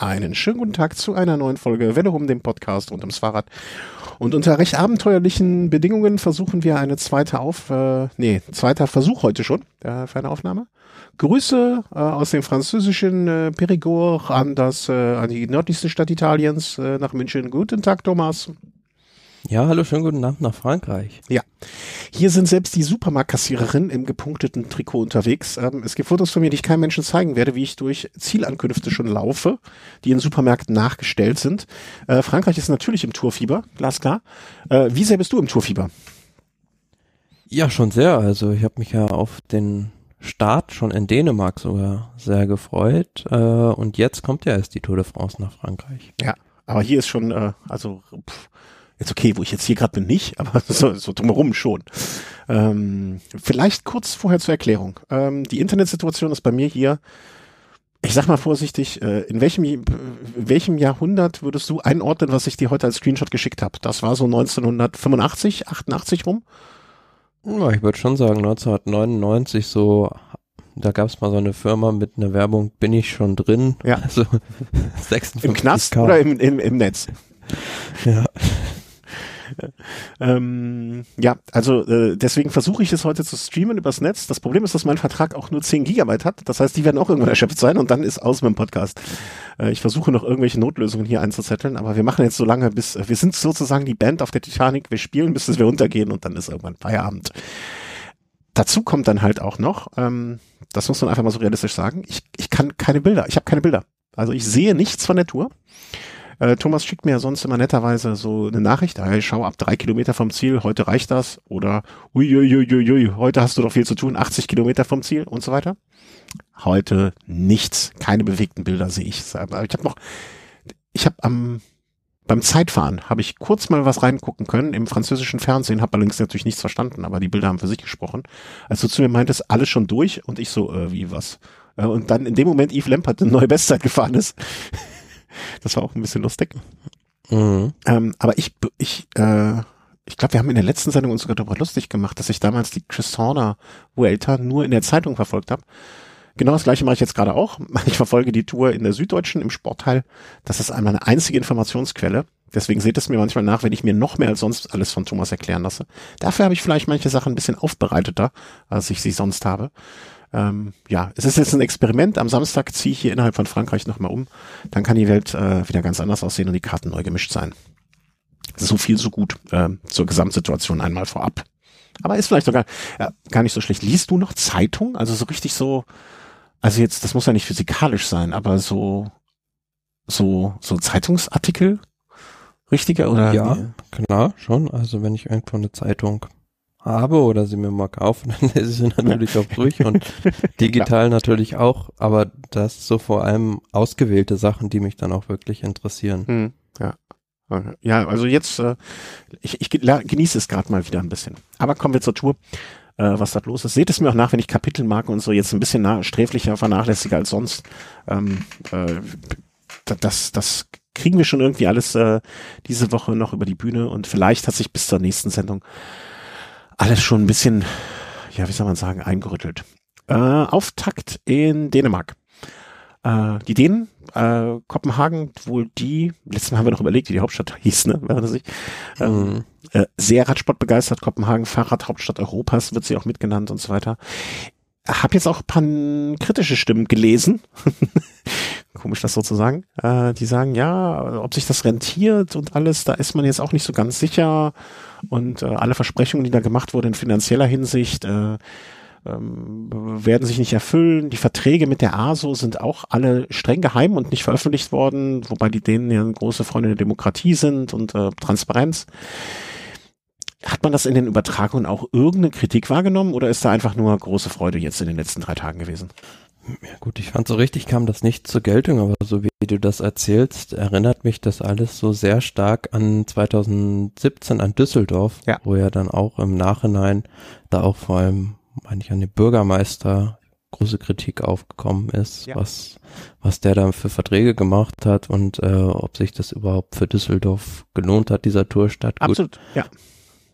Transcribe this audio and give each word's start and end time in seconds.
Einen 0.00 0.36
schönen 0.36 0.58
guten 0.58 0.72
Tag 0.74 0.96
zu 0.96 1.14
einer 1.14 1.36
neuen 1.36 1.56
Folge 1.56 1.96
Welle 1.96 2.12
um 2.12 2.28
den 2.28 2.40
Podcast 2.40 2.92
und 2.92 3.00
ums 3.00 3.18
Fahrrad. 3.18 3.46
Und 4.20 4.32
unter 4.36 4.56
recht 4.56 4.78
abenteuerlichen 4.78 5.70
Bedingungen 5.70 6.18
versuchen 6.18 6.62
wir 6.62 6.78
eine 6.78 6.96
zweite 6.96 7.40
Auf, 7.40 7.68
äh, 7.68 8.06
nee, 8.16 8.40
zweiter 8.52 8.86
Versuch 8.86 9.24
heute 9.24 9.42
schon 9.42 9.62
äh, 9.80 10.06
für 10.06 10.20
eine 10.20 10.28
Aufnahme. 10.28 10.68
Grüße 11.18 11.82
äh, 11.92 11.98
aus 11.98 12.30
dem 12.30 12.44
französischen 12.44 13.26
äh, 13.26 13.50
Périgord 13.50 14.30
an 14.30 14.54
das, 14.54 14.88
äh, 14.88 14.92
an 14.92 15.30
die 15.30 15.48
nördlichste 15.48 15.88
Stadt 15.88 16.10
Italiens, 16.10 16.78
äh, 16.78 16.98
nach 16.98 17.12
München. 17.12 17.50
Guten 17.50 17.82
Tag, 17.82 18.04
Thomas. 18.04 18.52
Ja, 19.50 19.66
hallo, 19.66 19.82
schönen 19.82 20.04
guten 20.04 20.22
Abend 20.26 20.42
nach 20.42 20.52
Frankreich. 20.52 21.22
Ja. 21.30 21.40
Hier 22.12 22.28
sind 22.28 22.46
selbst 22.46 22.76
die 22.76 22.82
Supermarktkassiererin 22.82 23.88
im 23.88 24.04
gepunkteten 24.04 24.68
Trikot 24.68 25.00
unterwegs. 25.00 25.56
Ähm, 25.56 25.82
es 25.86 25.94
gibt 25.94 26.10
Fotos 26.10 26.30
von 26.30 26.42
mir, 26.42 26.50
die 26.50 26.56
ich 26.56 26.62
keinem 26.62 26.80
Menschen 26.80 27.02
zeigen 27.02 27.34
werde, 27.34 27.54
wie 27.54 27.62
ich 27.62 27.74
durch 27.76 28.10
Zielankünfte 28.18 28.90
schon 28.90 29.06
laufe, 29.06 29.58
die 30.04 30.10
in 30.10 30.18
Supermärkten 30.18 30.74
nachgestellt 30.74 31.38
sind. 31.38 31.66
Äh, 32.08 32.20
Frankreich 32.20 32.58
ist 32.58 32.68
natürlich 32.68 33.04
im 33.04 33.14
Tourfieber, 33.14 33.62
glasklar. 33.78 34.20
Äh, 34.68 34.90
wie 34.92 35.04
sehr 35.04 35.16
bist 35.16 35.32
du 35.32 35.38
im 35.38 35.48
Tourfieber? 35.48 35.88
Ja, 37.48 37.70
schon 37.70 37.90
sehr. 37.90 38.18
Also 38.18 38.50
ich 38.50 38.64
habe 38.64 38.74
mich 38.76 38.92
ja 38.92 39.06
auf 39.06 39.40
den 39.50 39.92
Start 40.20 40.72
schon 40.72 40.90
in 40.90 41.06
Dänemark 41.06 41.58
sogar 41.58 42.12
sehr 42.18 42.46
gefreut. 42.46 43.24
Äh, 43.30 43.34
und 43.34 43.96
jetzt 43.96 44.22
kommt 44.22 44.44
ja 44.44 44.52
erst 44.52 44.74
die 44.74 44.80
Tour 44.80 44.96
de 44.96 45.06
France 45.06 45.40
nach 45.40 45.52
Frankreich. 45.52 46.12
Ja, 46.20 46.34
aber 46.66 46.82
hier 46.82 46.98
ist 46.98 47.08
schon, 47.08 47.30
äh, 47.30 47.52
also 47.66 48.02
pff, 48.28 48.50
Jetzt 48.98 49.10
okay, 49.10 49.36
wo 49.36 49.42
ich 49.42 49.52
jetzt 49.52 49.64
hier 49.64 49.76
gerade 49.76 49.92
bin, 49.92 50.06
nicht, 50.06 50.40
aber 50.40 50.60
so, 50.68 50.94
so 50.94 51.12
drumherum 51.12 51.54
schon. 51.54 51.82
Ähm, 52.48 53.20
vielleicht 53.40 53.84
kurz 53.84 54.14
vorher 54.14 54.40
zur 54.40 54.54
Erklärung. 54.54 54.98
Ähm, 55.10 55.44
die 55.44 55.60
Internetsituation 55.60 56.32
ist 56.32 56.40
bei 56.40 56.52
mir 56.52 56.66
hier, 56.66 56.98
ich 58.02 58.14
sag 58.14 58.26
mal 58.28 58.36
vorsichtig, 58.36 59.02
äh, 59.02 59.20
in 59.22 59.40
welchem, 59.40 59.64
in 59.64 59.84
welchem 60.36 60.78
Jahrhundert 60.78 61.42
würdest 61.42 61.68
du 61.70 61.80
einordnen, 61.80 62.32
was 62.32 62.46
ich 62.46 62.56
dir 62.56 62.70
heute 62.70 62.86
als 62.86 62.96
Screenshot 62.96 63.30
geschickt 63.30 63.62
habe? 63.62 63.78
Das 63.80 64.02
war 64.02 64.16
so 64.16 64.24
1985, 64.24 65.68
88 65.68 66.26
rum? 66.26 66.42
Ja, 67.44 67.70
ich 67.70 67.82
würde 67.82 67.98
schon 67.98 68.16
sagen 68.16 68.38
1999 68.38 69.66
so 69.66 70.10
da 70.80 70.92
gab 70.92 71.08
es 71.08 71.20
mal 71.20 71.30
so 71.30 71.36
eine 71.36 71.52
Firma 71.52 71.92
mit 71.92 72.12
einer 72.16 72.32
Werbung, 72.32 72.70
bin 72.78 72.92
ich 72.92 73.10
schon 73.10 73.36
drin. 73.36 73.76
Ja. 73.84 73.98
Also 74.08 74.24
56 75.08 75.44
Im 75.44 75.54
Knast 75.54 75.96
oder 75.96 76.18
im, 76.18 76.38
im, 76.38 76.58
im 76.58 76.76
Netz? 76.76 77.08
Ja. 78.04 78.24
ähm, 80.20 81.04
ja, 81.18 81.36
also 81.52 81.86
äh, 81.86 82.16
deswegen 82.16 82.50
versuche 82.50 82.82
ich 82.82 82.92
es 82.92 83.04
heute 83.04 83.24
zu 83.24 83.36
streamen 83.36 83.78
übers 83.78 84.00
Netz. 84.00 84.26
Das 84.26 84.40
Problem 84.40 84.64
ist, 84.64 84.74
dass 84.74 84.84
mein 84.84 84.98
Vertrag 84.98 85.34
auch 85.34 85.50
nur 85.50 85.62
10 85.62 85.84
Gigabyte 85.84 86.24
hat. 86.24 86.40
Das 86.44 86.60
heißt, 86.60 86.76
die 86.76 86.84
werden 86.84 86.98
auch 86.98 87.08
irgendwann 87.08 87.28
erschöpft 87.30 87.58
sein 87.58 87.78
und 87.78 87.90
dann 87.90 88.02
ist 88.02 88.18
aus 88.18 88.42
mit 88.42 88.50
dem 88.50 88.54
Podcast. 88.54 89.00
Äh, 89.58 89.70
ich 89.70 89.80
versuche 89.80 90.10
noch 90.10 90.24
irgendwelche 90.24 90.60
Notlösungen 90.60 91.06
hier 91.06 91.20
einzuzetteln, 91.20 91.76
aber 91.76 91.96
wir 91.96 92.02
machen 92.02 92.24
jetzt 92.24 92.36
so 92.36 92.44
lange, 92.44 92.70
bis 92.70 92.96
äh, 92.96 93.08
wir 93.08 93.16
sind 93.16 93.34
sozusagen 93.34 93.84
die 93.84 93.94
Band 93.94 94.22
auf 94.22 94.30
der 94.30 94.40
Titanic. 94.40 94.90
Wir 94.90 94.98
spielen, 94.98 95.32
bis 95.34 95.58
wir 95.58 95.66
untergehen 95.66 96.12
und 96.12 96.24
dann 96.24 96.36
ist 96.36 96.48
irgendwann 96.48 96.76
Feierabend. 96.76 97.30
Dazu 98.54 98.82
kommt 98.82 99.06
dann 99.06 99.22
halt 99.22 99.40
auch 99.40 99.58
noch, 99.58 99.88
ähm, 99.96 100.40
das 100.72 100.88
muss 100.88 101.00
man 101.00 101.10
einfach 101.10 101.22
mal 101.22 101.30
so 101.30 101.38
realistisch 101.38 101.74
sagen, 101.74 102.02
ich, 102.08 102.22
ich 102.36 102.50
kann 102.50 102.76
keine 102.76 103.00
Bilder, 103.00 103.26
ich 103.28 103.36
habe 103.36 103.44
keine 103.44 103.60
Bilder. 103.60 103.84
Also 104.16 104.32
ich 104.32 104.44
sehe 104.44 104.74
nichts 104.74 105.06
von 105.06 105.16
der 105.16 105.26
Tour. 105.26 105.50
Äh, 106.38 106.56
Thomas 106.56 106.84
schickt 106.84 107.04
mir 107.04 107.12
ja 107.12 107.18
sonst 107.18 107.44
immer 107.44 107.56
netterweise 107.56 108.16
so 108.16 108.46
eine 108.46 108.60
Nachricht, 108.60 108.98
hey, 108.98 109.20
schau 109.22 109.44
ab 109.44 109.54
drei 109.58 109.76
Kilometer 109.76 110.14
vom 110.14 110.30
Ziel, 110.30 110.62
heute 110.62 110.86
reicht 110.86 111.10
das 111.10 111.40
oder 111.46 111.82
uiuiuiui, 112.14 113.12
heute 113.16 113.40
hast 113.40 113.56
du 113.56 113.62
doch 113.62 113.72
viel 113.72 113.86
zu 113.86 113.94
tun, 113.94 114.16
80 114.16 114.46
Kilometer 114.46 114.84
vom 114.84 115.02
Ziel 115.02 115.24
und 115.24 115.42
so 115.42 115.52
weiter. 115.52 115.76
Heute 116.64 117.12
nichts, 117.26 117.92
keine 117.98 118.24
bewegten 118.24 118.64
Bilder 118.64 118.90
sehe 118.90 119.04
ich. 119.04 119.20
Ich 119.20 119.34
habe 119.34 119.82
noch, 119.82 119.96
ich 120.92 121.06
habe 121.06 121.16
am 121.22 121.60
beim 122.28 122.42
Zeitfahren 122.42 123.08
habe 123.08 123.22
ich 123.22 123.38
kurz 123.38 123.70
mal 123.70 123.86
was 123.86 124.02
reingucken 124.02 124.46
können 124.46 124.74
im 124.74 124.86
französischen 124.86 125.40
Fernsehen, 125.40 125.80
habe 125.80 125.94
allerdings 125.94 126.20
natürlich 126.20 126.44
nichts 126.44 126.60
verstanden, 126.60 127.06
aber 127.06 127.20
die 127.20 127.28
Bilder 127.28 127.48
haben 127.48 127.58
für 127.58 127.66
sich 127.66 127.78
gesprochen. 127.78 128.22
Als 128.68 128.82
du 128.82 128.88
zu 128.88 129.00
mir 129.00 129.08
meintest, 129.08 129.50
alles 129.50 129.70
schon 129.70 129.86
durch 129.86 130.22
und 130.28 130.38
ich 130.38 130.50
so, 130.50 130.70
äh, 130.70 130.92
wie 130.92 131.10
was? 131.10 131.40
Äh, 131.76 131.86
und 131.86 132.10
dann 132.10 132.26
in 132.26 132.34
dem 132.34 132.46
Moment 132.46 132.70
Yves 132.70 132.88
Lampert 132.88 133.22
eine 133.22 133.30
neue 133.30 133.48
Bestzeit 133.48 133.82
gefahren 133.82 134.12
ist, 134.12 134.36
das 135.62 135.76
war 135.76 135.82
auch 135.82 135.94
ein 135.94 136.02
bisschen 136.02 136.22
lustig. 136.22 136.54
Mhm. 137.30 137.72
Ähm, 137.86 138.14
aber 138.18 138.38
ich, 138.38 138.54
ich, 138.78 139.06
äh, 139.16 139.60
ich 140.06 140.16
glaube, 140.16 140.32
wir 140.32 140.40
haben 140.40 140.48
in 140.48 140.54
der 140.54 140.64
letzten 140.64 140.90
Sendung 140.90 141.12
uns 141.12 141.22
sogar 141.22 141.36
darüber 141.36 141.56
lustig 141.56 141.88
gemacht, 141.88 142.18
dass 142.18 142.30
ich 142.30 142.40
damals 142.40 142.70
die 142.70 142.82
Chris 142.86 143.18
Horner 143.18 143.58
Vuelta 143.94 144.38
nur 144.38 144.64
in 144.64 144.70
der 144.70 144.82
Zeitung 144.82 145.16
verfolgt 145.16 145.50
habe. 145.50 145.62
Genau 146.36 146.52
das 146.52 146.64
gleiche 146.64 146.84
mache 146.84 146.94
ich 146.94 147.00
jetzt 147.00 147.14
gerade 147.14 147.34
auch. 147.34 147.58
Ich 147.86 147.96
verfolge 147.96 148.32
die 148.32 148.44
Tour 148.44 148.72
in 148.72 148.84
der 148.84 148.92
Süddeutschen 148.92 149.42
im 149.42 149.50
Sportteil. 149.50 150.04
Das 150.44 150.60
ist 150.60 150.70
einmal 150.70 150.94
eine 150.94 151.06
einzige 151.06 151.36
Informationsquelle. 151.36 152.24
Deswegen 152.54 152.80
seht 152.80 152.96
es 152.96 153.10
mir 153.10 153.18
manchmal 153.18 153.44
nach, 153.44 153.62
wenn 153.62 153.72
ich 153.72 153.84
mir 153.84 153.92
noch 153.92 154.16
mehr 154.16 154.28
als 154.28 154.40
sonst 154.40 154.72
alles 154.72 154.92
von 154.92 155.04
Thomas 155.04 155.32
erklären 155.32 155.62
lasse. 155.62 155.86
Dafür 156.18 156.44
habe 156.44 156.54
ich 156.54 156.62
vielleicht 156.62 156.88
manche 156.88 157.10
Sachen 157.10 157.32
ein 157.32 157.34
bisschen 157.34 157.56
aufbereiteter, 157.56 158.32
als 158.68 158.88
ich 158.88 159.02
sie 159.02 159.10
sonst 159.10 159.44
habe. 159.44 159.70
Ähm, 160.32 160.72
ja, 160.88 161.10
es 161.16 161.24
ist 161.24 161.36
jetzt 161.36 161.54
ein 161.54 161.60
Experiment. 161.60 162.18
Am 162.18 162.28
Samstag 162.28 162.74
ziehe 162.74 162.92
ich 162.92 163.00
hier 163.00 163.12
innerhalb 163.12 163.34
von 163.34 163.46
Frankreich 163.46 163.86
nochmal 163.86 164.10
um. 164.10 164.26
Dann 164.70 164.82
kann 164.82 164.96
die 164.96 165.08
Welt 165.08 165.34
äh, 165.34 165.68
wieder 165.68 165.82
ganz 165.82 166.00
anders 166.00 166.22
aussehen 166.22 166.48
und 166.48 166.54
die 166.54 166.60
Karten 166.60 166.90
neu 166.90 167.02
gemischt 167.02 167.32
sein. 167.32 167.54
So 168.56 168.76
viel, 168.76 168.98
so 168.98 169.10
gut 169.10 169.36
äh, 169.50 169.68
zur 169.86 170.06
Gesamtsituation 170.06 170.80
einmal 170.80 171.06
vorab. 171.06 171.44
Aber 172.02 172.16
ist 172.16 172.28
vielleicht 172.28 172.46
sogar 172.46 172.64
ja, 172.98 173.10
gar 173.30 173.42
nicht 173.42 173.52
so 173.52 173.60
schlecht. 173.60 173.82
Liest 173.82 174.10
du 174.10 174.18
noch 174.18 174.32
Zeitung? 174.32 174.96
Also 174.96 175.14
so 175.14 175.24
richtig 175.24 175.54
so, 175.54 175.84
also 176.60 176.80
jetzt, 176.80 177.04
das 177.04 177.14
muss 177.14 177.26
ja 177.26 177.32
nicht 177.32 177.46
physikalisch 177.46 178.06
sein, 178.06 178.32
aber 178.32 178.58
so, 178.58 179.10
so, 180.06 180.54
so 180.60 180.76
Zeitungsartikel? 180.76 181.80
Richtiger 182.70 183.10
oder? 183.10 183.32
Ja, 183.32 183.56
klar, 183.90 184.34
schon. 184.36 184.70
Also 184.70 185.02
wenn 185.02 185.14
ich 185.14 185.26
irgendwo 185.26 185.56
eine 185.56 185.72
Zeitung 185.72 186.26
habe 186.80 187.22
oder 187.22 187.46
sie 187.46 187.56
mir 187.56 187.70
mal 187.70 187.88
kaufen, 187.88 188.34
dann 188.40 188.50
lese 188.54 188.70
ich 188.70 188.94
sie 188.94 189.02
natürlich 189.02 189.36
auch 189.36 189.46
durch 189.54 189.84
und 189.84 190.04
digital 190.60 191.10
natürlich 191.10 191.56
auch, 191.56 191.90
aber 191.98 192.30
das 192.50 192.86
so 192.86 192.98
vor 192.98 193.24
allem 193.24 193.60
ausgewählte 193.72 194.36
Sachen, 194.36 194.70
die 194.70 194.80
mich 194.80 194.96
dann 194.96 195.12
auch 195.12 195.28
wirklich 195.28 195.62
interessieren. 195.62 196.26
Hm, 196.26 196.52
ja. 196.80 196.94
Ja, 197.80 198.06
also 198.06 198.26
jetzt, 198.26 198.58
äh, 198.58 198.76
ich, 199.40 199.62
ich 199.62 199.70
genieße 199.70 200.36
es 200.36 200.48
gerade 200.48 200.70
mal 200.70 200.86
wieder 200.86 200.98
ein 200.98 201.08
bisschen. 201.08 201.34
Aber 201.56 201.74
kommen 201.74 201.94
wir 201.94 202.02
zur 202.02 202.14
Tour, 202.14 202.36
äh, 202.98 203.18
was 203.18 203.30
da 203.30 203.40
los 203.42 203.64
ist. 203.64 203.72
Seht 203.72 203.88
es 203.88 204.00
mir 204.00 204.10
auch 204.10 204.14
nach, 204.14 204.32
wenn 204.32 204.38
ich 204.38 204.48
Kapitelmarken 204.48 205.14
und 205.14 205.20
so 205.20 205.32
jetzt 205.32 205.54
ein 205.54 205.60
bisschen 205.60 205.80
nah, 205.80 206.02
sträflicher 206.02 206.58
vernachlässige 206.58 207.16
als 207.16 207.30
sonst. 207.30 207.62
Ähm, 208.06 208.44
äh, 208.70 209.00
das, 209.86 210.30
das 210.32 210.68
kriegen 210.94 211.16
wir 211.16 211.24
schon 211.24 211.40
irgendwie 211.40 211.66
alles 211.66 211.94
äh, 211.94 212.20
diese 212.66 212.92
Woche 212.92 213.12
noch 213.12 213.32
über 213.32 213.46
die 213.46 213.54
Bühne 213.54 213.88
und 213.88 214.06
vielleicht 214.06 214.46
hat 214.46 214.54
sich 214.54 214.72
bis 214.72 214.88
zur 214.88 214.98
nächsten 214.98 215.30
Sendung 215.30 215.64
alles 216.78 217.02
schon 217.02 217.24
ein 217.24 217.26
bisschen, 217.26 217.64
ja, 218.34 218.48
wie 218.48 218.52
soll 218.52 218.66
man 218.66 218.76
sagen, 218.76 219.02
eingerüttelt. 219.02 219.64
Äh, 220.06 220.14
Auftakt 220.14 221.20
in 221.26 221.70
Dänemark. 221.70 222.14
Äh, 223.02 223.40
die 223.46 223.54
Dänen, 223.54 223.88
äh, 224.14 224.58
Kopenhagen, 224.68 225.32
wohl 225.44 225.68
die, 225.76 226.12
letztes 226.24 226.52
Mal 226.52 226.58
haben 226.58 226.66
wir 226.66 226.70
noch 226.70 226.80
überlegt, 226.80 227.08
wie 227.08 227.12
die 227.12 227.20
Hauptstadt 227.20 227.56
hieß, 227.60 227.88
ne, 227.88 228.00
wenn 228.02 228.26
sich. 228.26 228.42
Ähm, 229.00 229.24
mhm. 229.24 229.44
äh, 229.72 229.86
sehr 229.96 230.28
Radsport 230.28 230.58
begeistert, 230.58 231.02
Kopenhagen, 231.02 231.46
Fahrradhauptstadt 231.46 232.20
Europas, 232.20 232.72
wird 232.72 232.84
sie 232.84 232.96
auch 232.96 233.04
mitgenannt 233.04 233.50
und 233.50 233.60
so 233.60 233.68
weiter. 233.68 233.98
Hab 234.86 235.12
jetzt 235.12 235.28
auch 235.28 235.40
ein 235.40 236.16
paar 236.16 236.24
kritische 236.24 236.56
Stimmen 236.56 236.86
gelesen. 236.86 237.42
Komisch, 238.72 239.02
das 239.02 239.12
so 239.12 239.20
zu 239.20 239.34
sagen. 239.34 239.64
Äh, 239.82 240.14
die 240.14 240.24
sagen, 240.24 240.54
ja, 240.54 241.20
ob 241.20 241.34
sich 241.34 241.46
das 241.46 241.64
rentiert 241.64 242.36
und 242.36 242.56
alles, 242.56 242.84
da 242.84 242.94
ist 242.94 243.14
man 243.14 243.26
jetzt 243.26 243.40
auch 243.40 243.52
nicht 243.52 243.64
so 243.64 243.72
ganz 243.74 243.98
sicher. 243.98 244.54
Und 245.08 245.42
äh, 245.42 245.46
alle 245.46 245.74
Versprechungen, 245.74 246.24
die 246.24 246.30
da 246.30 246.40
gemacht 246.40 246.74
wurden 246.74 246.88
in 246.88 246.94
finanzieller 246.94 247.46
Hinsicht, 247.46 248.04
äh, 248.04 248.38
ähm, 249.06 249.68
werden 249.70 250.26
sich 250.26 250.38
nicht 250.38 250.52
erfüllen. 250.52 251.10
Die 251.10 251.16
Verträge 251.16 251.66
mit 251.66 251.80
der 251.80 251.98
ASO 251.98 252.34
sind 252.34 252.60
auch 252.60 252.84
alle 252.88 253.26
streng 253.30 253.60
geheim 253.60 253.96
und 253.96 254.10
nicht 254.10 254.24
veröffentlicht 254.24 254.72
worden, 254.72 255.28
wobei 255.28 255.48
die 255.48 255.60
denen 255.60 255.90
ja 255.90 256.02
große 256.02 256.44
Freunde 256.44 256.70
der 256.70 256.76
Demokratie 256.76 257.34
sind 257.34 257.74
und 257.74 257.94
äh, 257.94 258.10
Transparenz. 258.20 258.86
Hat 260.44 260.62
man 260.62 260.72
das 260.72 260.86
in 260.86 260.94
den 260.94 261.06
Übertragungen 261.06 261.66
auch 261.66 261.86
irgendeine 261.92 262.30
Kritik 262.30 262.70
wahrgenommen 262.70 263.12
oder 263.12 263.28
ist 263.28 263.44
da 263.44 263.50
einfach 263.50 263.74
nur 263.74 263.96
große 263.96 264.30
Freude 264.30 264.58
jetzt 264.58 264.80
in 264.80 264.86
den 264.86 264.96
letzten 264.96 265.20
drei 265.20 265.34
Tagen 265.34 265.58
gewesen? 265.58 265.88
Ja 266.62 266.76
gut, 266.80 266.98
ich 266.98 267.10
fand 267.10 267.28
so 267.28 267.34
richtig 267.34 267.66
kam 267.66 267.86
das 267.86 268.02
nicht 268.02 268.26
zur 268.26 268.40
Geltung, 268.40 268.80
aber 268.80 268.94
so 269.04 269.22
wie 269.22 269.28
du 269.46 269.58
das 269.58 269.80
erzählst, 269.80 270.52
erinnert 270.52 271.04
mich 271.04 271.20
das 271.20 271.42
alles 271.42 271.78
so 271.78 271.92
sehr 271.92 272.20
stark 272.20 272.70
an 272.72 273.06
2017 273.06 274.40
an 274.40 274.54
Düsseldorf, 274.54 275.20
ja. 275.26 275.38
wo 275.44 275.56
ja 275.56 275.70
dann 275.70 275.88
auch 275.88 276.18
im 276.18 276.36
Nachhinein 276.36 277.04
da 277.50 277.62
auch 277.62 277.76
vor 277.76 277.98
allem, 277.98 278.36
meine 278.64 278.82
ich, 278.82 278.90
an 278.90 279.00
den 279.00 279.10
Bürgermeister 279.10 280.18
große 280.50 280.78
Kritik 280.78 281.22
aufgekommen 281.22 281.90
ist, 281.90 282.26
ja. 282.26 282.36
was, 282.36 282.80
was 283.20 283.40
der 283.40 283.54
da 283.54 283.70
für 283.72 283.90
Verträge 283.90 284.34
gemacht 284.34 284.86
hat 284.86 285.10
und 285.10 285.42
äh, 285.42 285.46
ob 285.46 285.96
sich 285.96 286.12
das 286.12 286.32
überhaupt 286.32 286.74
für 286.74 286.86
Düsseldorf 286.86 287.66
gelohnt 287.74 288.10
hat, 288.10 288.24
dieser 288.24 288.48
Tourstadt. 288.48 289.00
Absolut, 289.00 289.32
Gut, 289.32 289.40
ja. 289.54 289.64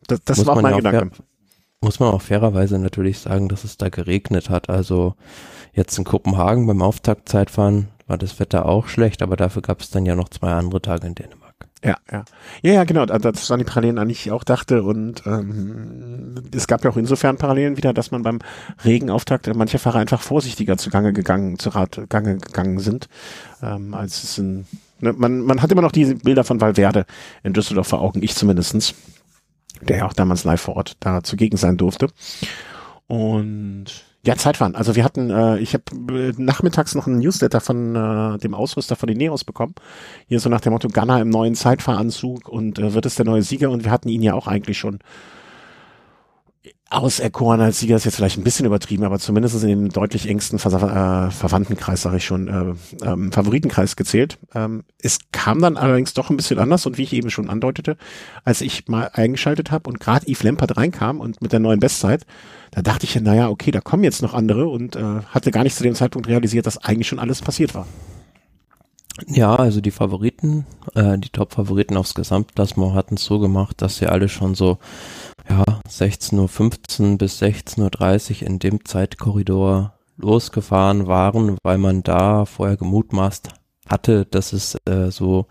Das, 0.07 0.23
das 0.25 0.47
war 0.47 0.57
auch 0.57 0.63
mein 0.63 0.77
Gedanke. 0.77 1.11
Muss 1.81 2.01
man 2.01 2.15
auch 2.15 2.23
fairerweise 2.23 2.79
natürlich 2.79 3.19
sagen, 3.19 3.49
dass 3.49 3.65
es 3.65 3.77
da 3.77 3.89
geregnet 3.89 4.49
hat. 4.49 4.71
Also 4.71 5.17
jetzt 5.75 5.99
in 5.99 6.05
Kopenhagen 6.05 6.67
beim 6.67 6.83
Auftaktzeitfahren 6.83 7.89
war 8.07 8.19
das 8.19 8.39
Wetter 8.39 8.67
auch 8.67 8.89
schlecht, 8.89 9.23
aber 9.23 9.37
dafür 9.37 9.63
gab 9.63 9.81
es 9.81 9.91
dann 9.91 10.07
ja 10.07 10.15
noch 10.15 10.29
zwei 10.29 10.53
andere 10.53 10.83
Tage 10.83 11.07
in 11.07 11.15
Dänemark. 11.15 11.45
Ja, 11.85 11.97
ja. 12.11 12.25
Ja, 12.63 12.73
ja, 12.73 12.85
genau. 12.85 13.05
Das 13.05 13.51
waren 13.51 13.59
die 13.59 13.65
Parallelen, 13.65 13.99
an 13.99 14.09
die 14.09 14.13
ich 14.13 14.33
auch 14.33 14.45
dachte. 14.45 14.83
Und 14.83 15.23
ähm, 15.27 16.35
es 16.55 16.67
gab 16.67 16.83
ja 16.83 16.91
auch 16.91 16.97
insofern 16.97 17.37
Parallelen 17.37 17.77
wieder, 17.77 17.93
dass 17.93 18.11
man 18.11 18.23
beim 18.23 18.39
Regenauftakt 18.85 19.55
manche 19.55 19.79
Fahrer 19.79 19.99
einfach 19.99 20.23
vorsichtiger 20.23 20.79
zu 20.79 20.89
Gange 20.89 21.13
gegangen, 21.13 21.59
zu 21.59 21.71
Gange 21.71 22.39
gegangen 22.39 22.79
sind, 22.79 23.09
ähm, 23.63 23.93
als 23.93 24.23
es 24.23 24.39
in, 24.39 24.67
ne, 25.01 25.13
man, 25.13 25.41
man 25.41 25.61
hat 25.61 25.73
immer 25.73 25.83
noch 25.83 25.93
diese 25.93 26.15
Bilder 26.15 26.45
von 26.45 26.61
Valverde 26.61 27.05
in 27.43 27.53
Düsseldorf 27.53 27.89
vor 27.89 28.01
Augen, 28.01 28.23
ich 28.23 28.35
zumindestens, 28.35 28.95
der 29.83 29.99
ja 29.99 30.07
auch 30.07 30.15
damals 30.15 30.45
live 30.45 30.63
vor 30.63 30.77
Ort 30.77 30.97
da 31.01 31.23
zugegen 31.23 31.59
sein 31.59 31.77
durfte. 31.77 32.09
Und 33.09 34.07
ja, 34.25 34.37
Zeitfahren. 34.37 34.75
Also 34.75 34.97
wir 34.97 35.05
hatten, 35.05 35.31
äh, 35.31 35.59
ich 35.59 35.75
habe 35.75 35.85
äh, 36.13 36.33
nachmittags 36.39 36.95
noch 36.95 37.07
einen 37.07 37.19
Newsletter 37.19 37.61
von 37.61 37.95
äh, 37.95 38.39
dem 38.39 38.55
Ausrüster 38.55 38.97
von 38.97 39.07
den 39.07 39.19
Neos 39.19 39.45
bekommen. 39.45 39.75
Hier 40.29 40.41
so 40.41 40.49
nach 40.49 40.63
dem 40.63 40.73
Motto 40.73 40.89
Gunner 40.89 41.21
im 41.21 41.29
neuen 41.29 41.55
Zeitfahranzug 41.55 42.49
und 42.49 42.79
äh, 42.79 42.95
wird 42.95 43.05
es 43.05 43.17
der 43.17 43.27
neue 43.27 43.43
Sieger 43.43 43.71
und 43.71 43.85
wir 43.85 43.91
hatten 43.91 44.09
ihn 44.09 44.23
ja 44.23 44.35
auch 44.35 44.47
eigentlich 44.47 44.79
schon 44.79 45.01
auserkoren 46.91 47.61
als 47.61 47.81
Sieger 47.81 47.97
ist 47.97 48.05
jetzt 48.05 48.17
vielleicht 48.17 48.37
ein 48.39 48.45
bisschen 48.45 48.67
übertrieben, 48.67 49.05
aber 49.05 49.19
zumindest 49.19 49.63
in 49.63 49.69
den 49.69 49.89
deutlich 49.89 50.29
engsten 50.29 50.59
Ver 50.59 50.73
äh, 50.73 51.31
Verwandtenkreis, 51.31 52.03
sage 52.03 52.19
ich 52.19 52.25
schon, 52.25 52.49
äh, 52.49 53.05
ähm, 53.05 53.33
Favoritenkreis 53.33 53.97
gezählt. 53.97 54.39
Ähm, 54.55 54.85
es 55.01 55.19
kam 55.33 55.61
dann 55.61 55.77
allerdings 55.77 56.15
doch 56.15 56.31
ein 56.31 56.37
bisschen 56.37 56.59
anders 56.59 56.87
und 56.87 56.99
wie 56.99 57.03
ich 57.03 57.13
eben 57.13 57.31
schon 57.31 57.51
andeutete, 57.51 57.97
als 58.45 58.61
ich 58.61 58.87
mal 58.87 59.11
eingeschaltet 59.13 59.71
habe 59.71 59.89
und 59.89 59.99
gerade 59.99 60.27
Yves 60.27 60.43
Lampert 60.43 60.77
reinkam 60.77 61.21
und 61.21 61.41
mit 61.43 61.53
der 61.53 61.61
neuen 61.61 61.81
Bestzeit, 61.81 62.27
da 62.71 62.83
dachte 62.83 63.07
ich 63.07 63.15
ja, 63.15 63.21
naja, 63.21 63.49
okay, 63.49 63.71
da 63.71 63.81
kommen 63.81 64.05
jetzt 64.05 64.23
noch 64.23 64.35
andere 64.35 64.69
und 64.69 64.95
äh, 64.95 65.23
hatte 65.31 65.51
gar 65.51 65.65
nicht 65.65 65.77
zu 65.77 65.83
dem 65.83 65.95
Zeitpunkt 65.95 66.29
realisiert, 66.29 66.67
dass 66.67 66.79
eigentlich 66.79 67.09
schon 67.09 67.19
alles 67.19 67.41
passiert 67.41 67.75
war. 67.75 67.87
Ja, 69.29 69.55
also 69.55 69.81
die 69.81 69.93
Favoriten, 69.93 70.67
äh, 70.95 71.19
die 71.19 71.29
Top-Favoriten 71.29 71.97
aufs 71.97 72.15
Gesamtklassement 72.15 72.95
hatten 72.95 73.15
es 73.15 73.25
so 73.25 73.39
gemacht, 73.39 73.81
dass 73.81 73.97
sie 73.97 74.07
alle 74.07 74.29
schon 74.29 74.57
so 74.57 74.79
ja, 75.49 75.65
16.15 75.89 77.13
Uhr 77.13 77.19
bis 77.19 77.41
16.30 77.41 78.43
Uhr 78.43 78.49
in 78.49 78.59
dem 78.59 78.85
Zeitkorridor 78.85 79.95
losgefahren 80.17 81.07
waren, 81.07 81.59
weil 81.63 81.79
man 81.79 82.03
da 82.03 82.45
vorher 82.45 82.77
gemutmaßt 82.77 83.51
hatte, 83.87 84.25
dass 84.27 84.53
es 84.53 84.77
äh, 84.87 85.11
so 85.11 85.47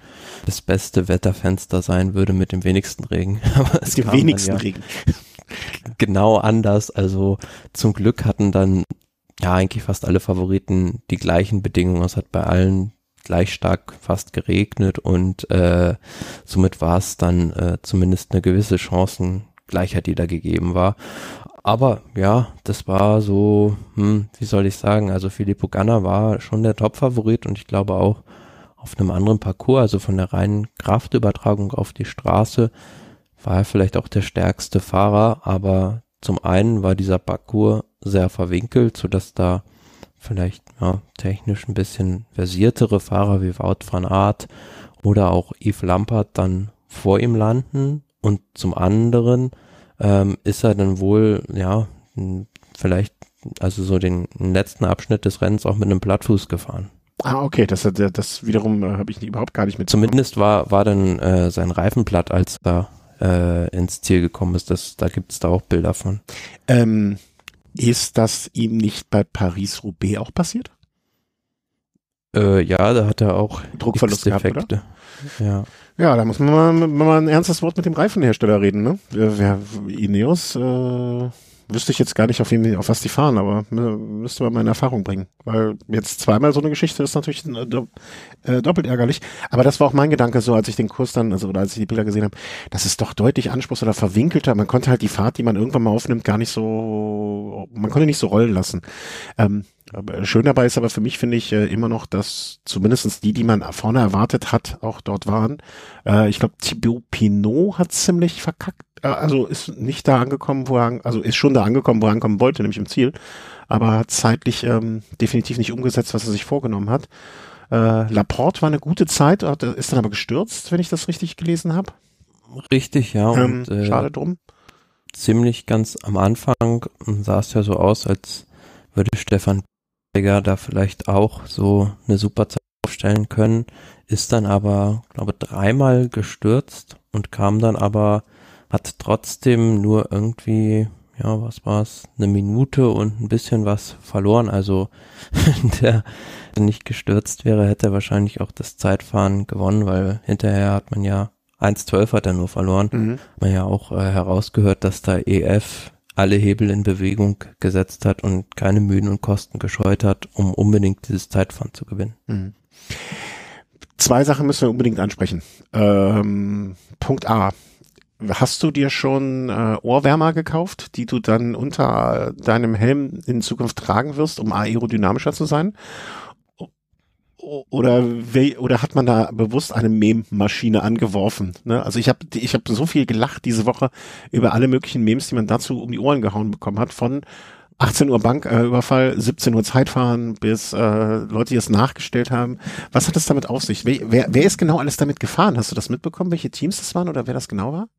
das 0.46 0.62
beste 0.62 1.08
Wetterfenster 1.08 1.82
sein 1.82 2.14
würde 2.14 2.34
mit 2.34 2.52
dem 2.52 2.64
wenigsten 2.64 3.04
Regen. 3.04 3.42
Aber 3.56 3.82
es 3.82 3.96
dem 3.96 4.12
wenigsten 4.12 4.54
ja 4.54 4.58
Regen. 4.58 4.84
Genau 6.00 6.38
anders. 6.38 6.90
Also 6.90 7.38
zum 7.74 7.94
Glück 7.94 8.26
hatten 8.26 8.52
dann 8.52 8.86
ja 9.40 9.54
eigentlich 9.54 9.84
fast 9.84 10.06
alle 10.06 10.20
Favoriten 10.20 11.04
die 11.12 11.18
gleichen 11.18 11.62
Bedingungen. 11.62 12.02
Es 12.02 12.18
hat 12.18 12.32
bei 12.32 12.42
allen 12.42 12.94
gleich 13.24 13.54
stark 13.54 13.94
fast 14.02 14.34
geregnet 14.34 14.98
und 15.00 15.50
äh, 15.52 15.96
somit 16.44 16.82
war 16.82 16.98
es 16.98 17.18
dann 17.18 17.52
äh, 17.52 17.78
zumindest 17.84 18.32
eine 18.32 18.42
gewisse 18.42 18.80
Chancengleichheit, 19.64 20.08
die 20.08 20.16
da 20.16 20.26
gegeben 20.26 20.76
war. 20.76 20.96
Aber 21.64 22.02
ja, 22.16 22.50
das 22.64 22.88
war 22.88 23.22
so, 23.22 23.78
hm, 23.96 24.30
wie 24.38 24.46
soll 24.46 24.66
ich 24.66 24.76
sagen, 24.76 25.12
also 25.12 25.30
Filippo 25.30 25.68
Ganna 25.70 26.04
war 26.04 26.42
schon 26.42 26.64
der 26.64 26.76
Top-Favorit 26.76 27.46
und 27.46 27.58
ich 27.58 27.68
glaube 27.68 27.94
auch 27.94 28.24
auf 28.76 29.00
einem 29.00 29.12
anderen 29.12 29.40
Parcours, 29.40 29.82
also 29.82 30.00
von 30.00 30.18
der 30.18 30.34
reinen 30.34 30.68
Kraftübertragung 30.78 31.72
auf 31.72 31.94
die 31.94 32.04
Straße, 32.04 32.70
war 33.42 33.58
er 33.58 33.66
vielleicht 33.66 33.96
auch 33.96 34.10
der 34.10 34.22
stärkste 34.22 34.82
Fahrer, 34.82 35.42
aber 35.44 36.04
zum 36.20 36.44
einen 36.44 36.84
war 36.84 36.96
dieser 36.96 37.20
Parcours 37.20 37.84
sehr 38.02 38.28
verwinkelt, 38.28 38.98
so 38.98 39.08
dass 39.08 39.34
da 39.34 39.64
vielleicht 40.18 40.64
ja, 40.82 41.02
technisch 41.18 41.68
ein 41.68 41.74
bisschen 41.74 42.26
versiertere 42.34 43.00
Fahrer 43.00 43.42
wie 43.42 43.58
Wout 43.58 43.86
van 43.90 44.06
Aert 44.06 44.48
oder 45.02 45.32
auch 45.32 45.54
Yves 45.62 45.82
Lampert 45.82 46.30
dann 46.34 46.72
vor 46.88 47.20
ihm 47.20 47.36
landen 47.36 48.04
und 48.24 48.42
zum 48.56 48.74
anderen 48.74 49.52
ähm, 50.00 50.38
ist 50.44 50.64
er 50.64 50.74
dann 50.74 51.00
wohl 51.00 51.44
ja 51.54 51.88
vielleicht 52.76 53.14
also 53.60 53.84
so 53.84 54.00
den 54.00 54.28
letzten 54.40 54.86
Abschnitt 54.86 55.26
des 55.26 55.42
Rennens 55.42 55.66
auch 55.66 55.76
mit 55.76 55.86
einem 55.86 56.00
Plattfuß 56.00 56.48
gefahren. 56.48 56.90
Ah, 57.22 57.44
okay, 57.44 57.68
das, 57.68 57.88
das 57.94 58.46
wiederum 58.46 58.84
äh, 58.84 58.98
habe 58.98 59.12
ich 59.12 59.22
überhaupt 59.22 59.54
gar 59.54 59.66
nicht 59.66 59.78
mit. 59.78 59.90
Zumindest 59.90 60.38
war, 60.38 60.72
war 60.72 60.84
dann 60.84 61.20
äh, 61.20 61.52
sein 61.52 61.72
Reifen 61.72 62.06
platt, 62.06 62.32
als 62.32 62.58
er 62.64 62.90
äh, 63.22 63.70
ins 63.76 64.02
Ziel 64.02 64.22
gekommen 64.22 64.56
ist. 64.56 64.72
Das, 64.72 64.98
da 64.98 65.10
gibt 65.10 65.32
es 65.32 65.40
da 65.40 65.50
auch 65.50 65.62
Bilder 65.62 65.94
von. 65.94 66.22
Ähm, 66.68 67.18
ist 67.76 68.18
das 68.18 68.50
ihm 68.54 68.78
nicht 68.78 69.10
bei 69.10 69.24
Paris-Roubaix 69.24 70.18
auch 70.18 70.34
passiert? 70.34 70.72
Äh, 72.36 72.62
ja, 72.62 72.94
da 72.94 73.06
hat 73.06 73.22
er 73.22 73.36
auch 73.36 73.62
Druckverlust 73.78 74.26
gehabt, 74.26 74.46
oder? 74.46 74.84
Ja. 75.40 75.64
Ja, 75.98 76.16
da 76.16 76.26
muss 76.26 76.40
man 76.40 76.80
mal, 76.80 76.88
mal 76.88 77.18
ein 77.22 77.28
ernstes 77.28 77.62
Wort 77.62 77.78
mit 77.78 77.86
dem 77.86 77.94
Reifenhersteller 77.94 78.62
reden, 78.62 78.82
ne? 78.82 79.00
Wer, 79.12 79.60
Ineos, 79.88 80.56
äh, 80.56 81.30
wüsste 81.70 81.92
ich 81.92 82.00
jetzt 82.00 82.16
gar 82.16 82.28
nicht, 82.28 82.42
auf, 82.42 82.50
wen, 82.52 82.76
auf 82.76 82.90
was 82.90 83.02
die 83.02 83.10
fahren, 83.10 83.38
aber 83.38 83.66
müsste 83.70 84.44
man 84.44 84.54
mal 84.54 84.62
in 84.62 84.68
Erfahrung 84.68 85.04
bringen. 85.04 85.28
Weil 85.46 85.76
jetzt 85.88 86.20
zweimal 86.20 86.52
so 86.52 86.60
eine 86.60 86.70
Geschichte 86.70 87.04
ist 87.04 87.16
natürlich 87.16 87.46
äh, 87.46 88.52
äh, 88.52 88.62
doppelt 88.62 88.88
ärgerlich. 88.88 89.22
Aber 89.52 89.64
das 89.64 89.80
war 89.80 89.88
auch 89.88 89.94
mein 89.94 90.10
Gedanke 90.10 90.42
so, 90.42 90.56
als 90.56 90.68
ich 90.68 90.76
den 90.76 90.90
Kurs 90.90 91.14
dann, 91.14 91.32
also 91.32 91.50
oder 91.50 91.62
als 91.62 91.74
ich 91.74 91.80
die 91.80 91.86
Bilder 91.86 92.06
gesehen 92.06 92.24
habe, 92.24 92.38
das 92.70 92.86
ist 92.86 93.00
doch 93.02 93.14
deutlich 93.14 93.52
anspruchs- 93.52 93.84
oder 93.84 93.94
verwinkelter. 93.94 94.56
Man 94.56 94.68
konnte 94.68 94.90
halt 94.90 95.02
die 95.02 95.08
Fahrt, 95.08 95.38
die 95.38 95.44
man 95.44 95.56
irgendwann 95.56 95.84
mal 95.84 95.92
aufnimmt, 95.92 96.24
gar 96.24 96.38
nicht 96.38 96.50
so, 96.50 97.68
man 97.72 97.92
konnte 97.92 98.06
nicht 98.06 98.18
so 98.18 98.28
rollen 98.28 98.54
lassen. 98.54 98.82
Ähm, 99.38 99.66
schön 100.24 100.44
dabei 100.44 100.66
ist 100.66 100.78
aber 100.78 100.90
für 100.90 101.02
mich, 101.02 101.18
finde 101.18 101.38
ich, 101.38 101.52
äh, 101.52 101.66
immer 101.66 101.90
noch, 101.90 102.06
dass 102.06 102.60
zumindestens 102.66 103.20
die, 103.20 103.34
die 103.34 103.44
man 103.44 103.62
vorne 103.74 104.00
erwartet 104.00 104.52
hat, 104.52 104.78
auch 104.82 105.02
dort 105.02 105.28
waren. 105.28 105.58
Äh, 106.06 106.30
ich 106.30 106.40
glaube, 106.40 106.56
Thibaut 106.60 107.04
Pinot 107.12 107.78
hat 107.78 107.92
ziemlich 107.92 108.42
verkackt 108.42 108.82
äh, 109.04 109.08
also 109.08 109.46
ist 109.46 109.78
nicht 109.78 110.08
da 110.08 110.20
angekommen, 110.20 110.68
wo 110.68 110.78
er, 110.78 111.00
also 111.04 111.22
ist 111.22 111.36
schon 111.36 111.54
da 111.54 111.64
angekommen, 111.64 112.02
wo 112.02 112.08
er 112.08 112.14
ankommen 112.14 112.40
wollte, 112.40 112.64
nämlich 112.64 112.78
im 112.78 112.88
Ziel, 112.88 113.14
aber 113.68 113.92
hat 113.92 114.12
zeitlich 114.12 114.64
ähm, 114.64 115.04
definitiv 115.22 115.58
nicht 115.58 115.72
umgesetzt, 115.72 116.14
was 116.14 116.26
er 116.26 116.32
sich 116.32 116.46
vorgenommen 116.46 116.90
hat. 116.90 117.08
Äh, 117.72 118.12
Laporte 118.12 118.62
war 118.62 118.68
eine 118.68 118.80
gute 118.80 119.06
Zeit, 119.06 119.44
ist 119.44 119.92
dann 119.92 120.00
aber 120.00 120.10
gestürzt, 120.10 120.72
wenn 120.72 120.80
ich 120.80 120.90
das 120.90 121.08
richtig 121.08 121.38
gelesen 121.38 121.74
habe. 121.74 121.92
Richtig, 122.72 123.14
ja. 123.14 123.30
Und, 123.30 123.70
ähm, 123.70 123.80
äh, 123.80 123.86
schade 123.86 124.12
drum. 124.12 124.38
Ziemlich 125.12 125.66
ganz 125.66 125.98
am 126.04 126.18
Anfang 126.18 126.86
sah 127.06 127.40
es 127.40 127.54
ja 127.54 127.64
so 127.64 127.74
aus, 127.74 128.08
als 128.08 128.46
würde 128.96 129.16
Stefan 129.16 129.64
Berger 130.14 130.42
da 130.42 130.56
vielleicht 130.56 131.08
auch 131.08 131.48
so 131.48 131.92
eine 132.08 132.18
super 132.18 132.48
Zeit 132.48 132.62
aufstellen 132.86 133.30
können, 133.30 133.66
ist 134.08 134.32
dann 134.32 134.46
aber, 134.46 135.02
glaube 135.14 135.34
dreimal 135.34 136.08
gestürzt 136.08 136.98
und 137.12 137.32
kam 137.32 137.60
dann 137.60 137.76
aber 137.76 138.24
hat 138.70 138.98
trotzdem 138.98 139.82
nur 139.82 140.12
irgendwie, 140.12 140.88
ja, 141.18 141.42
was 141.42 141.64
war's, 141.66 142.04
eine 142.18 142.28
Minute 142.28 142.90
und 142.90 143.22
ein 143.22 143.30
bisschen 143.30 143.66
was 143.66 143.96
verloren. 144.02 144.50
Also 144.50 144.90
der 145.82 146.04
nicht 146.58 146.84
gestürzt 146.84 147.46
wäre, 147.46 147.68
hätte 147.68 147.88
er 147.88 147.94
wahrscheinlich 147.94 148.42
auch 148.42 148.52
das 148.52 148.78
Zeitfahren 148.78 149.48
gewonnen, 149.48 149.86
weil 149.86 150.22
hinterher 150.24 150.72
hat 150.72 150.92
man 150.92 151.04
ja 151.04 151.32
1,12 151.60 152.14
hat 152.14 152.26
er 152.26 152.34
nur 152.34 152.48
verloren. 152.48 152.90
Mhm. 152.92 153.20
Man 153.40 153.54
ja 153.54 153.64
auch 153.64 153.92
äh, 153.92 154.12
herausgehört, 154.12 154.84
dass 154.84 155.02
da 155.02 155.18
EF 155.18 155.93
alle 156.16 156.36
Hebel 156.36 156.70
in 156.70 156.84
Bewegung 156.84 157.44
gesetzt 157.60 158.06
hat 158.06 158.24
und 158.24 158.56
keine 158.56 158.80
Mühen 158.80 159.08
und 159.08 159.22
Kosten 159.22 159.60
gescheut 159.60 160.04
hat, 160.04 160.30
um 160.34 160.54
unbedingt 160.54 161.08
dieses 161.08 161.30
Zeitfahren 161.30 161.74
zu 161.74 161.86
gewinnen. 161.86 162.16
Mhm. 162.28 162.54
Zwei 163.98 164.24
Sachen 164.24 164.48
müssen 164.48 164.62
wir 164.62 164.70
unbedingt 164.70 165.00
ansprechen. 165.00 165.42
Ähm, 165.72 166.76
Punkt 167.00 167.30
A. 167.30 167.52
Hast 168.30 168.64
du 168.64 168.72
dir 168.72 168.90
schon 168.90 169.50
äh, 169.50 169.78
Ohrwärmer 169.82 170.34
gekauft, 170.34 170.96
die 170.98 171.06
du 171.06 171.20
dann 171.20 171.56
unter 171.56 172.34
deinem 172.38 172.74
Helm 172.74 173.22
in 173.26 173.42
Zukunft 173.42 173.78
tragen 173.78 174.16
wirst, 174.16 174.40
um 174.40 174.54
aerodynamischer 174.54 175.34
zu 175.34 175.46
sein? 175.46 175.74
Oder 177.70 178.06
oder 178.58 178.82
hat 178.82 178.96
man 178.96 179.06
da 179.06 179.30
bewusst 179.34 179.74
eine 179.74 179.90
Mem-Maschine 179.90 180.82
angeworfen? 180.82 181.54
Ne? 181.66 181.84
Also 181.84 182.00
ich 182.00 182.08
habe 182.08 182.20
ich 182.34 182.54
hab 182.54 182.68
so 182.68 182.86
viel 182.86 183.06
gelacht 183.06 183.44
diese 183.44 183.66
Woche 183.66 183.90
über 184.32 184.54
alle 184.54 184.68
möglichen 184.68 185.04
Memes, 185.04 185.28
die 185.28 185.36
man 185.36 185.48
dazu 185.48 185.82
um 185.82 185.92
die 185.92 186.00
Ohren 186.00 186.22
gehauen 186.22 186.52
bekommen 186.52 186.80
hat, 186.80 186.94
von 186.94 187.22
18 187.80 188.10
Uhr 188.10 188.20
Banküberfall, 188.20 189.14
äh, 189.18 189.22
17 189.22 189.56
Uhr 189.56 189.64
Zeitfahren, 189.64 190.36
bis 190.36 190.72
äh, 190.72 190.78
Leute, 190.78 191.50
die 191.50 191.58
es 191.58 191.70
nachgestellt 191.70 192.32
haben. 192.32 192.60
Was 192.94 193.08
hat 193.08 193.18
es 193.18 193.26
damit 193.26 193.50
auf 193.50 193.64
sich? 193.64 193.84
Wer, 193.84 194.00
wer, 194.10 194.28
wer 194.30 194.44
ist 194.44 194.58
genau 194.58 194.80
alles 194.80 194.96
damit 194.96 195.20
gefahren? 195.20 195.58
Hast 195.58 195.72
du 195.72 195.76
das 195.76 195.90
mitbekommen, 195.90 196.32
welche 196.32 196.50
Teams 196.50 196.78
das 196.78 196.96
waren 196.96 197.10
oder 197.10 197.28
wer 197.28 197.34
das 197.34 197.50
genau 197.50 197.74
war? 197.74 197.90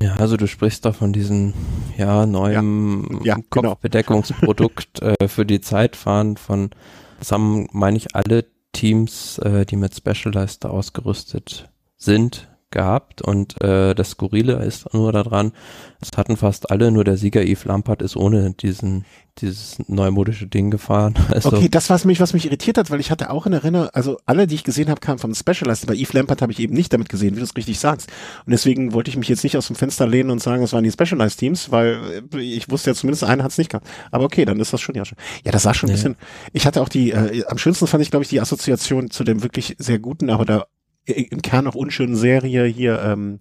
Ja, 0.00 0.14
also 0.14 0.36
du 0.36 0.46
sprichst 0.46 0.84
da 0.84 0.92
von 0.92 1.12
diesem 1.12 1.54
ja 1.98 2.24
neuen 2.24 3.08
ja, 3.24 3.34
ja, 3.34 3.42
genau. 3.50 3.70
Kopfbedeckungsprodukt 3.70 5.02
äh, 5.02 5.26
für 5.26 5.44
die 5.44 5.60
Zeitfahren 5.60 6.36
von 6.36 6.70
das 7.18 7.32
haben, 7.32 7.68
meine 7.72 7.96
ich, 7.96 8.14
alle 8.14 8.46
Teams, 8.72 9.38
äh, 9.38 9.66
die 9.66 9.76
mit 9.76 9.94
Specialized 9.94 10.64
ausgerüstet 10.66 11.70
sind, 11.96 12.49
gehabt 12.70 13.22
und 13.22 13.60
äh, 13.62 13.94
das 13.94 14.10
Skurrile 14.10 14.64
ist 14.64 14.92
nur 14.94 15.12
daran, 15.12 15.52
es 16.00 16.10
hatten 16.16 16.36
fast 16.36 16.70
alle, 16.70 16.90
nur 16.90 17.04
der 17.04 17.16
Sieger 17.16 17.42
Yves 17.42 17.64
Lampard 17.64 18.02
ist 18.02 18.16
ohne 18.16 18.52
diesen 18.52 19.04
dieses 19.40 19.78
neumodische 19.88 20.46
Ding 20.46 20.70
gefahren. 20.70 21.14
Also 21.30 21.52
okay, 21.52 21.68
das 21.68 21.88
war 21.88 21.98
mich, 22.04 22.18
was 22.20 22.32
mich 22.32 22.44
irritiert 22.46 22.76
hat, 22.76 22.90
weil 22.90 22.98
ich 22.98 23.10
hatte 23.10 23.30
auch 23.30 23.46
in 23.46 23.52
Erinnerung, 23.52 23.88
also 23.92 24.18
alle, 24.26 24.46
die 24.46 24.56
ich 24.56 24.64
gesehen 24.64 24.90
habe, 24.90 25.00
kamen 25.00 25.18
vom 25.18 25.34
Specialized, 25.34 25.84
aber 25.84 25.94
Yves 25.94 26.12
Lampard 26.12 26.42
habe 26.42 26.50
ich 26.50 26.58
eben 26.58 26.74
nicht 26.74 26.92
damit 26.92 27.08
gesehen, 27.08 27.34
wie 27.34 27.38
du 27.38 27.44
es 27.44 27.56
richtig 27.56 27.78
sagst. 27.78 28.10
Und 28.44 28.50
deswegen 28.50 28.92
wollte 28.92 29.10
ich 29.10 29.16
mich 29.16 29.28
jetzt 29.28 29.44
nicht 29.44 29.56
aus 29.56 29.68
dem 29.68 29.76
Fenster 29.76 30.06
lehnen 30.06 30.30
und 30.30 30.42
sagen, 30.42 30.62
es 30.62 30.72
waren 30.72 30.82
die 30.82 30.90
Specialized 30.90 31.38
Teams, 31.38 31.70
weil 31.70 32.24
ich 32.36 32.68
wusste 32.68 32.90
ja 32.90 32.94
zumindest 32.94 33.24
einer 33.24 33.44
hat 33.44 33.52
es 33.52 33.58
nicht 33.58 33.70
gehabt. 33.70 33.86
Aber 34.10 34.24
okay, 34.24 34.44
dann 34.44 34.58
ist 34.58 34.72
das 34.72 34.80
schon 34.80 34.96
ja 34.96 35.04
schon. 35.04 35.16
Ja, 35.44 35.52
das 35.52 35.62
sah 35.62 35.72
schon 35.72 35.88
ein 35.88 35.94
bisschen. 35.94 36.16
Ich 36.52 36.66
hatte 36.66 36.82
auch 36.82 36.88
die, 36.88 37.12
äh, 37.12 37.44
am 37.46 37.58
schönsten 37.58 37.86
fand 37.86 38.02
ich, 38.02 38.10
glaube 38.10 38.24
ich, 38.24 38.28
die 38.28 38.40
Assoziation 38.40 39.10
zu 39.10 39.24
dem 39.24 39.42
wirklich 39.42 39.76
sehr 39.78 40.00
guten, 40.00 40.30
aber 40.30 40.44
da 40.44 40.66
im 41.06 41.42
Kern 41.42 41.66
auch 41.66 41.74
unschönen 41.74 42.16
Serie 42.16 42.64
hier, 42.64 43.00
ähm, 43.02 43.38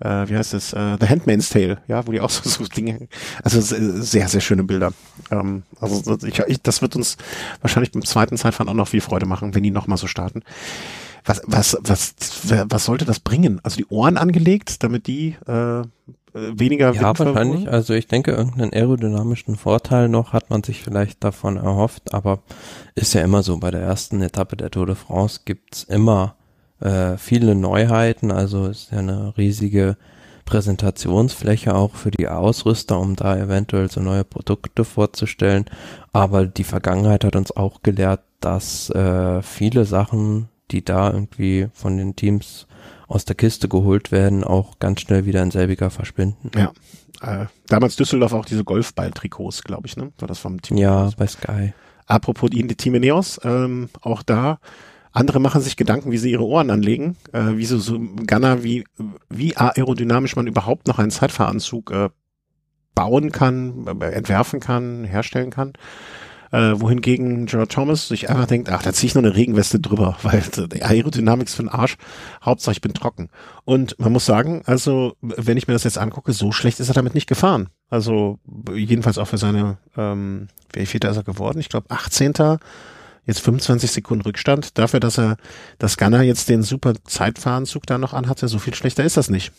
äh, 0.00 0.28
wie 0.28 0.36
heißt 0.36 0.54
es, 0.54 0.72
äh, 0.72 0.96
The 1.00 1.08
Handmaid's 1.08 1.48
Tale, 1.48 1.78
ja, 1.88 2.06
wo 2.06 2.12
die 2.12 2.20
auch 2.20 2.30
so, 2.30 2.48
so 2.48 2.64
Dinge, 2.64 3.08
also 3.42 3.60
sehr, 3.60 4.28
sehr 4.28 4.40
schöne 4.40 4.64
Bilder. 4.64 4.92
Ähm, 5.30 5.62
also 5.80 6.18
ich, 6.26 6.38
ich, 6.40 6.62
das 6.62 6.82
wird 6.82 6.96
uns 6.96 7.16
wahrscheinlich 7.60 7.92
beim 7.92 8.04
zweiten 8.04 8.36
Zeitfahren 8.36 8.68
auch 8.68 8.74
noch 8.74 8.88
viel 8.88 9.00
Freude 9.00 9.26
machen, 9.26 9.54
wenn 9.54 9.62
die 9.62 9.70
nochmal 9.70 9.98
so 9.98 10.06
starten. 10.06 10.42
Was, 11.24 11.42
was, 11.44 11.76
was, 11.82 12.14
was 12.68 12.84
sollte 12.84 13.04
das 13.04 13.18
bringen? 13.18 13.58
Also 13.64 13.78
die 13.78 13.86
Ohren 13.86 14.16
angelegt, 14.16 14.84
damit 14.84 15.08
die 15.08 15.34
äh, 15.46 15.82
weniger 16.36 16.92
Ja, 16.92 17.18
wahrscheinlich. 17.18 17.68
Also 17.68 17.94
ich 17.94 18.06
denke, 18.06 18.32
irgendeinen 18.32 18.72
aerodynamischen 18.72 19.56
Vorteil 19.56 20.08
noch 20.08 20.32
hat 20.32 20.50
man 20.50 20.62
sich 20.62 20.82
vielleicht 20.82 21.24
davon 21.24 21.56
erhofft, 21.56 22.14
aber 22.14 22.42
ist 22.94 23.14
ja 23.14 23.22
immer 23.22 23.42
so, 23.42 23.58
bei 23.58 23.70
der 23.70 23.80
ersten 23.80 24.22
Etappe 24.22 24.56
der 24.56 24.70
Tour 24.70 24.86
de 24.86 24.94
France 24.94 25.40
gibt's 25.44 25.82
immer 25.82 26.35
äh, 26.80 27.16
viele 27.16 27.54
Neuheiten, 27.54 28.30
also 28.30 28.66
ist 28.66 28.92
ja 28.92 28.98
eine 28.98 29.36
riesige 29.36 29.96
Präsentationsfläche 30.44 31.74
auch 31.74 31.94
für 31.94 32.10
die 32.10 32.28
Ausrüster, 32.28 32.98
um 32.98 33.16
da 33.16 33.36
eventuell 33.36 33.90
so 33.90 34.00
neue 34.00 34.24
Produkte 34.24 34.84
vorzustellen. 34.84 35.66
Aber 36.12 36.46
die 36.46 36.64
Vergangenheit 36.64 37.24
hat 37.24 37.36
uns 37.36 37.54
auch 37.54 37.82
gelehrt, 37.82 38.20
dass 38.40 38.90
äh, 38.90 39.42
viele 39.42 39.84
Sachen, 39.84 40.48
die 40.70 40.84
da 40.84 41.10
irgendwie 41.10 41.68
von 41.74 41.96
den 41.96 42.14
Teams 42.14 42.66
aus 43.08 43.24
der 43.24 43.36
Kiste 43.36 43.68
geholt 43.68 44.12
werden, 44.12 44.44
auch 44.44 44.78
ganz 44.78 45.00
schnell 45.00 45.26
wieder 45.26 45.42
in 45.42 45.50
selbiger 45.50 45.90
verschwinden. 45.90 46.50
Ja. 46.56 46.72
Äh, 47.22 47.46
damals 47.66 47.96
Düsseldorf 47.96 48.32
auch 48.32 48.44
diese 48.44 48.64
Golfball-Trikots, 48.64 49.62
glaube 49.62 49.86
ich, 49.86 49.96
ne? 49.96 50.12
War 50.18 50.28
das 50.28 50.38
vom 50.38 50.60
Team? 50.60 50.76
Ja, 50.76 51.10
bei 51.16 51.26
Sky. 51.26 51.72
Apropos 52.06 52.50
die 52.50 52.66
Team 52.68 52.94
Ineos, 52.94 53.40
ähm, 53.42 53.88
auch 54.00 54.22
da 54.22 54.58
andere 55.16 55.40
machen 55.40 55.62
sich 55.62 55.76
Gedanken, 55.76 56.12
wie 56.12 56.18
sie 56.18 56.30
ihre 56.30 56.44
Ohren 56.44 56.70
anlegen, 56.70 57.16
äh, 57.32 57.56
wie 57.56 57.64
so, 57.64 57.78
so 57.78 57.98
Gunner, 57.98 58.62
wie, 58.62 58.84
wie 59.30 59.56
aerodynamisch 59.56 60.36
man 60.36 60.46
überhaupt 60.46 60.86
noch 60.86 60.98
einen 60.98 61.10
Zeitfahranzug 61.10 61.90
äh, 61.90 62.10
bauen 62.94 63.32
kann, 63.32 63.86
äh, 64.00 64.10
entwerfen 64.10 64.60
kann, 64.60 65.04
herstellen 65.04 65.50
kann. 65.50 65.72
Äh, 66.52 66.80
wohingegen 66.80 67.46
Gerard 67.46 67.72
Thomas 67.72 68.08
sich 68.08 68.30
einfach 68.30 68.46
denkt, 68.46 68.70
ach, 68.70 68.82
da 68.82 68.92
ziehe 68.92 69.08
ich 69.08 69.14
noch 69.14 69.22
eine 69.22 69.34
Regenweste 69.34 69.80
drüber, 69.80 70.16
weil 70.22 70.42
die 70.72 70.84
Aerodynamik 70.84 71.48
ist 71.48 71.54
für 71.54 71.62
den 71.62 71.70
Arsch. 71.70 71.96
Hauptsache 72.44 72.72
ich 72.72 72.80
bin 72.80 72.94
trocken. 72.94 73.30
Und 73.64 73.98
man 73.98 74.12
muss 74.12 74.26
sagen, 74.26 74.62
also 74.66 75.16
wenn 75.22 75.56
ich 75.56 75.66
mir 75.66 75.74
das 75.74 75.84
jetzt 75.84 75.98
angucke, 75.98 76.32
so 76.32 76.52
schlecht 76.52 76.78
ist 76.78 76.88
er 76.88 76.94
damit 76.94 77.14
nicht 77.14 77.26
gefahren. 77.26 77.68
Also 77.88 78.38
jedenfalls 78.74 79.18
auch 79.18 79.28
für 79.28 79.38
seine, 79.38 79.78
ähm, 79.96 80.48
wie 80.72 80.86
viel 80.86 81.02
ist 81.02 81.16
er 81.16 81.24
geworden? 81.24 81.58
Ich 81.58 81.68
glaube 81.68 81.90
18 81.90 82.34
jetzt 83.26 83.40
25 83.40 83.90
Sekunden 83.90 84.22
Rückstand. 84.22 84.78
Dafür, 84.78 85.00
dass 85.00 85.18
er, 85.18 85.36
dass 85.78 85.96
Gunner 85.96 86.22
jetzt 86.22 86.48
den 86.48 86.62
super 86.62 86.94
Zeitfahranzug 87.04 87.86
da 87.86 87.98
noch 87.98 88.14
anhatte, 88.14 88.48
so 88.48 88.58
viel 88.58 88.74
schlechter 88.74 89.04
ist 89.04 89.16
das 89.16 89.28
nicht. 89.28 89.52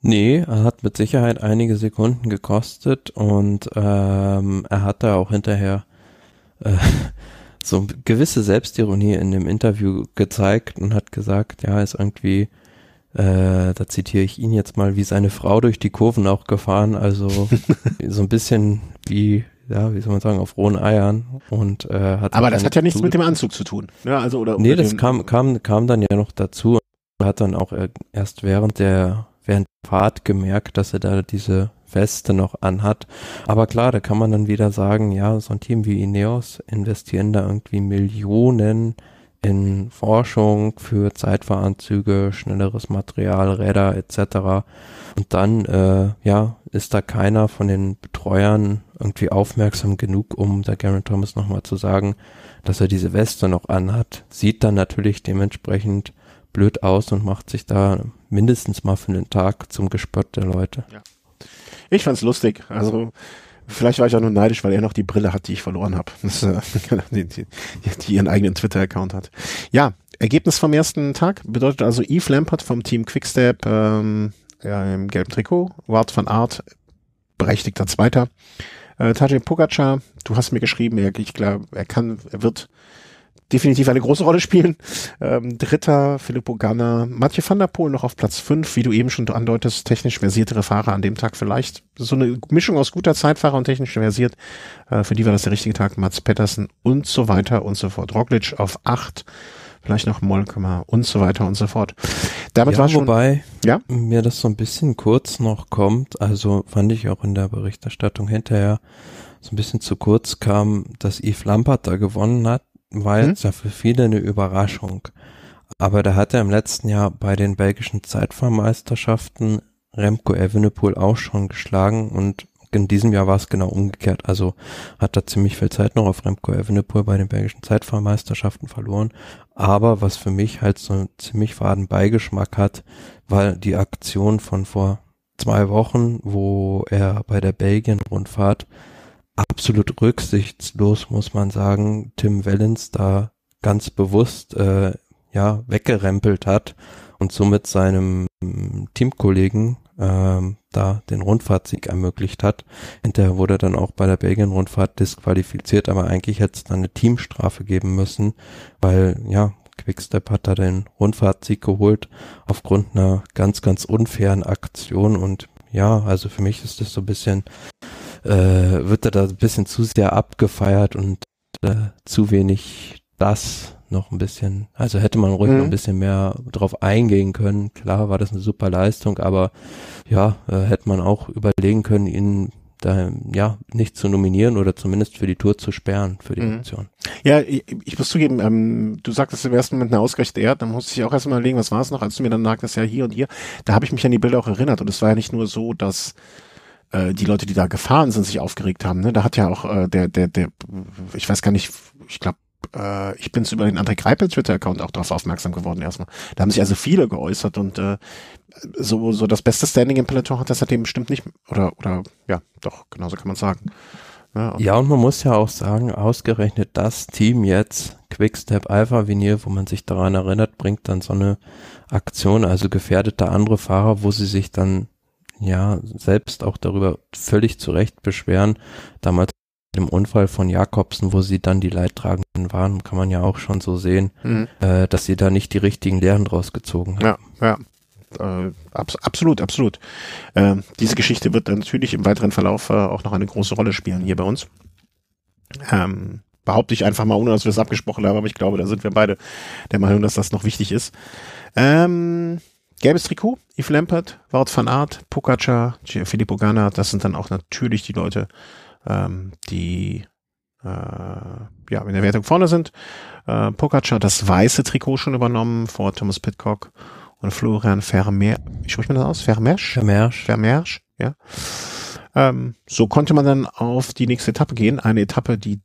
Nee, 0.00 0.44
er 0.46 0.62
hat 0.62 0.84
mit 0.84 0.96
Sicherheit 0.96 1.42
einige 1.42 1.76
Sekunden 1.76 2.30
gekostet 2.30 3.10
und 3.10 3.68
ähm, 3.74 4.64
er 4.70 4.82
hat 4.82 5.02
da 5.02 5.16
auch 5.16 5.30
hinterher 5.30 5.84
äh, 6.60 6.76
so 7.64 7.86
gewisse 8.04 8.44
Selbstironie 8.44 9.14
in 9.14 9.32
dem 9.32 9.48
Interview 9.48 10.04
gezeigt 10.14 10.78
und 10.78 10.94
hat 10.94 11.10
gesagt, 11.10 11.64
ja, 11.64 11.82
ist 11.82 11.94
irgendwie, 11.94 12.42
äh, 13.14 13.74
da 13.74 13.86
zitiere 13.88 14.22
ich 14.22 14.38
ihn 14.38 14.52
jetzt 14.52 14.76
mal, 14.76 14.94
wie 14.94 15.02
seine 15.02 15.30
Frau 15.30 15.60
durch 15.60 15.80
die 15.80 15.90
Kurven 15.90 16.28
auch 16.28 16.44
gefahren, 16.44 16.94
also 16.94 17.48
so 18.08 18.22
ein 18.22 18.28
bisschen 18.28 18.80
wie 19.08 19.44
ja, 19.68 19.94
wie 19.94 20.00
soll 20.00 20.12
man 20.12 20.20
sagen, 20.20 20.38
auf 20.38 20.56
rohen 20.56 20.78
Eiern 20.78 21.40
und 21.50 21.88
äh, 21.90 22.18
hat 22.18 22.34
Aber 22.34 22.50
das 22.50 22.64
hat 22.64 22.74
ja 22.74 22.82
nichts 22.82 23.00
mit 23.02 23.14
dem 23.14 23.20
Anzug 23.20 23.52
zu 23.52 23.64
tun. 23.64 23.88
Ja, 24.04 24.18
also 24.18 24.38
oder 24.38 24.58
Nee, 24.58 24.74
das 24.74 24.96
kam 24.96 25.26
kam 25.26 25.62
kam 25.62 25.86
dann 25.86 26.02
ja 26.02 26.16
noch 26.16 26.32
dazu. 26.32 26.78
Hat 27.22 27.40
dann 27.40 27.54
auch 27.54 27.72
erst 28.12 28.42
während 28.42 28.78
der 28.78 29.26
während 29.44 29.66
der 29.66 29.90
Fahrt 29.90 30.24
gemerkt, 30.24 30.76
dass 30.76 30.92
er 30.92 31.00
da 31.00 31.22
diese 31.22 31.70
Weste 31.92 32.32
noch 32.32 32.54
anhat. 32.60 33.06
Aber 33.46 33.66
klar, 33.66 33.92
da 33.92 34.00
kann 34.00 34.18
man 34.18 34.30
dann 34.30 34.46
wieder 34.46 34.70
sagen, 34.70 35.12
ja, 35.12 35.40
so 35.40 35.52
ein 35.52 35.60
Team 35.60 35.84
wie 35.84 36.02
Ineos 36.02 36.62
investieren 36.66 37.32
da 37.32 37.46
irgendwie 37.46 37.80
Millionen 37.80 38.94
in 39.40 39.90
Forschung 39.90 40.78
für 40.78 41.14
Zeitfahranzüge, 41.14 42.30
schnelleres 42.32 42.88
Material, 42.88 43.52
Räder 43.52 43.96
etc. 43.96 44.66
Und 45.16 45.32
dann, 45.32 45.64
äh, 45.64 46.10
ja, 46.24 46.56
ist 46.72 46.92
da 46.92 47.02
keiner 47.02 47.48
von 47.48 47.68
den 47.68 47.98
Betreuern 48.00 48.82
irgendwie 48.98 49.30
aufmerksam 49.30 49.96
genug, 49.96 50.36
um 50.36 50.62
der 50.62 50.76
Garen 50.76 51.04
Thomas 51.04 51.36
nochmal 51.36 51.62
zu 51.62 51.76
sagen, 51.76 52.16
dass 52.64 52.80
er 52.80 52.88
diese 52.88 53.12
Weste 53.12 53.48
noch 53.48 53.68
anhat. 53.68 54.24
Sieht 54.28 54.64
dann 54.64 54.74
natürlich 54.74 55.22
dementsprechend 55.22 56.12
blöd 56.52 56.82
aus 56.82 57.12
und 57.12 57.24
macht 57.24 57.50
sich 57.50 57.66
da 57.66 58.04
mindestens 58.30 58.84
mal 58.84 58.96
für 58.96 59.12
den 59.12 59.30
Tag 59.30 59.72
zum 59.72 59.90
Gespött 59.90 60.36
der 60.36 60.44
Leute. 60.44 60.84
Ja. 60.92 61.02
Ich 61.90 62.04
fand's 62.04 62.22
lustig. 62.22 62.64
Also 62.68 63.12
vielleicht 63.66 63.98
war 63.98 64.06
ich 64.06 64.16
auch 64.16 64.20
nur 64.20 64.30
neidisch, 64.30 64.64
weil 64.64 64.72
er 64.72 64.80
noch 64.80 64.92
die 64.92 65.02
Brille 65.02 65.32
hat, 65.32 65.48
die 65.48 65.54
ich 65.54 65.62
verloren 65.62 65.96
habe. 65.96 66.12
Äh, 66.42 66.98
die, 67.10 67.24
die, 67.24 67.46
die 68.06 68.14
ihren 68.14 68.28
eigenen 68.28 68.54
Twitter-Account 68.54 69.14
hat. 69.14 69.30
Ja, 69.70 69.94
Ergebnis 70.18 70.58
vom 70.58 70.72
ersten 70.72 71.14
Tag 71.14 71.42
bedeutet 71.44 71.82
also 71.82 72.02
Eve 72.02 72.32
Lampert 72.32 72.62
vom 72.62 72.82
Team 72.82 73.04
Quickstep 73.04 73.64
ähm, 73.66 74.32
ja, 74.62 74.94
im 74.94 75.08
gelben 75.08 75.30
Trikot, 75.30 75.70
Wart 75.86 76.16
van 76.16 76.26
Art, 76.26 76.64
berechtigter 77.36 77.86
Zweiter. 77.86 78.28
Äh, 78.98 79.40
Pogacar, 79.40 80.00
du 80.24 80.36
hast 80.36 80.52
mir 80.52 80.60
geschrieben, 80.60 80.98
er, 80.98 81.16
ich 81.16 81.32
glaube, 81.32 81.66
er 81.72 81.84
kann, 81.84 82.18
er 82.30 82.42
wird 82.42 82.68
definitiv 83.52 83.88
eine 83.88 84.00
große 84.00 84.24
Rolle 84.24 84.40
spielen. 84.40 84.76
Ähm, 85.20 85.56
Dritter, 85.56 86.18
Filippo 86.18 86.56
Ganna, 86.56 87.06
Mathieu 87.06 87.42
van 87.46 87.58
der 87.58 87.66
Poel 87.66 87.90
noch 87.90 88.04
auf 88.04 88.16
Platz 88.16 88.38
fünf, 88.38 88.76
wie 88.76 88.82
du 88.82 88.92
eben 88.92 89.10
schon 89.10 89.28
andeutest, 89.28 89.86
technisch 89.86 90.18
versiertere 90.18 90.62
Fahrer 90.62 90.92
an 90.92 91.02
dem 91.02 91.14
Tag 91.14 91.36
vielleicht. 91.36 91.82
So 91.96 92.14
eine 92.14 92.38
Mischung 92.50 92.76
aus 92.76 92.92
guter 92.92 93.14
Zeitfahrer 93.14 93.56
und 93.56 93.64
technisch 93.64 93.92
versiert. 93.92 94.34
Äh, 94.90 95.04
für 95.04 95.14
die 95.14 95.24
war 95.24 95.32
das 95.32 95.42
der 95.42 95.52
richtige 95.52 95.72
Tag. 95.72 95.96
Mats 95.96 96.20
Pettersen 96.20 96.68
und 96.82 97.06
so 97.06 97.28
weiter 97.28 97.64
und 97.64 97.76
so 97.76 97.88
fort. 97.88 98.14
Roglic 98.14 98.54
auf 98.58 98.78
acht, 98.84 99.24
vielleicht 99.88 100.06
noch 100.06 100.20
Molkemer 100.20 100.84
und 100.86 101.06
so 101.06 101.18
weiter 101.18 101.46
und 101.46 101.54
so 101.54 101.66
fort. 101.66 101.94
Damit 102.52 102.74
ja, 102.74 102.80
war 102.80 102.88
schon, 102.90 103.06
wobei 103.06 103.42
ja? 103.64 103.80
mir 103.88 104.20
das 104.20 104.38
so 104.38 104.46
ein 104.46 104.54
bisschen 104.54 104.96
kurz 104.96 105.40
noch 105.40 105.70
kommt, 105.70 106.20
also 106.20 106.62
fand 106.66 106.92
ich 106.92 107.08
auch 107.08 107.24
in 107.24 107.34
der 107.34 107.48
Berichterstattung 107.48 108.28
hinterher 108.28 108.80
so 109.40 109.52
ein 109.52 109.56
bisschen 109.56 109.80
zu 109.80 109.96
kurz 109.96 110.40
kam, 110.40 110.84
dass 110.98 111.20
Yves 111.20 111.46
Lampert 111.46 111.86
da 111.86 111.96
gewonnen 111.96 112.46
hat, 112.46 112.64
war 112.90 113.20
hm? 113.20 113.28
jetzt 113.28 113.44
ja 113.44 113.52
für 113.52 113.70
viele 113.70 114.04
eine 114.04 114.18
Überraschung. 114.18 115.08
Aber 115.78 116.02
da 116.02 116.14
hat 116.14 116.34
er 116.34 116.42
im 116.42 116.50
letzten 116.50 116.90
Jahr 116.90 117.10
bei 117.10 117.34
den 117.34 117.56
belgischen 117.56 118.02
Zeitfahrmeisterschaften 118.02 119.62
Remco 119.94 120.34
Evenepoel 120.34 120.96
auch 120.96 121.16
schon 121.16 121.48
geschlagen 121.48 122.10
und 122.10 122.46
in 122.70 122.88
diesem 122.88 123.12
Jahr 123.12 123.26
war 123.26 123.36
es 123.36 123.48
genau 123.48 123.68
umgekehrt. 123.68 124.28
Also 124.28 124.54
hat 124.98 125.16
er 125.16 125.26
ziemlich 125.26 125.56
viel 125.56 125.70
Zeit 125.70 125.96
noch 125.96 126.06
auf 126.06 126.24
Remco 126.24 126.52
Evenepoel 126.52 127.04
bei 127.04 127.16
den 127.16 127.28
belgischen 127.28 127.62
Zeitfahrmeisterschaften 127.62 128.68
verloren. 128.68 129.12
Aber 129.54 130.00
was 130.00 130.16
für 130.16 130.30
mich 130.30 130.62
halt 130.62 130.78
so 130.78 130.92
einen 130.92 131.08
ziemlich 131.18 131.54
faden 131.54 131.88
Beigeschmack 131.88 132.56
hat, 132.56 132.84
weil 133.28 133.56
die 133.56 133.76
Aktion 133.76 134.40
von 134.40 134.64
vor 134.64 135.00
zwei 135.36 135.68
Wochen, 135.68 136.20
wo 136.22 136.84
er 136.90 137.22
bei 137.26 137.40
der 137.40 137.52
Belgien-Rundfahrt 137.52 138.66
absolut 139.36 140.00
rücksichtslos, 140.00 141.10
muss 141.10 141.32
man 141.32 141.50
sagen, 141.50 142.12
Tim 142.16 142.44
Wellens 142.44 142.90
da 142.90 143.30
ganz 143.62 143.90
bewusst 143.90 144.54
äh, 144.54 144.92
ja 145.32 145.62
weggerempelt 145.66 146.46
hat 146.46 146.74
und 147.18 147.32
somit 147.32 147.66
seinem 147.66 148.26
Teamkollegen 148.94 149.76
ähm, 149.98 150.56
da 150.72 151.02
den 151.10 151.22
Rundfahrtsieg 151.22 151.86
ermöglicht 151.86 152.42
hat. 152.42 152.64
Hinterher 153.02 153.36
wurde 153.36 153.58
dann 153.58 153.74
auch 153.74 153.90
bei 153.90 154.06
der 154.06 154.16
Belgien-Rundfahrt 154.16 155.00
disqualifiziert, 155.00 155.88
aber 155.88 156.04
eigentlich 156.04 156.40
hätte 156.40 156.56
es 156.56 156.64
dann 156.64 156.78
eine 156.78 156.92
Teamstrafe 156.92 157.64
geben 157.64 157.94
müssen, 157.94 158.34
weil 158.80 159.20
ja, 159.28 159.54
Quickstep 159.76 160.30
hat 160.30 160.46
da 160.46 160.54
den 160.54 160.84
Rundfahrtsieg 161.00 161.60
geholt 161.60 162.08
aufgrund 162.46 162.94
einer 162.94 163.24
ganz, 163.34 163.62
ganz 163.62 163.84
unfairen 163.84 164.42
Aktion 164.42 165.16
und 165.16 165.48
ja, 165.70 166.02
also 166.02 166.28
für 166.28 166.42
mich 166.42 166.64
ist 166.64 166.80
das 166.80 166.92
so 166.92 167.00
ein 167.02 167.06
bisschen, 167.06 167.44
äh, 168.24 168.30
wird 168.30 169.04
er 169.04 169.10
da 169.10 169.24
ein 169.24 169.36
bisschen 169.36 169.66
zu 169.66 169.84
sehr 169.84 170.12
abgefeiert 170.12 170.96
und 170.96 171.24
äh, 171.62 171.90
zu 172.04 172.30
wenig 172.30 173.02
das 173.18 173.77
noch 173.90 174.10
ein 174.10 174.18
bisschen, 174.18 174.68
also 174.74 174.98
hätte 174.98 175.18
man 175.18 175.32
ruhig 175.32 175.50
mhm. 175.50 175.58
noch 175.58 175.64
ein 175.64 175.70
bisschen 175.70 175.98
mehr 175.98 176.34
drauf 176.50 176.82
eingehen 176.82 177.32
können. 177.32 177.72
Klar 177.74 178.08
war 178.08 178.18
das 178.18 178.32
eine 178.32 178.40
super 178.40 178.70
Leistung, 178.70 179.18
aber 179.18 179.50
ja, 180.08 180.36
äh, 180.48 180.60
hätte 180.60 180.88
man 180.88 181.00
auch 181.00 181.28
überlegen 181.28 181.82
können, 181.82 182.06
ihn 182.06 182.52
da, 182.80 183.10
ja, 183.32 183.58
nicht 183.72 183.96
zu 183.96 184.08
nominieren 184.08 184.56
oder 184.56 184.76
zumindest 184.76 185.18
für 185.18 185.26
die 185.26 185.36
Tour 185.36 185.58
zu 185.58 185.72
sperren, 185.72 186.18
für 186.20 186.34
die 186.34 186.42
mhm. 186.42 186.58
Option. 186.58 186.88
Ja, 187.24 187.40
ich, 187.40 187.64
ich 187.84 187.98
muss 187.98 188.08
zugeben, 188.08 188.40
ähm, 188.40 188.98
du 189.02 189.10
sagtest 189.12 189.44
im 189.44 189.52
ersten 189.52 189.76
Moment 189.76 189.92
eine 189.92 190.00
ausgerechte 190.00 190.40
Erde, 190.40 190.58
dann 190.58 190.72
musste 190.72 190.92
ich 190.92 191.04
auch 191.04 191.12
erstmal 191.12 191.38
überlegen, 191.38 191.58
was 191.58 191.72
war 191.72 191.80
es 191.80 191.90
noch, 191.90 192.02
als 192.02 192.16
du 192.16 192.22
mir 192.22 192.30
dann 192.30 192.44
sagtest, 192.44 192.76
ja 192.76 192.82
hier 192.82 193.04
und 193.04 193.12
hier, 193.12 193.26
da 193.64 193.74
habe 193.74 193.84
ich 193.84 193.92
mich 193.92 194.04
an 194.04 194.12
die 194.12 194.18
Bilder 194.18 194.38
auch 194.38 194.46
erinnert 194.46 194.80
und 194.80 194.88
es 194.88 195.02
war 195.02 195.10
ja 195.10 195.14
nicht 195.16 195.32
nur 195.32 195.46
so, 195.48 195.72
dass 195.72 196.14
äh, 196.92 197.14
die 197.14 197.24
Leute, 197.24 197.46
die 197.46 197.54
da 197.54 197.66
gefahren 197.66 198.12
sind, 198.12 198.24
sich 198.24 198.38
aufgeregt 198.38 198.84
haben, 198.84 199.00
ne? 199.00 199.12
da 199.12 199.24
hat 199.24 199.36
ja 199.36 199.48
auch 199.48 199.64
äh, 199.64 199.88
der, 199.88 200.08
der, 200.08 200.28
der, 200.28 200.48
ich 201.14 201.28
weiß 201.28 201.42
gar 201.42 201.50
nicht, 201.50 201.72
ich 202.08 202.20
glaube, 202.20 202.38
äh, 202.76 203.16
ich 203.18 203.32
bin 203.32 203.44
über 203.50 203.66
den 203.66 203.78
André 203.78 203.94
Greipel 203.96 204.28
Twitter-Account 204.28 204.82
auch 204.82 204.90
darauf 204.90 205.10
aufmerksam 205.10 205.52
geworden 205.52 205.82
erstmal. 205.82 206.08
Da 206.36 206.42
haben 206.42 206.50
sich 206.50 206.60
also 206.60 206.74
viele 206.74 207.08
geäußert 207.08 207.58
und 207.58 207.78
äh, 207.78 207.98
so, 208.76 209.12
so 209.12 209.26
das 209.26 209.42
beste 209.42 209.66
Standing 209.66 209.96
im 209.96 210.06
Peloton 210.06 210.40
hat 210.40 210.50
das 210.50 210.60
seitdem 210.60 210.82
bestimmt 210.82 211.10
nicht, 211.10 211.24
oder, 211.48 211.72
oder, 211.78 212.02
ja, 212.26 212.42
doch, 212.60 212.86
genauso 212.90 213.16
kann 213.16 213.28
man 213.28 213.36
sagen. 213.36 213.70
Ja, 214.34 214.56
ja, 214.58 214.76
und 214.76 214.88
man 214.88 214.98
muss 214.98 215.24
ja 215.24 215.34
auch 215.34 215.48
sagen, 215.48 215.90
ausgerechnet 215.90 216.70
das 216.74 217.06
Team 217.06 217.44
jetzt, 217.44 217.98
Quickstep 218.10 218.70
Alpha 218.70 219.06
Vinyl, 219.06 219.38
wo 219.44 219.50
man 219.50 219.66
sich 219.66 219.84
daran 219.84 220.14
erinnert, 220.14 220.58
bringt 220.58 220.88
dann 220.88 221.00
so 221.00 221.12
eine 221.12 221.38
Aktion, 221.90 222.44
also 222.44 222.68
gefährdete 222.68 223.28
andere 223.28 223.58
Fahrer, 223.58 224.02
wo 224.02 224.10
sie 224.10 224.26
sich 224.26 224.50
dann 224.50 224.88
ja 225.40 225.78
selbst 225.82 226.44
auch 226.44 226.56
darüber 226.56 226.98
völlig 227.14 227.58
zurecht 227.58 228.02
beschweren. 228.02 228.58
Damals 229.00 229.30
dem 229.76 229.88
Unfall 229.88 230.28
von 230.28 230.48
Jakobsen, 230.48 231.12
wo 231.12 231.20
sie 231.20 231.40
dann 231.40 231.60
die 231.60 231.70
Leidtragenden 231.70 232.52
waren, 232.52 232.82
kann 232.82 232.98
man 232.98 233.10
ja 233.10 233.22
auch 233.22 233.38
schon 233.38 233.60
so 233.60 233.76
sehen, 233.76 234.10
mhm. 234.22 234.48
äh, 234.60 234.88
dass 234.88 235.04
sie 235.04 235.16
da 235.16 235.30
nicht 235.30 235.52
die 235.52 235.58
richtigen 235.58 236.00
Lehren 236.00 236.24
draus 236.24 236.52
gezogen 236.52 236.98
haben. 236.98 237.04
Ja, 237.04 237.18
ja. 237.40 237.58
Äh, 238.18 238.52
abs 238.72 238.96
absolut, 238.96 239.40
absolut. 239.42 239.78
Äh, 240.34 240.56
diese 240.80 240.94
Geschichte 240.94 241.34
wird 241.34 241.48
natürlich 241.48 241.92
im 241.92 242.06
weiteren 242.06 242.32
Verlauf 242.32 242.70
äh, 242.70 242.74
auch 242.74 243.04
noch 243.04 243.12
eine 243.12 243.26
große 243.26 243.54
Rolle 243.54 243.74
spielen 243.74 244.00
hier 244.00 244.16
bei 244.16 244.24
uns. 244.24 244.46
Ähm, 245.70 246.20
behaupte 246.44 246.72
ich 246.72 246.86
einfach 246.86 247.04
mal, 247.04 247.16
ohne 247.16 247.30
dass 247.30 247.44
wir 247.44 247.50
es 247.50 247.58
abgesprochen 247.58 248.06
haben, 248.06 248.16
aber 248.16 248.26
ich 248.26 248.34
glaube, 248.34 248.56
da 248.56 248.66
sind 248.66 248.82
wir 248.82 248.90
beide 248.90 249.18
der 249.70 249.78
Meinung, 249.78 250.00
dass 250.00 250.14
das 250.14 250.32
noch 250.32 250.44
wichtig 250.44 250.72
ist. 250.72 250.94
Ähm, 251.56 252.40
gelbes 252.80 253.02
Trikot, 253.02 253.38
Yves 253.58 253.68
Lampert, 253.68 254.20
Wout 254.30 254.46
van 254.54 254.68
Aert, 254.68 255.00
Pogacar, 255.10 255.78
Filippo 255.84 256.36
Ganna, 256.36 256.70
das 256.70 256.90
sind 256.90 257.04
dann 257.04 257.14
auch 257.14 257.28
natürlich 257.28 257.82
die 257.82 257.92
Leute, 257.92 258.28
ähm, 258.88 259.32
die 259.50 260.04
äh, 260.64 260.68
ja 260.68 261.82
in 261.82 261.92
der 261.92 262.02
Wertung 262.02 262.24
vorne 262.24 262.48
sind. 262.48 262.72
Äh, 263.26 263.52
Pogacar 263.52 264.00
das 264.00 264.26
weiße 264.26 264.64
Trikot 264.64 264.96
schon 264.96 265.14
übernommen 265.14 265.66
vor 265.66 265.92
Thomas 265.92 266.18
Pitcock 266.18 266.72
und 267.20 267.32
Florian 267.32 267.82
Vermeer. 267.82 268.38
Wie 268.62 268.70
spricht 268.70 268.88
man 268.88 268.96
das 268.96 269.04
aus? 269.04 269.20
Vermersch? 269.20 269.74
Vermersch. 269.74 270.24
Vermersch, 270.24 270.80
ja. 270.98 271.14
Ähm, 272.14 272.54
so 272.68 272.88
konnte 272.88 273.14
man 273.14 273.24
dann 273.24 273.46
auf 273.46 273.92
die 273.92 274.06
nächste 274.06 274.30
Etappe 274.30 274.54
gehen. 274.54 274.80
Eine 274.80 275.02
Etappe, 275.02 275.38
die 275.38 275.60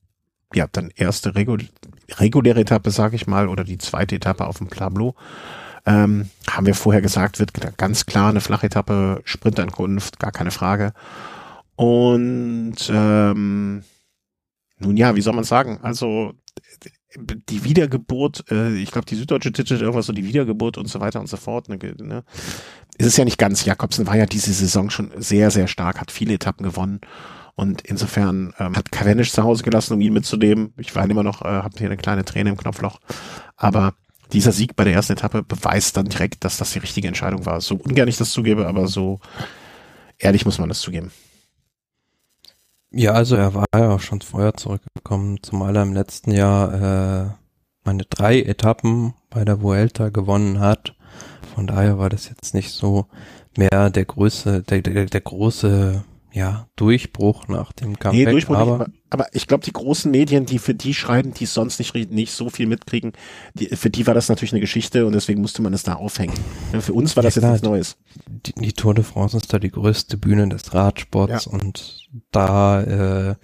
ja 0.53 0.68
dann 0.72 0.92
erste 0.96 1.36
regul 1.36 1.68
reguläre 2.20 2.60
Etappe, 2.60 2.92
sage 2.92 3.15
ich 3.15 3.27
mal, 3.27 3.48
oder 3.48 3.63
die 3.63 3.77
zweite 3.77 4.15
Etappe 4.15 4.46
auf 4.46 4.58
dem 4.58 4.68
Plablo. 4.68 5.15
Ähm, 5.86 6.30
haben 6.50 6.65
wir 6.65 6.75
vorher 6.75 7.01
gesagt, 7.01 7.39
wird 7.39 7.53
ganz 7.77 8.06
klar 8.06 8.30
eine 8.30 8.42
Flachetappe, 8.42 9.22
Sprintankunft, 9.25 10.20
gar 10.20 10.32
keine 10.32 10.51
Frage. 10.51 10.94
Und 11.75 12.75
ähm, 12.89 13.84
nun 14.80 14.98
ja, 14.98 15.15
wie 15.15 15.22
soll 15.22 15.34
man 15.34 15.44
sagen? 15.44 15.80
Also 15.82 16.34
die 17.15 17.63
Wiedergeburt, 17.63 18.46
äh, 18.51 18.75
ich 18.75 18.92
glaube, 18.92 19.06
die 19.06 19.15
Süddeutsche 19.15 19.51
titelt 19.51 19.82
irgendwas 19.82 20.08
so 20.08 20.13
die 20.13 20.25
Wiedergeburt 20.25 20.77
und 20.77 20.88
so 20.88 21.00
weiter 21.00 21.20
und 21.20 21.27
so 21.27 21.38
fort. 21.38 21.70
Ne, 21.70 21.77
ne? 21.77 22.24
Es 22.98 23.06
ist 23.06 23.18
ja 23.18 23.25
nicht 23.25 23.38
ganz, 23.38 23.65
Jakobsen 23.65 24.08
war 24.08 24.18
ja 24.18 24.25
diese 24.25 24.53
Saison 24.53 24.89
schon 24.89 25.12
sehr, 25.18 25.51
sehr 25.51 25.68
stark, 25.68 26.00
hat 26.00 26.12
viele 26.12 26.34
Etappen 26.34 26.65
gewonnen. 26.65 27.01
Und 27.56 27.82
insofern 27.82 28.53
ähm, 28.58 28.75
hat 28.75 28.92
Cavendish 28.92 29.32
zu 29.32 29.44
Hause 29.44 29.63
gelassen, 29.63 29.94
um 29.94 30.01
ihn 30.01 30.13
mitzunehmen. 30.13 30.74
Ich 30.77 30.96
weine 30.96 31.12
immer 31.12 31.24
noch, 31.24 31.44
äh, 31.44 31.46
habe 31.46 31.77
hier 31.77 31.88
eine 31.88 31.98
kleine 31.98 32.25
Träne 32.25 32.50
im 32.50 32.58
Knopfloch. 32.58 33.00
Aber 33.56 33.94
dieser 34.32 34.51
Sieg 34.51 34.75
bei 34.75 34.84
der 34.84 34.94
ersten 34.94 35.13
Etappe 35.13 35.44
beweist 35.44 35.96
dann 35.96 36.06
direkt, 36.06 36.44
dass 36.44 36.58
das 36.58 36.74
die 36.74 36.80
richtige 36.80 37.08
Entscheidung 37.08 37.46
war. 37.46 37.62
So 37.62 37.75
ungern 37.75 38.08
ich 38.08 38.18
das 38.18 38.31
zugebe, 38.31 38.66
aber 38.68 38.88
so 38.88 39.20
ehrlich 40.18 40.46
muss 40.46 40.57
man 40.57 40.70
das 40.70 40.79
zugeben. 40.79 41.12
Ja, 42.96 43.14
also 43.14 43.36
er 43.36 43.56
war 43.56 43.66
ja 43.75 43.96
auch 43.96 44.00
schon 44.00 44.22
vorher 44.22 44.53
zurückgekommen, 44.53 45.42
zumal 45.42 45.75
er 45.75 45.82
im 45.82 45.94
letzten 45.94 46.32
Jahr 46.32 47.25
äh, 47.25 47.29
meine 47.84 48.03
drei 48.06 48.40
Etappen 48.40 49.16
bei 49.32 49.44
der 49.44 49.64
Vuelta 49.64 50.10
gewonnen 50.10 50.60
hat. 50.60 50.96
Von 51.56 51.66
daher 51.66 51.98
war 51.98 52.10
das 52.10 52.29
jetzt 52.29 52.53
nicht 52.53 52.72
so 52.72 53.08
mehr 53.58 53.90
der 53.90 54.06
größte, 54.06 54.62
der, 54.62 54.84
der, 54.84 55.06
der 55.08 55.22
große 55.22 56.03
ja, 56.33 56.67
Durchbruch 56.75 57.48
nach 57.48 57.74
dem 57.74 58.00
Comeback. 58.00 58.25
Nee, 58.25 58.31
Durchbruch 58.31 58.57
aber, 58.57 58.77
nicht, 58.79 58.91
aber 59.11 59.27
ich 59.33 59.46
glaube, 59.46 59.63
die 59.63 59.72
großen 59.72 60.09
Medien, 60.09 60.48
die 60.48 60.57
für 60.57 60.74
die 60.74 60.96
schreiben, 60.96 61.31
die 61.31 61.46
sonst 61.46 61.77
nicht, 61.77 61.93
nicht 62.11 62.31
so 62.31 62.50
viel 62.50 62.65
mitkriegen, 62.65 63.13
die, 63.53 63.67
für 63.67 63.91
die 63.91 64.07
war 64.07 64.15
das 64.15 64.29
natürlich 64.29 64.51
eine 64.51 64.59
Geschichte 64.59 65.05
und 65.05 65.13
deswegen 65.13 65.41
musste 65.41 65.61
man 65.61 65.74
es 65.74 65.83
da 65.83 65.93
aufhängen. 65.93 66.33
Für 66.79 66.93
uns 66.93 67.15
war 67.15 67.22
das 67.22 67.35
ja, 67.35 67.43
jetzt 67.43 67.51
nichts 67.51 67.63
Neues. 67.63 67.98
Die, 68.25 68.53
die, 68.53 68.74
Tour 68.74 68.96
de 68.96 69.03
France 69.03 69.37
ist 69.37 69.53
da 69.53 69.59
die 69.59 69.69
größte 69.69 70.17
Bühne 70.17 70.50
des 70.50 70.74
Radsports 70.74 71.46
ja. 71.46 71.51
und 71.51 72.09
da 72.31 72.81
äh, 72.81 73.35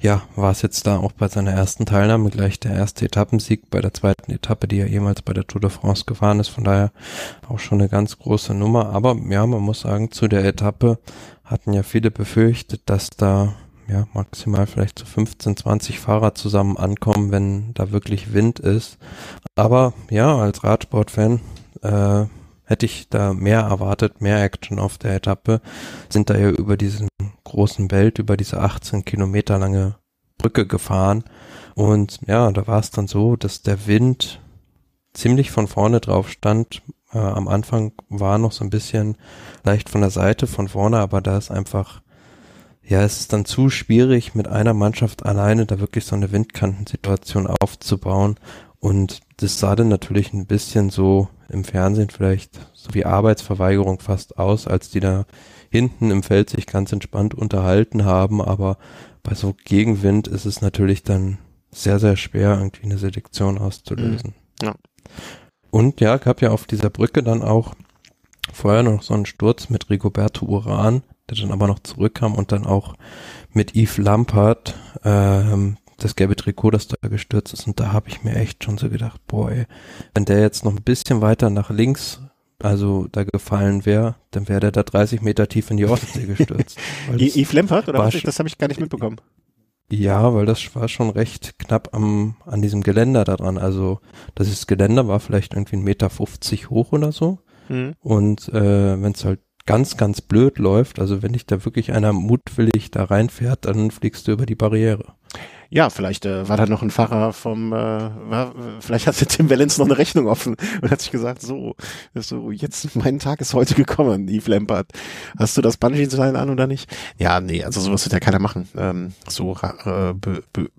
ja 0.00 0.22
war 0.36 0.50
es 0.50 0.60
jetzt 0.60 0.86
da 0.86 0.98
auch 0.98 1.12
bei 1.12 1.28
seiner 1.28 1.52
ersten 1.52 1.86
Teilnahme 1.86 2.28
gleich 2.28 2.60
der 2.60 2.72
erste 2.72 3.06
Etappensieg 3.06 3.70
bei 3.70 3.80
der 3.80 3.94
zweiten 3.94 4.30
Etappe, 4.30 4.68
die 4.68 4.80
er 4.80 4.88
jemals 4.88 5.22
bei 5.22 5.32
der 5.32 5.46
Tour 5.46 5.62
de 5.62 5.70
France 5.70 6.04
gefahren 6.04 6.40
ist. 6.40 6.48
Von 6.48 6.64
daher 6.64 6.92
auch 7.48 7.58
schon 7.58 7.80
eine 7.80 7.88
ganz 7.88 8.18
große 8.18 8.52
Nummer. 8.52 8.90
Aber 8.90 9.16
ja, 9.30 9.46
man 9.46 9.62
muss 9.62 9.80
sagen, 9.80 10.10
zu 10.10 10.28
der 10.28 10.44
Etappe 10.44 10.98
hatten 11.44 11.72
ja 11.72 11.82
viele 11.82 12.10
befürchtet, 12.10 12.82
dass 12.86 13.10
da 13.10 13.54
ja 13.88 14.06
maximal 14.14 14.66
vielleicht 14.66 14.98
zu 14.98 15.06
15, 15.06 15.56
20 15.58 16.00
Fahrer 16.00 16.34
zusammen 16.34 16.76
ankommen, 16.76 17.30
wenn 17.30 17.74
da 17.74 17.90
wirklich 17.90 18.32
Wind 18.32 18.58
ist. 18.58 18.98
Aber 19.54 19.92
ja, 20.10 20.36
als 20.36 20.64
Radsportfan 20.64 21.40
äh, 21.82 22.24
hätte 22.64 22.86
ich 22.86 23.08
da 23.08 23.34
mehr 23.34 23.60
erwartet, 23.60 24.20
mehr 24.20 24.42
Action 24.42 24.78
auf 24.78 24.98
der 24.98 25.14
Etappe. 25.14 25.60
Sind 26.08 26.30
da 26.30 26.36
ja 26.36 26.50
über 26.50 26.76
diesen 26.76 27.08
großen 27.44 27.90
Welt, 27.90 28.18
über 28.18 28.36
diese 28.36 28.60
18 28.60 29.04
Kilometer 29.04 29.58
lange 29.58 29.96
Brücke 30.38 30.66
gefahren. 30.66 31.24
Und 31.74 32.20
ja, 32.26 32.50
da 32.50 32.66
war 32.66 32.80
es 32.80 32.90
dann 32.90 33.06
so, 33.06 33.36
dass 33.36 33.62
der 33.62 33.86
Wind 33.86 34.40
ziemlich 35.12 35.50
von 35.50 35.68
vorne 35.68 36.00
drauf 36.00 36.30
stand. 36.30 36.82
Äh, 37.14 37.18
am 37.18 37.48
Anfang 37.48 37.92
war 38.08 38.38
noch 38.38 38.52
so 38.52 38.64
ein 38.64 38.70
bisschen 38.70 39.16
leicht 39.62 39.88
von 39.88 40.00
der 40.00 40.10
Seite, 40.10 40.46
von 40.46 40.68
vorne, 40.68 40.98
aber 40.98 41.20
da 41.20 41.38
ist 41.38 41.50
einfach, 41.50 42.02
ja, 42.82 43.02
es 43.02 43.20
ist 43.20 43.32
dann 43.32 43.44
zu 43.44 43.70
schwierig, 43.70 44.34
mit 44.34 44.48
einer 44.48 44.74
Mannschaft 44.74 45.24
alleine 45.24 45.64
da 45.64 45.80
wirklich 45.80 46.04
so 46.04 46.16
eine 46.16 46.32
Windkantensituation 46.32 47.46
aufzubauen. 47.46 48.36
Und 48.80 49.20
das 49.38 49.58
sah 49.58 49.76
dann 49.76 49.88
natürlich 49.88 50.34
ein 50.34 50.46
bisschen 50.46 50.90
so 50.90 51.28
im 51.48 51.64
Fernsehen 51.64 52.10
vielleicht 52.10 52.58
so 52.74 52.92
wie 52.92 53.06
Arbeitsverweigerung 53.06 54.00
fast 54.00 54.38
aus, 54.38 54.66
als 54.66 54.90
die 54.90 55.00
da 55.00 55.24
hinten 55.70 56.10
im 56.10 56.22
Feld 56.22 56.50
sich 56.50 56.66
ganz 56.66 56.92
entspannt 56.92 57.34
unterhalten 57.34 58.04
haben, 58.04 58.42
aber 58.42 58.78
bei 59.22 59.34
so 59.34 59.54
Gegenwind 59.64 60.28
ist 60.28 60.44
es 60.44 60.60
natürlich 60.60 61.02
dann 61.02 61.38
sehr, 61.72 61.98
sehr 61.98 62.16
schwer, 62.16 62.56
irgendwie 62.58 62.84
eine 62.84 62.98
Selektion 62.98 63.58
auszulösen. 63.58 64.34
Ja. 64.62 64.74
Und 65.74 66.00
ja, 66.00 66.18
gab 66.18 66.40
ja 66.40 66.52
auf 66.52 66.66
dieser 66.66 66.88
Brücke 66.88 67.24
dann 67.24 67.42
auch 67.42 67.74
vorher 68.52 68.84
noch 68.84 69.02
so 69.02 69.12
einen 69.12 69.26
Sturz 69.26 69.70
mit 69.70 69.90
Rigoberto 69.90 70.46
Uran, 70.46 71.02
der 71.28 71.36
dann 71.36 71.50
aber 71.50 71.66
noch 71.66 71.80
zurückkam 71.80 72.36
und 72.36 72.52
dann 72.52 72.64
auch 72.64 72.94
mit 73.52 73.74
Yves 73.74 73.98
Lampard, 73.98 74.76
ähm, 75.02 75.76
das 75.98 76.14
gelbe 76.14 76.36
Trikot, 76.36 76.70
das 76.70 76.86
da 76.86 77.08
gestürzt 77.08 77.54
ist. 77.54 77.66
Und 77.66 77.80
da 77.80 77.92
habe 77.92 78.08
ich 78.08 78.22
mir 78.22 78.36
echt 78.36 78.62
schon 78.62 78.78
so 78.78 78.88
gedacht, 78.88 79.20
boah, 79.26 79.50
ey, 79.50 79.66
wenn 80.14 80.24
der 80.24 80.42
jetzt 80.42 80.64
noch 80.64 80.70
ein 80.70 80.84
bisschen 80.84 81.22
weiter 81.22 81.50
nach 81.50 81.70
links, 81.70 82.20
also 82.60 83.08
da 83.10 83.24
gefallen 83.24 83.84
wäre, 83.84 84.14
dann 84.30 84.48
wäre 84.48 84.60
der 84.60 84.70
da 84.70 84.84
30 84.84 85.22
Meter 85.22 85.48
tief 85.48 85.72
in 85.72 85.76
die 85.76 85.86
Ostsee 85.86 86.26
gestürzt. 86.26 86.78
Yves 87.18 87.52
Lampard, 87.52 87.88
oder 87.88 87.98
was? 87.98 88.22
Das 88.22 88.38
habe 88.38 88.48
ich 88.48 88.58
gar 88.58 88.68
nicht 88.68 88.78
mitbekommen. 88.78 89.16
Ja, 89.90 90.34
weil 90.34 90.46
das 90.46 90.74
war 90.74 90.88
schon 90.88 91.10
recht 91.10 91.58
knapp 91.58 91.90
am, 91.92 92.36
an 92.46 92.62
diesem 92.62 92.82
Geländer 92.82 93.24
da 93.24 93.36
dran. 93.36 93.58
Also 93.58 94.00
das 94.34 94.48
ist 94.48 94.66
Geländer 94.66 95.06
war 95.08 95.20
vielleicht 95.20 95.54
irgendwie 95.54 95.76
ein 95.76 95.82
Meter 95.84 96.10
50 96.10 96.70
hoch 96.70 96.92
oder 96.92 97.12
so. 97.12 97.38
Mhm. 97.68 97.94
Und 98.00 98.48
äh, 98.48 99.02
wenn 99.02 99.12
es 99.12 99.24
halt 99.24 99.40
ganz, 99.66 99.96
ganz 99.96 100.20
blöd 100.20 100.58
läuft, 100.58 100.98
also 100.98 101.22
wenn 101.22 101.32
dich 101.32 101.46
da 101.46 101.64
wirklich 101.64 101.92
einer 101.92 102.12
mutwillig 102.12 102.90
da 102.90 103.04
reinfährt, 103.04 103.64
dann 103.64 103.90
fliegst 103.90 104.26
du 104.28 104.32
über 104.32 104.46
die 104.46 104.54
Barriere. 104.54 105.14
Ja, 105.70 105.90
vielleicht 105.90 106.26
äh, 106.26 106.48
war 106.48 106.56
da 106.56 106.66
noch 106.66 106.82
ein 106.82 106.90
Fahrer 106.90 107.32
vom, 107.32 107.72
äh, 107.72 107.76
war, 107.76 108.54
vielleicht 108.80 109.06
hatte 109.06 109.26
Tim 109.26 109.50
Wellens 109.50 109.78
noch 109.78 109.86
eine 109.86 109.98
Rechnung 109.98 110.26
offen 110.26 110.56
und 110.82 110.90
hat 110.90 111.00
sich 111.00 111.10
gesagt, 111.10 111.42
so, 111.42 111.74
so 112.14 112.50
jetzt 112.50 112.94
mein 112.96 113.18
Tag 113.18 113.40
ist 113.40 113.54
heute 113.54 113.74
gekommen, 113.74 114.28
Eve 114.28 114.50
Lampert. 114.50 114.90
Hast 115.38 115.56
du 115.56 115.62
das 115.62 115.76
Bungee-Seil 115.76 116.36
an 116.36 116.50
oder 116.50 116.66
nicht? 116.66 116.90
Ja, 117.18 117.40
nee, 117.40 117.64
also 117.64 117.80
sowas 117.80 118.04
wird 118.04 118.12
ja 118.12 118.20
keiner 118.20 118.38
machen. 118.38 118.68
Ähm, 118.76 119.12
so 119.28 119.56
äh, 119.84 120.14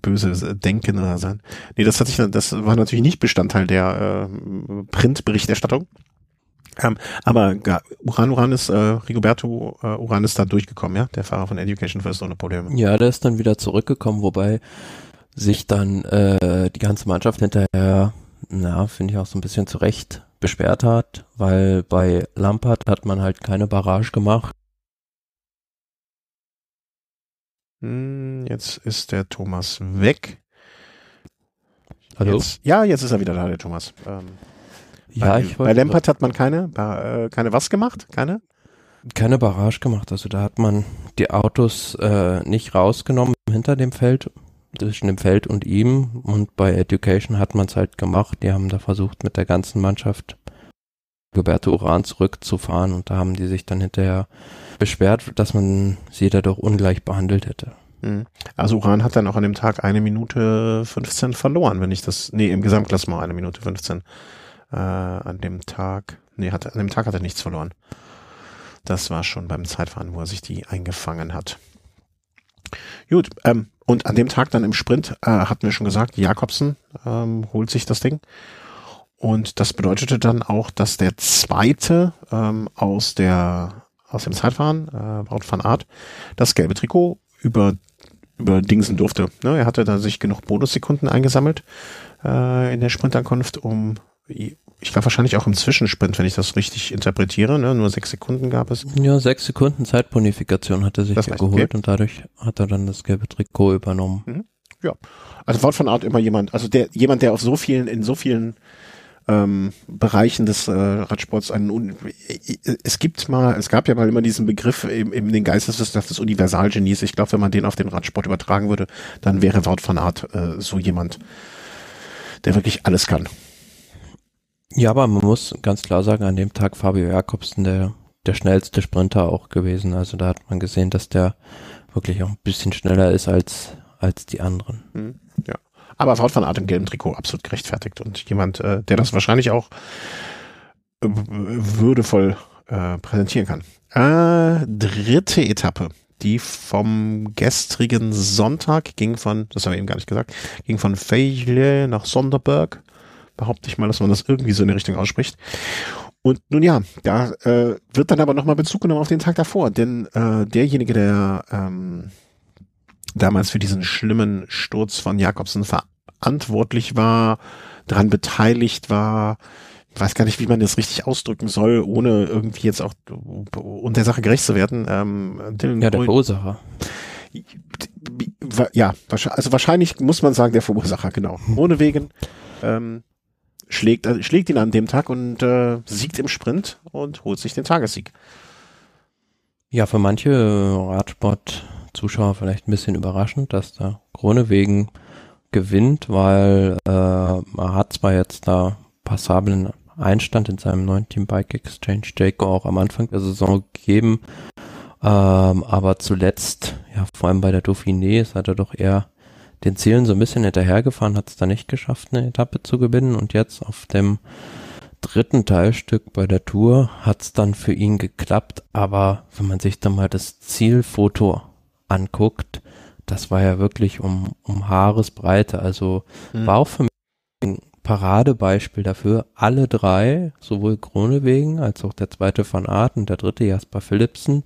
böse 0.02 0.56
Denken 0.56 1.00
oder 1.00 1.17
sein. 1.17 1.41
Nee, 1.76 1.84
das 1.84 2.00
hat 2.00 2.08
sich, 2.08 2.17
das 2.30 2.52
war 2.52 2.76
natürlich 2.76 3.04
nicht 3.04 3.19
Bestandteil 3.19 3.67
der 3.67 4.30
äh, 4.30 4.84
Printberichterstattung. 4.91 5.88
Ähm, 6.82 6.98
aber 7.24 7.56
ja, 7.66 7.82
Uran 8.04 8.30
Uran 8.32 8.52
ist, 8.52 8.70
äh, 8.70 8.76
Rigoberto 8.76 9.78
äh, 9.82 9.88
Uran 9.88 10.24
ist 10.24 10.38
da 10.38 10.46
durchgekommen, 10.46 10.98
ja, 10.98 11.06
der 11.16 11.24
Fahrer 11.24 11.48
von 11.48 11.58
Education 11.58 12.02
First 12.02 12.22
ohne 12.22 12.36
Probleme. 12.36 12.76
Ja, 12.78 12.98
der 12.98 13.10
ist 13.10 13.26
dann 13.26 13.38
wieder 13.38 13.58
zurückgekommen, 13.58 14.22
wobei 14.22 14.60
sich 15.36 15.68
dann 15.68 16.04
äh, 16.06 16.70
die 16.70 16.80
ganze 16.80 17.08
Mannschaft 17.08 17.40
hinterher, 17.40 18.14
na, 18.50 18.88
finde 18.88 19.14
ich 19.14 19.18
auch 19.18 19.26
so 19.26 19.38
ein 19.38 19.42
bisschen 19.42 19.68
zurecht 19.68 20.24
beschwert 20.40 20.84
hat, 20.84 21.26
weil 21.38 21.84
bei 21.84 22.28
Lampard 22.36 22.88
hat 22.88 23.06
man 23.06 23.22
halt 23.22 23.42
keine 23.42 23.68
Barrage 23.68 24.12
gemacht. 24.12 24.56
Hm, 27.82 28.46
jetzt 28.48 28.78
ist 28.78 29.12
der 29.12 29.28
Thomas 29.28 29.80
weg. 29.82 30.42
Hallo? 32.18 32.34
Jetzt, 32.34 32.62
ja, 32.64 32.84
jetzt 32.84 33.04
ist 33.04 33.12
er 33.12 33.20
wieder 33.20 33.34
da, 33.34 33.48
der 33.48 33.58
Thomas. 33.58 33.94
Ähm, 34.06 34.38
ja, 35.15 35.34
bei, 35.34 35.41
ich 35.41 35.58
Bei 35.58 35.73
Lampert 35.73 36.08
hat 36.08 36.21
man 36.21 36.34
keine, 36.34 36.69
äh, 36.75 37.30
keine 37.30 37.54
was 37.54 37.69
gemacht? 37.69 38.08
Keine? 38.12 38.41
Keine 39.13 39.38
Barrage 39.38 39.80
gemacht. 39.80 40.12
Also 40.12 40.30
da 40.30 40.41
hat 40.41 40.60
man 40.60 40.84
die 41.19 41.30
Autos 41.30 41.95
äh, 41.95 42.41
nicht 42.47 42.73
rausgenommen 42.75 43.36
hinter 43.49 43.75
dem 43.75 43.91
Feld, 43.91 44.32
zwischen 44.78 45.08
dem 45.08 45.17
Feld 45.17 45.47
und 45.47 45.65
ihm. 45.65 46.21
Und 46.23 46.56
bei 46.56 46.73
Education 46.73 47.39
hat 47.39 47.56
man 47.56 47.67
es 47.67 47.75
halt 47.75 47.97
gemacht. 47.97 48.39
Die 48.43 48.51
haben 48.51 48.69
da 48.69 48.80
versucht, 48.80 49.23
mit 49.23 49.38
der 49.38 49.45
ganzen 49.45 49.82
Mannschaft 49.82 50.38
Roberto 51.36 51.71
Uran 51.71 52.04
zurückzufahren. 52.04 52.93
Und 52.93 53.10
da 53.10 53.17
haben 53.17 53.36
die 53.36 53.47
sich 53.47 53.65
dann 53.65 53.82
hinterher 53.82 54.28
beschwert, 54.80 55.32
dass 55.36 55.54
man 55.54 55.97
sie 56.12 56.30
dadurch 56.30 56.58
ungleich 56.58 57.04
behandelt 57.04 57.45
hätte. 57.45 57.73
Mhm. 58.01 58.25
Also 58.56 58.78
Uran 58.78 59.04
hat 59.04 59.15
dann 59.15 59.28
auch 59.28 59.36
an 59.36 59.43
dem 59.43 59.54
Tag 59.54 59.84
eine 59.84 60.01
Minute 60.01 60.84
15 60.86 61.34
verloren, 61.34 61.80
wenn 61.80 61.91
ich 61.91 62.01
das, 62.01 62.32
nee, 62.34 62.51
im 62.51 62.62
Gesamtklassement 62.62 63.21
eine 63.21 63.34
Minute 63.34 63.62
15 63.62 64.04
äh, 64.76 64.78
an 64.78 65.40
dem 65.40 65.62
Tag, 65.62 66.18
nee, 66.36 66.52
hat, 66.52 66.66
an 66.68 66.78
dem 66.78 66.90
Tag 66.90 67.08
hat 67.08 67.14
er 67.14 67.22
nichts 67.22 67.42
verloren. 67.42 67.74
Das 68.84 69.10
war 69.10 69.24
schon 69.24 69.48
beim 69.48 69.66
Zeitfahren, 69.66 70.14
wo 70.14 70.20
er 70.20 70.28
sich 70.28 70.42
die 70.42 70.68
eingefangen 70.68 71.34
hat. 71.34 71.58
Gut, 73.10 73.30
ähm, 73.44 73.70
und 73.86 74.06
an 74.06 74.16
dem 74.16 74.28
Tag 74.28 74.52
dann 74.52 74.64
im 74.64 74.74
Sprint 74.74 75.16
äh, 75.22 75.30
hatten 75.32 75.64
wir 75.64 75.72
schon 75.72 75.86
gesagt, 75.86 76.18
Jakobsen 76.18 76.76
ähm, 77.06 77.48
holt 77.54 77.70
sich 77.70 77.86
das 77.86 78.00
Ding. 78.00 78.20
Und 79.18 79.60
das 79.60 79.74
bedeutete 79.74 80.20
dann 80.20 80.44
auch, 80.44 80.70
dass 80.70 80.98
der 80.98 81.18
zweite 81.18 82.14
ähm, 82.32 82.70
aus 82.76 83.16
der 83.16 83.86
aus 84.08 84.24
dem 84.24 84.34
Zeitfahren, 84.34 84.88
äh, 84.90 85.30
Wout 85.32 85.46
van 85.50 85.62
Art, 85.62 85.88
das 86.36 86.56
gelbe 86.56 86.74
Trikot 86.74 87.20
über 87.42 87.74
über 88.38 88.62
Dingsen 88.62 88.98
durfte. 88.98 89.30
Ne, 89.44 89.58
er 89.58 89.66
hatte 89.66 89.84
da 89.86 89.98
sich 89.98 90.20
genug 90.20 90.42
Bonussekunden 90.42 91.08
eingesammelt 91.08 91.64
äh, 92.24 92.74
in 92.74 92.82
der 92.82 92.90
Sprintankunft, 92.90 93.58
um 93.58 93.96
ich 94.28 94.92
glaube 94.92 95.06
wahrscheinlich 95.06 95.38
auch 95.38 95.48
im 95.48 95.54
Zwischensprint, 95.54 96.18
wenn 96.20 96.26
ich 96.26 96.36
das 96.36 96.56
richtig 96.56 96.92
interpretiere, 96.92 97.60
ne? 97.60 97.76
nur 97.76 97.90
sechs 97.90 98.10
Sekunden 98.10 98.50
gab 98.50 98.72
es. 98.72 98.86
Ja, 99.00 99.20
sechs 99.20 99.46
Sekunden 99.46 99.86
Zeitbonifikation 99.86 100.84
hat 100.84 100.98
er 100.98 101.06
sich 101.06 101.16
das 101.16 101.28
heißt, 101.28 101.40
geholt 101.40 101.64
okay. 101.64 101.78
und 101.78 101.88
dadurch 101.88 102.24
hat 102.38 102.60
er 102.60 102.68
dann 102.68 102.88
das 102.88 103.04
gelbe 103.04 103.28
Trikot 103.28 103.74
übernommen. 103.74 104.24
Mhm. 104.26 104.46
Ja, 104.84 104.94
also 105.46 105.64
Wort 105.64 105.76
von 105.76 105.88
Art 105.88 106.04
immer 106.04 106.20
jemand, 106.20 106.54
also 106.54 106.68
der 106.68 106.90
jemand, 106.92 107.22
der 107.22 107.34
auf 107.34 107.42
so 107.42 107.56
vielen, 107.56 107.88
in 107.88 108.04
so 108.04 108.14
vielen 108.14 108.56
ähm, 109.28 109.74
Bereichen 109.88 110.46
des 110.46 110.68
äh, 110.68 110.72
Radsports 110.72 111.50
einen, 111.50 111.96
es 112.84 113.00
gibt 113.00 113.28
mal, 113.28 113.56
es 113.58 113.70
gab 113.70 113.88
ja 113.88 113.96
mal 113.96 114.08
immer 114.08 114.22
diesen 114.22 114.46
Begriff 114.46 114.84
in, 114.84 115.12
in 115.12 115.32
den 115.32 115.44
Geisteswissenschaft 115.44 116.10
des 116.10 116.20
Universalgenies. 116.20 117.02
Ich 117.02 117.14
glaube, 117.14 117.32
wenn 117.32 117.40
man 117.40 117.52
den 117.52 117.66
auf 117.66 117.76
den 117.76 117.88
Radsport 117.88 118.28
übertragen 118.28 118.70
würde, 118.70 118.86
dann 119.22 119.42
wäre 119.42 119.66
Wort 119.66 119.82
von 119.82 119.98
Art 119.98 120.28
äh, 120.36 120.60
so 120.62 120.78
jemand, 120.78 121.18
der 122.44 122.54
wirklich 122.54 122.86
alles 122.86 123.08
kann. 123.08 123.28
Ja, 124.76 124.90
aber 124.90 125.08
man 125.08 125.24
muss 125.24 125.56
ganz 125.62 125.84
klar 125.84 126.04
sagen, 126.04 126.26
an 126.26 126.36
dem 126.36 126.52
Tag 126.52 126.76
Fabio 126.76 127.08
Jakobsen 127.08 127.64
der, 127.64 127.94
der 128.26 128.34
schnellste 128.34 128.82
Sprinter 128.82 129.30
auch 129.30 129.48
gewesen. 129.48 129.94
Also 129.94 130.18
da 130.18 130.28
hat 130.28 130.50
man 130.50 130.60
gesehen, 130.60 130.90
dass 130.90 131.08
der 131.08 131.36
wirklich 131.94 132.22
auch 132.24 132.30
ein 132.30 132.38
bisschen 132.44 132.74
schneller 132.74 133.12
ist 133.12 133.30
als, 133.30 133.70
als 134.00 134.26
die 134.26 134.42
anderen. 134.42 134.84
Mhm, 134.92 135.16
ja. 135.48 135.56
Aber 135.96 136.18
Wout 136.20 136.36
van 136.36 136.44
Aert 136.44 136.58
im 136.58 136.68
gelben 136.68 136.86
Trikot 136.86 137.14
absolut 137.14 137.46
gerechtfertigt 137.46 138.02
und 138.02 138.30
jemand, 138.30 138.60
äh, 138.60 138.84
der 138.84 138.98
das 138.98 139.14
wahrscheinlich 139.14 139.50
auch 139.50 139.70
äh, 141.02 141.08
würdevoll 141.08 142.36
äh, 142.68 142.98
präsentieren 142.98 143.48
kann. 143.48 143.64
Äh, 143.92 144.66
dritte 144.68 145.42
Etappe, 145.42 145.88
die 146.22 146.38
vom 146.38 147.34
gestrigen 147.34 148.12
Sonntag 148.12 148.98
ging 148.98 149.16
von, 149.16 149.48
das 149.54 149.66
haben 149.66 149.72
wir 149.72 149.78
eben 149.78 149.88
gar 149.88 149.96
nicht 149.96 150.08
gesagt, 150.08 150.34
ging 150.66 150.80
von 150.80 150.98
Feijle 150.98 151.88
nach 151.88 152.04
Sonderberg 152.04 152.84
behaupte 153.38 153.69
ich 153.69 153.78
mal, 153.78 153.88
dass 153.88 154.00
man 154.00 154.10
das 154.10 154.26
irgendwie 154.28 154.52
so 154.52 154.63
in 154.63 154.67
die 154.69 154.74
Richtung 154.74 154.95
ausspricht. 154.95 155.38
Und 156.21 156.41
nun 156.50 156.63
ja, 156.63 156.82
da 157.04 157.32
äh, 157.43 157.76
wird 157.93 158.10
dann 158.10 158.19
aber 158.19 158.34
nochmal 158.34 158.56
Bezug 158.56 158.82
genommen 158.82 159.02
auf 159.02 159.08
den 159.08 159.19
Tag 159.19 159.36
davor, 159.36 159.69
denn 159.69 160.08
äh, 160.13 160.45
derjenige, 160.45 160.93
der 160.93 161.45
ähm, 161.52 162.10
damals 163.13 163.52
für 163.52 163.60
diesen 163.60 163.84
schlimmen 163.84 164.45
Sturz 164.48 165.00
von 165.00 165.19
Jakobsen 165.19 165.63
verantwortlich 165.63 166.95
war, 166.95 167.38
daran 167.86 168.10
beteiligt 168.10 168.89
war, 168.89 169.38
weiß 169.95 170.15
gar 170.15 170.26
nicht, 170.26 170.39
wie 170.39 170.48
man 170.48 170.60
das 170.60 170.78
richtig 170.78 171.08
ausdrücken 171.08 171.48
soll, 171.48 171.84
ohne 171.86 172.26
irgendwie 172.26 172.67
jetzt 172.67 172.82
auch 172.82 172.93
und 173.56 173.98
der 173.98 174.04
Sache 174.04 174.21
gerecht 174.21 174.43
zu 174.43 174.56
werden. 174.56 174.86
Ähm, 174.89 175.41
Dylan 175.52 175.82
ja, 175.82 175.89
der 175.89 176.04
Verursacher. 176.04 176.60
Ja, 178.74 178.93
also 179.30 179.52
wahrscheinlich 179.52 180.00
muss 180.00 180.21
man 180.21 180.34
sagen, 180.34 180.54
der 180.54 180.62
Verursacher, 180.62 181.12
genau. 181.12 181.39
Ohne 181.56 181.80
wegen. 181.80 182.10
Ähm, 182.63 183.04
schlägt, 183.67 184.06
äh, 184.06 184.23
schlägt 184.23 184.49
ihn 184.49 184.58
an 184.58 184.71
dem 184.71 184.88
Tag 184.88 185.10
und 185.10 185.41
äh, 185.43 185.80
siegt 185.86 186.19
im 186.19 186.28
Sprint 186.28 186.80
und 186.91 187.23
holt 187.23 187.39
sich 187.39 187.54
den 187.54 187.63
Tagessieg. 187.63 188.12
Ja, 189.69 189.86
für 189.86 189.99
manche 189.99 190.32
Radsport-Zuschauer 190.32 192.36
vielleicht 192.36 192.67
ein 192.67 192.71
bisschen 192.71 192.95
überraschend, 192.95 193.54
dass 193.54 193.73
da 193.73 194.01
Kronewegen 194.13 194.89
gewinnt, 195.51 196.10
weil 196.10 196.78
äh, 196.88 196.91
er 196.91 197.73
hat 197.73 197.93
zwar 197.93 198.13
jetzt 198.13 198.47
da 198.47 198.78
passablen 199.04 199.69
Einstand 199.97 200.49
in 200.49 200.58
seinem 200.58 200.86
neuen 200.86 201.08
Team 201.08 201.28
Bike 201.28 201.54
Exchange 201.54 202.08
Jayco 202.17 202.45
auch 202.45 202.65
am 202.65 202.78
Anfang 202.78 203.10
der 203.10 203.19
Saison 203.19 203.63
gegeben, 203.73 204.21
ähm, 205.01 205.63
aber 205.63 205.99
zuletzt, 205.99 206.75
ja 206.95 207.06
vor 207.15 207.30
allem 207.30 207.41
bei 207.41 207.51
der 207.51 207.63
Dauphiné, 207.63 208.21
ist 208.21 208.36
er 208.36 208.43
doch 208.43 208.73
eher 208.73 209.08
den 209.63 209.76
Zielen 209.76 210.06
so 210.06 210.13
ein 210.13 210.20
bisschen 210.20 210.44
hinterhergefahren, 210.44 211.18
hat 211.18 211.30
es 211.30 211.38
da 211.38 211.46
nicht 211.46 211.68
geschafft, 211.68 212.10
eine 212.12 212.28
Etappe 212.28 212.62
zu 212.62 212.78
gewinnen. 212.78 213.15
Und 213.15 213.34
jetzt 213.34 213.62
auf 213.62 213.86
dem 213.86 214.20
dritten 215.02 215.46
Teilstück 215.46 216.13
bei 216.13 216.28
der 216.28 216.46
Tour 216.46 216.89
hat 217.02 217.22
es 217.22 217.34
dann 217.34 217.54
für 217.54 217.74
ihn 217.74 217.98
geklappt, 217.98 218.63
aber 218.74 219.26
wenn 219.38 219.48
man 219.48 219.60
sich 219.60 219.80
dann 219.80 219.96
mal 219.96 220.10
das 220.10 220.39
Zielfoto 220.39 221.41
anguckt, 221.88 222.62
das 223.06 223.30
war 223.30 223.41
ja 223.41 223.60
wirklich 223.60 224.00
um, 224.00 224.32
um 224.41 224.68
Haaresbreite, 224.68 225.60
also 225.60 226.04
mhm. 226.34 226.48
war 226.48 226.58
auch 226.58 226.68
für 226.68 226.84
mich 226.84 226.89
ein 227.44 227.60
Paradebeispiel 227.84 228.84
dafür, 228.84 229.28
alle 229.36 229.68
drei, 229.68 230.34
sowohl 230.39 230.78
Kronewegen 230.78 231.60
als 231.60 231.84
auch 231.84 231.94
der 231.94 232.10
zweite 232.10 232.52
Van 232.52 232.65
Aert 232.65 232.98
und 232.98 233.10
der 233.10 233.18
dritte 233.18 233.46
Jasper 233.46 233.82
Philipsen, 233.82 234.44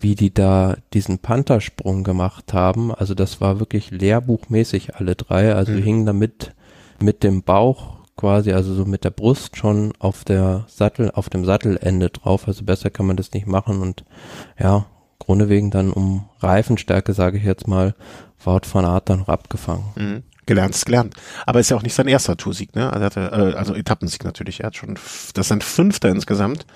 wie 0.00 0.14
die 0.14 0.32
da 0.32 0.76
diesen 0.92 1.18
Panther-Sprung 1.18 2.04
gemacht 2.04 2.52
haben. 2.52 2.94
Also 2.94 3.14
das 3.14 3.40
war 3.40 3.60
wirklich 3.60 3.90
lehrbuchmäßig 3.90 4.96
alle 4.96 5.14
drei. 5.14 5.54
Also 5.54 5.72
mhm. 5.72 5.82
hingen 5.82 6.06
damit 6.06 6.54
mit 7.00 7.22
dem 7.22 7.42
Bauch 7.42 8.00
quasi, 8.16 8.52
also 8.52 8.74
so 8.74 8.84
mit 8.84 9.04
der 9.04 9.10
Brust 9.10 9.56
schon 9.56 9.92
auf 9.98 10.24
der 10.24 10.64
Sattel, 10.68 11.10
auf 11.10 11.30
dem 11.30 11.44
Sattelende 11.44 12.10
drauf. 12.10 12.46
Also 12.48 12.64
besser 12.64 12.90
kann 12.90 13.06
man 13.06 13.16
das 13.16 13.32
nicht 13.32 13.46
machen 13.46 13.80
und 13.80 14.04
ja, 14.58 14.86
Grunde 15.18 15.48
wegen 15.48 15.70
dann 15.70 15.92
um 15.92 16.28
Reifenstärke, 16.40 17.12
sage 17.12 17.38
ich 17.38 17.44
jetzt 17.44 17.68
mal, 17.68 17.94
Wout 18.42 18.62
von 18.64 18.84
Art 18.84 19.08
dann 19.10 19.20
noch 19.20 19.28
abgefangen. 19.28 19.84
Mhm. 19.94 20.22
Gelernt 20.46 20.74
ist 20.74 20.86
gelernt. 20.86 21.14
Aber 21.46 21.60
ist 21.60 21.70
ja 21.70 21.76
auch 21.76 21.82
nicht 21.82 21.94
sein 21.94 22.08
erster 22.08 22.36
Toursieg, 22.36 22.74
ne? 22.74 22.92
Also, 22.92 23.04
hatte, 23.04 23.20
äh, 23.32 23.56
also 23.56 23.74
Etappensieg 23.74 24.24
natürlich. 24.24 24.60
Er 24.60 24.68
hat 24.68 24.76
schon, 24.76 24.98
das 25.34 25.48
sind 25.48 25.62
Fünfter 25.62 26.08
insgesamt. 26.08 26.66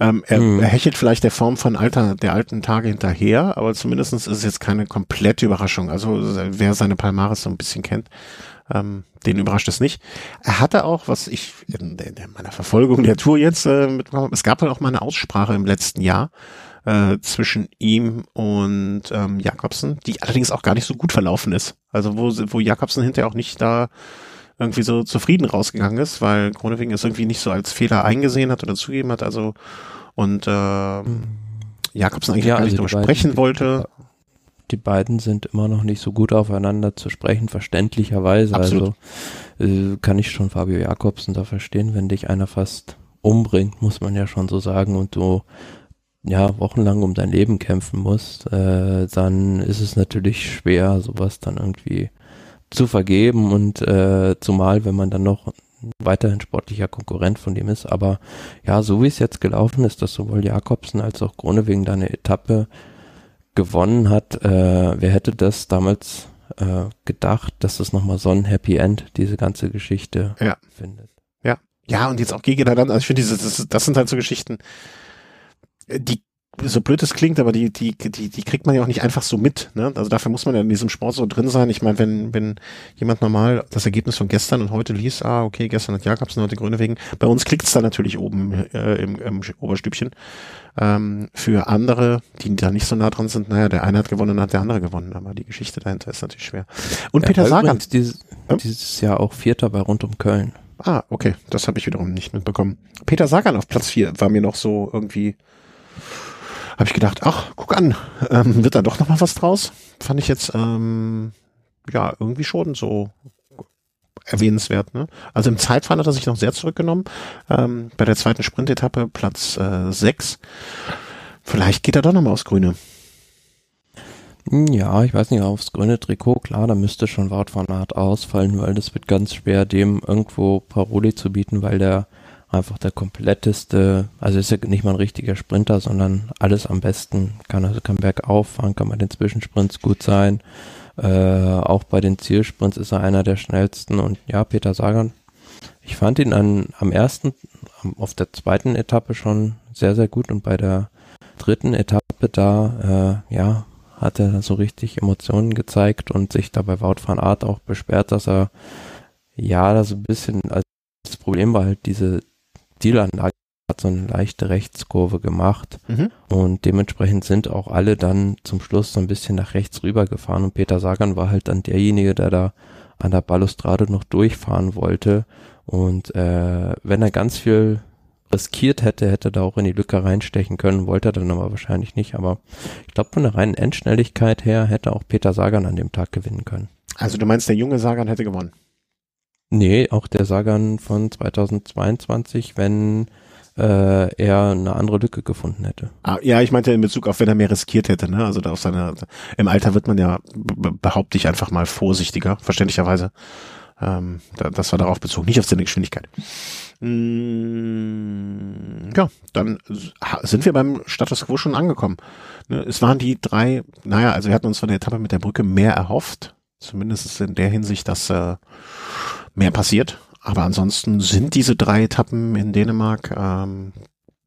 Ähm, 0.00 0.24
er, 0.26 0.40
mhm. 0.40 0.60
er 0.60 0.68
hechelt 0.68 0.96
vielleicht 0.96 1.24
der 1.24 1.30
Form 1.30 1.56
von 1.56 1.76
alter, 1.76 2.14
der 2.14 2.32
alten 2.32 2.62
Tage 2.62 2.88
hinterher, 2.88 3.56
aber 3.56 3.74
zumindestens 3.74 4.26
ist 4.26 4.38
es 4.38 4.44
jetzt 4.44 4.60
keine 4.60 4.86
komplette 4.86 5.46
Überraschung. 5.46 5.90
Also 5.90 6.20
wer 6.20 6.74
seine 6.74 6.96
Palmares 6.96 7.42
so 7.42 7.50
ein 7.50 7.56
bisschen 7.56 7.82
kennt, 7.82 8.08
ähm, 8.72 9.04
den 9.24 9.38
überrascht 9.38 9.68
es 9.68 9.80
nicht. 9.80 10.02
Er 10.42 10.60
hatte 10.60 10.84
auch, 10.84 11.08
was 11.08 11.28
ich 11.28 11.54
in, 11.66 11.96
in 11.98 12.14
meiner 12.34 12.52
Verfolgung 12.52 13.02
der 13.02 13.16
Tour 13.16 13.38
jetzt 13.38 13.66
äh, 13.66 13.88
mitbekommen 13.88 14.24
habe, 14.24 14.34
es 14.34 14.42
gab 14.42 14.60
halt 14.60 14.70
auch 14.70 14.80
mal 14.80 14.88
eine 14.88 15.02
Aussprache 15.02 15.54
im 15.54 15.66
letzten 15.66 16.00
Jahr 16.00 16.30
äh, 16.84 17.18
zwischen 17.20 17.68
ihm 17.78 18.24
und 18.32 19.02
ähm, 19.10 19.40
Jakobsen, 19.40 19.98
die 20.06 20.22
allerdings 20.22 20.50
auch 20.50 20.62
gar 20.62 20.74
nicht 20.74 20.86
so 20.86 20.94
gut 20.94 21.12
verlaufen 21.12 21.52
ist. 21.52 21.76
Also 21.90 22.16
wo, 22.16 22.32
wo 22.52 22.60
Jakobsen 22.60 23.02
hinterher 23.02 23.28
auch 23.28 23.34
nicht 23.34 23.60
da 23.60 23.88
irgendwie 24.58 24.82
so 24.82 25.02
zufrieden 25.02 25.44
rausgegangen 25.44 25.98
ist, 25.98 26.22
weil 26.22 26.52
Kronewegen 26.52 26.94
es 26.94 27.04
irgendwie 27.04 27.26
nicht 27.26 27.40
so 27.40 27.50
als 27.50 27.72
Fehler 27.72 28.04
eingesehen 28.04 28.50
hat 28.50 28.62
oder 28.62 28.74
zugeben 28.74 29.12
hat. 29.12 29.22
Also 29.22 29.54
und 30.14 30.46
äh, 30.46 31.02
Jakobsen 31.92 32.32
eigentlich 32.34 32.46
ja, 32.46 32.56
gar 32.56 32.64
nicht 32.64 32.78
also 32.78 32.86
darüber 32.86 33.02
sprechen 33.02 33.36
wollte. 33.36 33.88
Die 34.70 34.76
beiden 34.76 35.18
sind 35.20 35.46
immer 35.46 35.68
noch 35.68 35.84
nicht 35.84 36.00
so 36.00 36.12
gut 36.12 36.32
aufeinander 36.32 36.96
zu 36.96 37.10
sprechen, 37.10 37.48
verständlicherweise. 37.48 38.54
Absolut. 38.54 38.94
Also 39.58 39.92
äh, 39.92 39.96
kann 40.00 40.18
ich 40.18 40.30
schon 40.30 40.50
Fabio 40.50 40.78
Jakobsen 40.78 41.34
da 41.34 41.44
verstehen, 41.44 41.94
wenn 41.94 42.08
dich 42.08 42.28
einer 42.28 42.46
fast 42.46 42.96
umbringt, 43.22 43.80
muss 43.82 44.00
man 44.00 44.14
ja 44.14 44.26
schon 44.26 44.48
so 44.48 44.58
sagen, 44.58 44.96
und 44.96 45.14
du 45.14 45.42
ja 46.24 46.58
wochenlang 46.58 47.02
um 47.02 47.14
dein 47.14 47.30
Leben 47.30 47.58
kämpfen 47.58 48.00
musst, 48.00 48.52
äh, 48.52 49.06
dann 49.06 49.60
ist 49.60 49.80
es 49.80 49.94
natürlich 49.96 50.52
schwer, 50.52 51.00
sowas 51.00 51.38
dann 51.38 51.56
irgendwie 51.56 52.10
zu 52.76 52.86
vergeben 52.86 53.52
und 53.52 53.82
äh, 53.82 54.36
zumal, 54.40 54.84
wenn 54.84 54.94
man 54.94 55.10
dann 55.10 55.22
noch 55.22 55.52
weiterhin 55.98 56.40
sportlicher 56.40 56.88
Konkurrent 56.88 57.38
von 57.38 57.54
dem 57.54 57.68
ist. 57.68 57.86
Aber 57.86 58.18
ja, 58.64 58.82
so 58.82 59.02
wie 59.02 59.08
es 59.08 59.18
jetzt 59.18 59.40
gelaufen 59.40 59.84
ist, 59.84 60.02
dass 60.02 60.14
sowohl 60.14 60.44
Jakobsen 60.44 61.00
als 61.00 61.22
auch 61.22 61.36
Grunewegen 61.36 61.84
da 61.84 61.92
eine 61.92 62.10
Etappe 62.10 62.68
gewonnen 63.54 64.10
hat, 64.10 64.44
äh, 64.44 65.00
wer 65.00 65.10
hätte 65.10 65.32
das 65.32 65.68
damals 65.68 66.28
äh, 66.56 66.84
gedacht, 67.04 67.54
dass 67.60 67.78
das 67.78 67.92
nochmal 67.92 68.18
so 68.18 68.30
ein 68.30 68.44
Happy 68.44 68.76
End, 68.76 69.06
diese 69.16 69.36
ganze 69.36 69.70
Geschichte 69.70 70.36
ja. 70.40 70.56
findet. 70.68 71.10
Ja, 71.42 71.58
ja, 71.88 72.08
und 72.08 72.20
jetzt 72.20 72.32
auch 72.32 72.42
gegeneinander. 72.42 72.94
Also 72.94 73.02
ich 73.02 73.06
finde, 73.06 73.22
das, 73.22 73.66
das 73.68 73.84
sind 73.84 73.96
halt 73.96 74.08
so 74.08 74.16
Geschichten, 74.16 74.58
die 75.88 76.22
so 76.64 76.80
blöd 76.80 77.02
es 77.02 77.14
klingt, 77.14 77.38
aber 77.38 77.52
die, 77.52 77.70
die, 77.70 77.94
die, 77.96 78.28
die 78.28 78.42
kriegt 78.42 78.66
man 78.66 78.74
ja 78.74 78.82
auch 78.82 78.86
nicht 78.86 79.02
einfach 79.02 79.22
so 79.22 79.36
mit. 79.36 79.70
Ne? 79.74 79.92
Also 79.94 80.08
dafür 80.08 80.30
muss 80.30 80.46
man 80.46 80.54
ja 80.54 80.60
in 80.60 80.68
diesem 80.68 80.88
Sport 80.88 81.14
so 81.14 81.26
drin 81.26 81.48
sein. 81.48 81.70
Ich 81.70 81.82
meine, 81.82 81.98
wenn, 81.98 82.34
wenn 82.34 82.56
jemand 82.96 83.22
normal 83.22 83.64
das 83.70 83.84
Ergebnis 83.86 84.16
von 84.16 84.28
gestern 84.28 84.62
und 84.62 84.70
heute 84.70 84.92
liest, 84.92 85.24
ah, 85.24 85.44
okay, 85.44 85.68
gestern 85.68 85.94
hat 85.94 86.04
Jakobsen 86.04 86.42
heute 86.42 86.56
Gründe 86.56 86.78
wegen, 86.78 86.96
bei 87.18 87.26
uns 87.26 87.44
klickt 87.44 87.64
es 87.64 87.72
dann 87.72 87.82
natürlich 87.82 88.18
oben 88.18 88.52
äh, 88.72 88.94
im, 88.96 89.16
im 89.16 89.40
Oberstübchen. 89.60 90.10
Ähm, 90.78 91.28
für 91.32 91.68
andere, 91.68 92.20
die 92.42 92.54
da 92.54 92.70
nicht 92.70 92.86
so 92.86 92.96
nah 92.96 93.10
dran 93.10 93.28
sind, 93.28 93.48
naja, 93.48 93.68
der 93.68 93.84
eine 93.84 93.98
hat 93.98 94.08
gewonnen, 94.08 94.36
dann 94.36 94.40
hat 94.40 94.52
der 94.52 94.60
andere 94.60 94.80
gewonnen, 94.80 95.14
aber 95.14 95.32
die 95.32 95.44
Geschichte 95.44 95.80
dahinter 95.80 96.10
ist 96.10 96.20
natürlich 96.20 96.44
schwer. 96.44 96.66
Und 97.12 97.22
ja, 97.22 97.28
Peter 97.28 97.46
Sagan. 97.46 97.78
Dieses, 97.92 98.18
ja? 98.50 98.56
dieses 98.56 99.00
Jahr 99.00 99.20
auch 99.20 99.32
Vierter 99.32 99.70
bei 99.70 99.80
Rund 99.80 100.04
um 100.04 100.18
Köln. 100.18 100.52
Ah, 100.78 101.04
okay, 101.08 101.34
das 101.48 101.68
habe 101.68 101.78
ich 101.78 101.86
wiederum 101.86 102.12
nicht 102.12 102.34
mitbekommen. 102.34 102.76
Peter 103.06 103.26
Sagan 103.26 103.56
auf 103.56 103.66
Platz 103.66 103.88
vier 103.88 104.12
war 104.18 104.28
mir 104.28 104.42
noch 104.42 104.54
so 104.54 104.90
irgendwie 104.92 105.36
habe 106.76 106.84
ich 106.84 106.94
gedacht, 106.94 107.20
ach, 107.22 107.52
guck 107.56 107.76
an, 107.76 107.94
ähm, 108.30 108.62
wird 108.64 108.74
da 108.74 108.82
doch 108.82 108.98
noch 108.98 109.08
mal 109.08 109.20
was 109.20 109.34
draus? 109.34 109.72
Fand 110.00 110.20
ich 110.20 110.28
jetzt 110.28 110.52
ähm, 110.54 111.32
ja 111.90 112.14
irgendwie 112.18 112.44
schon 112.44 112.74
so 112.74 113.10
erwähnenswert. 114.26 114.92
Ne? 114.94 115.06
Also 115.32 115.50
im 115.50 115.58
Zeitfahren 115.58 116.00
hat 116.00 116.06
er 116.06 116.12
sich 116.12 116.26
noch 116.26 116.36
sehr 116.36 116.52
zurückgenommen. 116.52 117.04
Ähm, 117.48 117.90
bei 117.96 118.04
der 118.04 118.16
zweiten 118.16 118.42
Sprintetappe 118.42 119.08
Platz 119.08 119.56
äh, 119.56 119.92
6. 119.92 120.38
Vielleicht 121.42 121.82
geht 121.82 121.96
er 121.96 122.02
doch 122.02 122.12
noch 122.12 122.22
mal 122.22 122.32
aufs 122.32 122.44
Grüne. 122.44 122.74
Ja, 124.50 125.02
ich 125.02 125.12
weiß 125.12 125.32
nicht, 125.32 125.42
aufs 125.42 125.72
grüne 125.72 125.98
Trikot, 125.98 126.36
klar, 126.36 126.68
da 126.68 126.76
müsste 126.76 127.08
schon 127.08 127.30
Wort 127.30 127.50
von 127.50 127.68
Art 127.68 127.96
ausfallen, 127.96 128.60
weil 128.60 128.74
das 128.74 128.94
wird 128.94 129.08
ganz 129.08 129.34
schwer, 129.34 129.64
dem 129.64 130.00
irgendwo 130.06 130.60
Paroli 130.60 131.16
zu 131.16 131.32
bieten, 131.32 131.62
weil 131.62 131.80
der 131.80 132.06
einfach 132.56 132.78
der 132.78 132.90
kompletteste, 132.90 134.08
also 134.18 134.38
ist 134.38 134.50
ja 134.50 134.58
nicht 134.66 134.84
mal 134.84 134.90
ein 134.90 134.96
richtiger 134.96 135.36
Sprinter, 135.36 135.80
sondern 135.80 136.30
alles 136.38 136.66
am 136.66 136.80
besten 136.80 137.34
kann, 137.48 137.64
also 137.64 137.80
kann 137.80 137.96
bergauf 137.96 138.48
fahren, 138.48 138.74
kann 138.74 138.88
bei 138.88 138.96
den 138.96 139.10
Zwischensprints 139.10 139.80
gut 139.80 140.02
sein. 140.02 140.40
Äh, 140.96 141.06
auch 141.06 141.84
bei 141.84 142.00
den 142.00 142.18
Zielsprints 142.18 142.76
ist 142.76 142.92
er 142.92 143.00
einer 143.00 143.22
der 143.22 143.36
schnellsten 143.36 144.00
und 144.00 144.18
ja, 144.26 144.44
Peter 144.44 144.72
Sagan, 144.74 145.12
ich 145.82 145.96
fand 145.96 146.18
ihn 146.18 146.32
an, 146.32 146.68
am 146.78 146.90
ersten, 146.90 147.34
auf 147.96 148.14
der 148.14 148.32
zweiten 148.32 148.76
Etappe 148.76 149.14
schon 149.14 149.56
sehr, 149.72 149.94
sehr 149.94 150.08
gut 150.08 150.30
und 150.30 150.42
bei 150.42 150.56
der 150.56 150.90
dritten 151.38 151.74
Etappe 151.74 152.28
da, 152.30 153.22
äh, 153.30 153.34
ja, 153.34 153.66
hat 153.96 154.18
er 154.20 154.42
so 154.42 154.54
richtig 154.54 155.00
Emotionen 155.00 155.54
gezeigt 155.54 156.10
und 156.10 156.32
sich 156.32 156.52
dabei 156.52 156.80
Wout 156.80 156.96
van 157.06 157.18
Art 157.18 157.44
auch 157.44 157.60
besperrt, 157.60 158.12
dass 158.12 158.28
er 158.28 158.50
ja, 159.36 159.74
da 159.74 159.84
so 159.84 159.96
ein 159.96 160.02
bisschen, 160.02 160.40
also 160.50 160.62
das 161.04 161.16
Problem 161.16 161.52
war 161.54 161.64
halt 161.64 161.86
diese 161.86 162.20
Zielanlage 162.80 163.32
hat 163.70 163.80
so 163.80 163.88
eine 163.88 164.06
leichte 164.06 164.48
Rechtskurve 164.48 165.18
gemacht 165.18 165.78
mhm. 165.88 166.10
und 166.30 166.64
dementsprechend 166.64 167.24
sind 167.24 167.48
auch 167.48 167.68
alle 167.68 167.96
dann 167.96 168.36
zum 168.44 168.60
Schluss 168.60 168.92
so 168.92 169.00
ein 169.00 169.08
bisschen 169.08 169.34
nach 169.34 169.54
rechts 169.54 169.82
rüber 169.82 170.04
gefahren 170.04 170.44
und 170.44 170.54
Peter 170.54 170.78
Sagan 170.78 171.16
war 171.16 171.30
halt 171.30 171.48
dann 171.48 171.62
derjenige, 171.62 172.14
der 172.14 172.30
da 172.30 172.52
an 172.98 173.10
der 173.10 173.22
Balustrade 173.22 173.90
noch 173.90 174.04
durchfahren 174.04 174.76
wollte 174.76 175.26
und 175.64 176.14
äh, 176.14 176.74
wenn 176.82 177.02
er 177.02 177.10
ganz 177.10 177.38
viel 177.38 177.80
riskiert 178.32 178.82
hätte, 178.82 179.10
hätte 179.10 179.28
er 179.28 179.32
da 179.32 179.42
auch 179.42 179.56
in 179.56 179.64
die 179.64 179.72
Lücke 179.72 180.02
reinstechen 180.02 180.56
können, 180.56 180.86
wollte 180.86 181.08
er 181.08 181.12
dann 181.12 181.30
aber 181.30 181.50
wahrscheinlich 181.50 181.96
nicht, 181.96 182.14
aber 182.14 182.38
ich 182.86 182.94
glaube 182.94 183.10
von 183.12 183.24
der 183.24 183.34
reinen 183.34 183.54
Endschnelligkeit 183.54 184.44
her 184.44 184.64
hätte 184.66 184.94
auch 184.94 185.02
Peter 185.06 185.32
Sagan 185.32 185.66
an 185.66 185.76
dem 185.76 185.90
Tag 185.90 186.12
gewinnen 186.12 186.44
können. 186.44 186.68
Also 186.96 187.18
du 187.18 187.26
meinst, 187.26 187.48
der 187.48 187.56
junge 187.56 187.78
Sagan 187.78 188.08
hätte 188.08 188.24
gewonnen? 188.24 188.52
Nee, 189.50 189.88
auch 189.90 190.06
der 190.06 190.24
Sagan 190.24 190.78
von 190.78 191.10
2022, 191.10 192.56
wenn 192.56 193.06
äh, 193.56 194.14
er 194.16 194.50
eine 194.50 194.74
andere 194.76 194.98
Lücke 194.98 195.22
gefunden 195.22 195.64
hätte. 195.64 195.90
Ah, 196.02 196.18
ja, 196.22 196.40
ich 196.42 196.52
meinte 196.52 196.72
in 196.72 196.80
Bezug 196.80 197.06
auf, 197.06 197.20
wenn 197.20 197.28
er 197.28 197.34
mehr 197.34 197.50
riskiert 197.50 197.88
hätte, 197.88 198.10
ne? 198.10 198.24
Also 198.24 198.40
da 198.40 198.50
auf 198.50 198.60
seiner, 198.60 198.94
im 199.36 199.48
Alter 199.48 199.74
wird 199.74 199.86
man 199.86 199.98
ja, 199.98 200.18
behaupte 200.34 201.16
ich 201.16 201.28
einfach 201.28 201.50
mal 201.50 201.66
vorsichtiger, 201.66 202.36
verständlicherweise. 202.40 203.12
Ähm, 203.80 204.20
da, 204.36 204.50
das 204.50 204.72
war 204.72 204.78
darauf 204.78 205.00
bezogen, 205.00 205.26
nicht 205.26 205.38
auf 205.38 205.46
seine 205.46 205.64
Geschwindigkeit. 205.64 206.08
Mm, 206.80 207.70
ja, 208.94 209.08
dann 209.32 209.58
sind 210.22 210.44
wir 210.44 210.52
beim 210.52 210.82
Status 210.86 211.26
Quo 211.26 211.36
schon 211.36 211.54
angekommen. 211.54 211.96
Ne? 212.48 212.64
Es 212.66 212.82
waren 212.82 212.98
die 212.98 213.18
drei, 213.20 213.62
naja, 213.84 214.12
also 214.12 214.28
wir 214.28 214.34
hatten 214.34 214.46
uns 214.46 214.58
von 214.58 214.68
der 214.68 214.76
Etappe 214.76 214.98
mit 214.98 215.12
der 215.12 215.18
Brücke 215.18 215.42
mehr 215.42 215.72
erhofft. 215.72 216.34
Zumindest 216.58 217.20
in 217.20 217.34
der 217.34 217.50
Hinsicht, 217.50 217.86
dass 217.86 218.08
äh, 218.08 218.36
mehr 219.36 219.50
passiert. 219.50 219.98
Aber 220.20 220.42
ansonsten 220.42 221.00
sind 221.00 221.34
diese 221.34 221.54
drei 221.54 221.84
Etappen 221.84 222.34
in 222.34 222.52
Dänemark 222.52 223.14
ähm, 223.16 223.72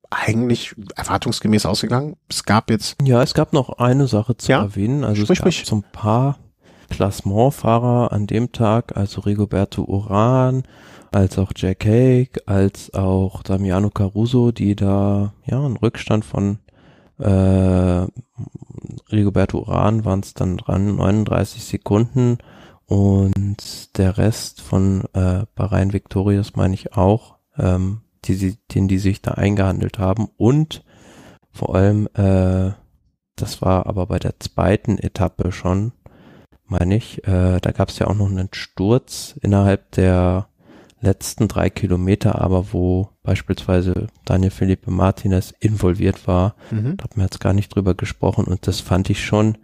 eigentlich 0.10 0.74
erwartungsgemäß 0.96 1.66
ausgegangen. 1.66 2.16
Es 2.30 2.46
gab 2.46 2.70
jetzt. 2.70 2.96
Ja, 3.04 3.22
es 3.22 3.34
gab 3.34 3.52
noch 3.52 3.80
eine 3.80 4.08
Sache 4.08 4.38
zu 4.38 4.52
ja, 4.52 4.62
erwähnen. 4.62 5.04
Also 5.04 5.24
sprich, 5.24 5.62
es 5.62 5.64
gab 5.64 5.66
so 5.66 5.76
ein 5.76 5.92
paar 5.92 6.40
Klassementfahrer 6.90 8.12
an 8.12 8.28
dem 8.28 8.52
Tag, 8.52 8.96
also 8.98 9.22
Rigoberto 9.22 9.84
Uran, 9.84 10.64
als 11.12 11.38
auch 11.38 11.52
Jack 11.56 11.86
Haig, 11.86 12.42
als 12.46 12.94
auch 12.94 13.44
Damiano 13.44 13.90
Caruso, 13.90 14.52
die 14.52 14.76
da 14.76 15.34
ja 15.46 15.64
einen 15.64 15.78
Rückstand 15.78 16.26
von 16.26 16.60
äh, 17.20 18.08
Rigoberto 19.12 19.60
Uran 19.60 20.06
waren 20.06 20.22
es 20.22 20.34
dann 20.34 20.58
dran, 20.58 20.96
39 20.96 21.64
Sekunden 21.64 22.38
und 22.90 23.98
der 24.00 24.18
Rest 24.18 24.62
von 24.62 25.04
äh, 25.14 25.46
Bahrain 25.54 25.94
Victorious 25.94 26.56
meine 26.56 26.74
ich 26.74 26.94
auch, 26.94 27.36
ähm, 27.56 28.02
die, 28.26 28.34
sie, 28.34 28.58
den 28.74 28.88
die 28.88 28.98
sich 28.98 29.22
da 29.22 29.34
eingehandelt 29.34 30.00
haben. 30.00 30.28
Und 30.38 30.84
vor 31.52 31.76
allem, 31.76 32.08
äh, 32.16 32.72
das 33.36 33.62
war 33.62 33.86
aber 33.86 34.08
bei 34.08 34.18
der 34.18 34.40
zweiten 34.40 34.98
Etappe 34.98 35.52
schon, 35.52 35.92
meine 36.66 36.96
ich, 36.96 37.24
äh, 37.28 37.60
da 37.60 37.72
gab 37.72 37.90
es 37.90 38.00
ja 38.00 38.08
auch 38.08 38.16
noch 38.16 38.28
einen 38.28 38.50
Sturz 38.54 39.36
innerhalb 39.40 39.92
der 39.92 40.48
letzten 41.00 41.48
drei 41.48 41.70
Kilometer, 41.70 42.42
aber 42.42 42.74
wo 42.74 43.10
beispielsweise 43.22 44.08
Daniel 44.26 44.50
Felipe 44.50 44.90
Martinez 44.90 45.54
involviert 45.60 46.28
war. 46.28 46.56
Mhm. 46.72 46.98
Da 46.98 47.04
hat 47.04 47.18
man 47.18 47.28
jetzt 47.28 47.40
gar 47.40 47.54
nicht 47.54 47.76
drüber 47.76 47.94
gesprochen 47.94 48.46
und 48.46 48.66
das 48.66 48.80
fand 48.80 49.12
ich 49.12 49.24
schon 49.24 49.60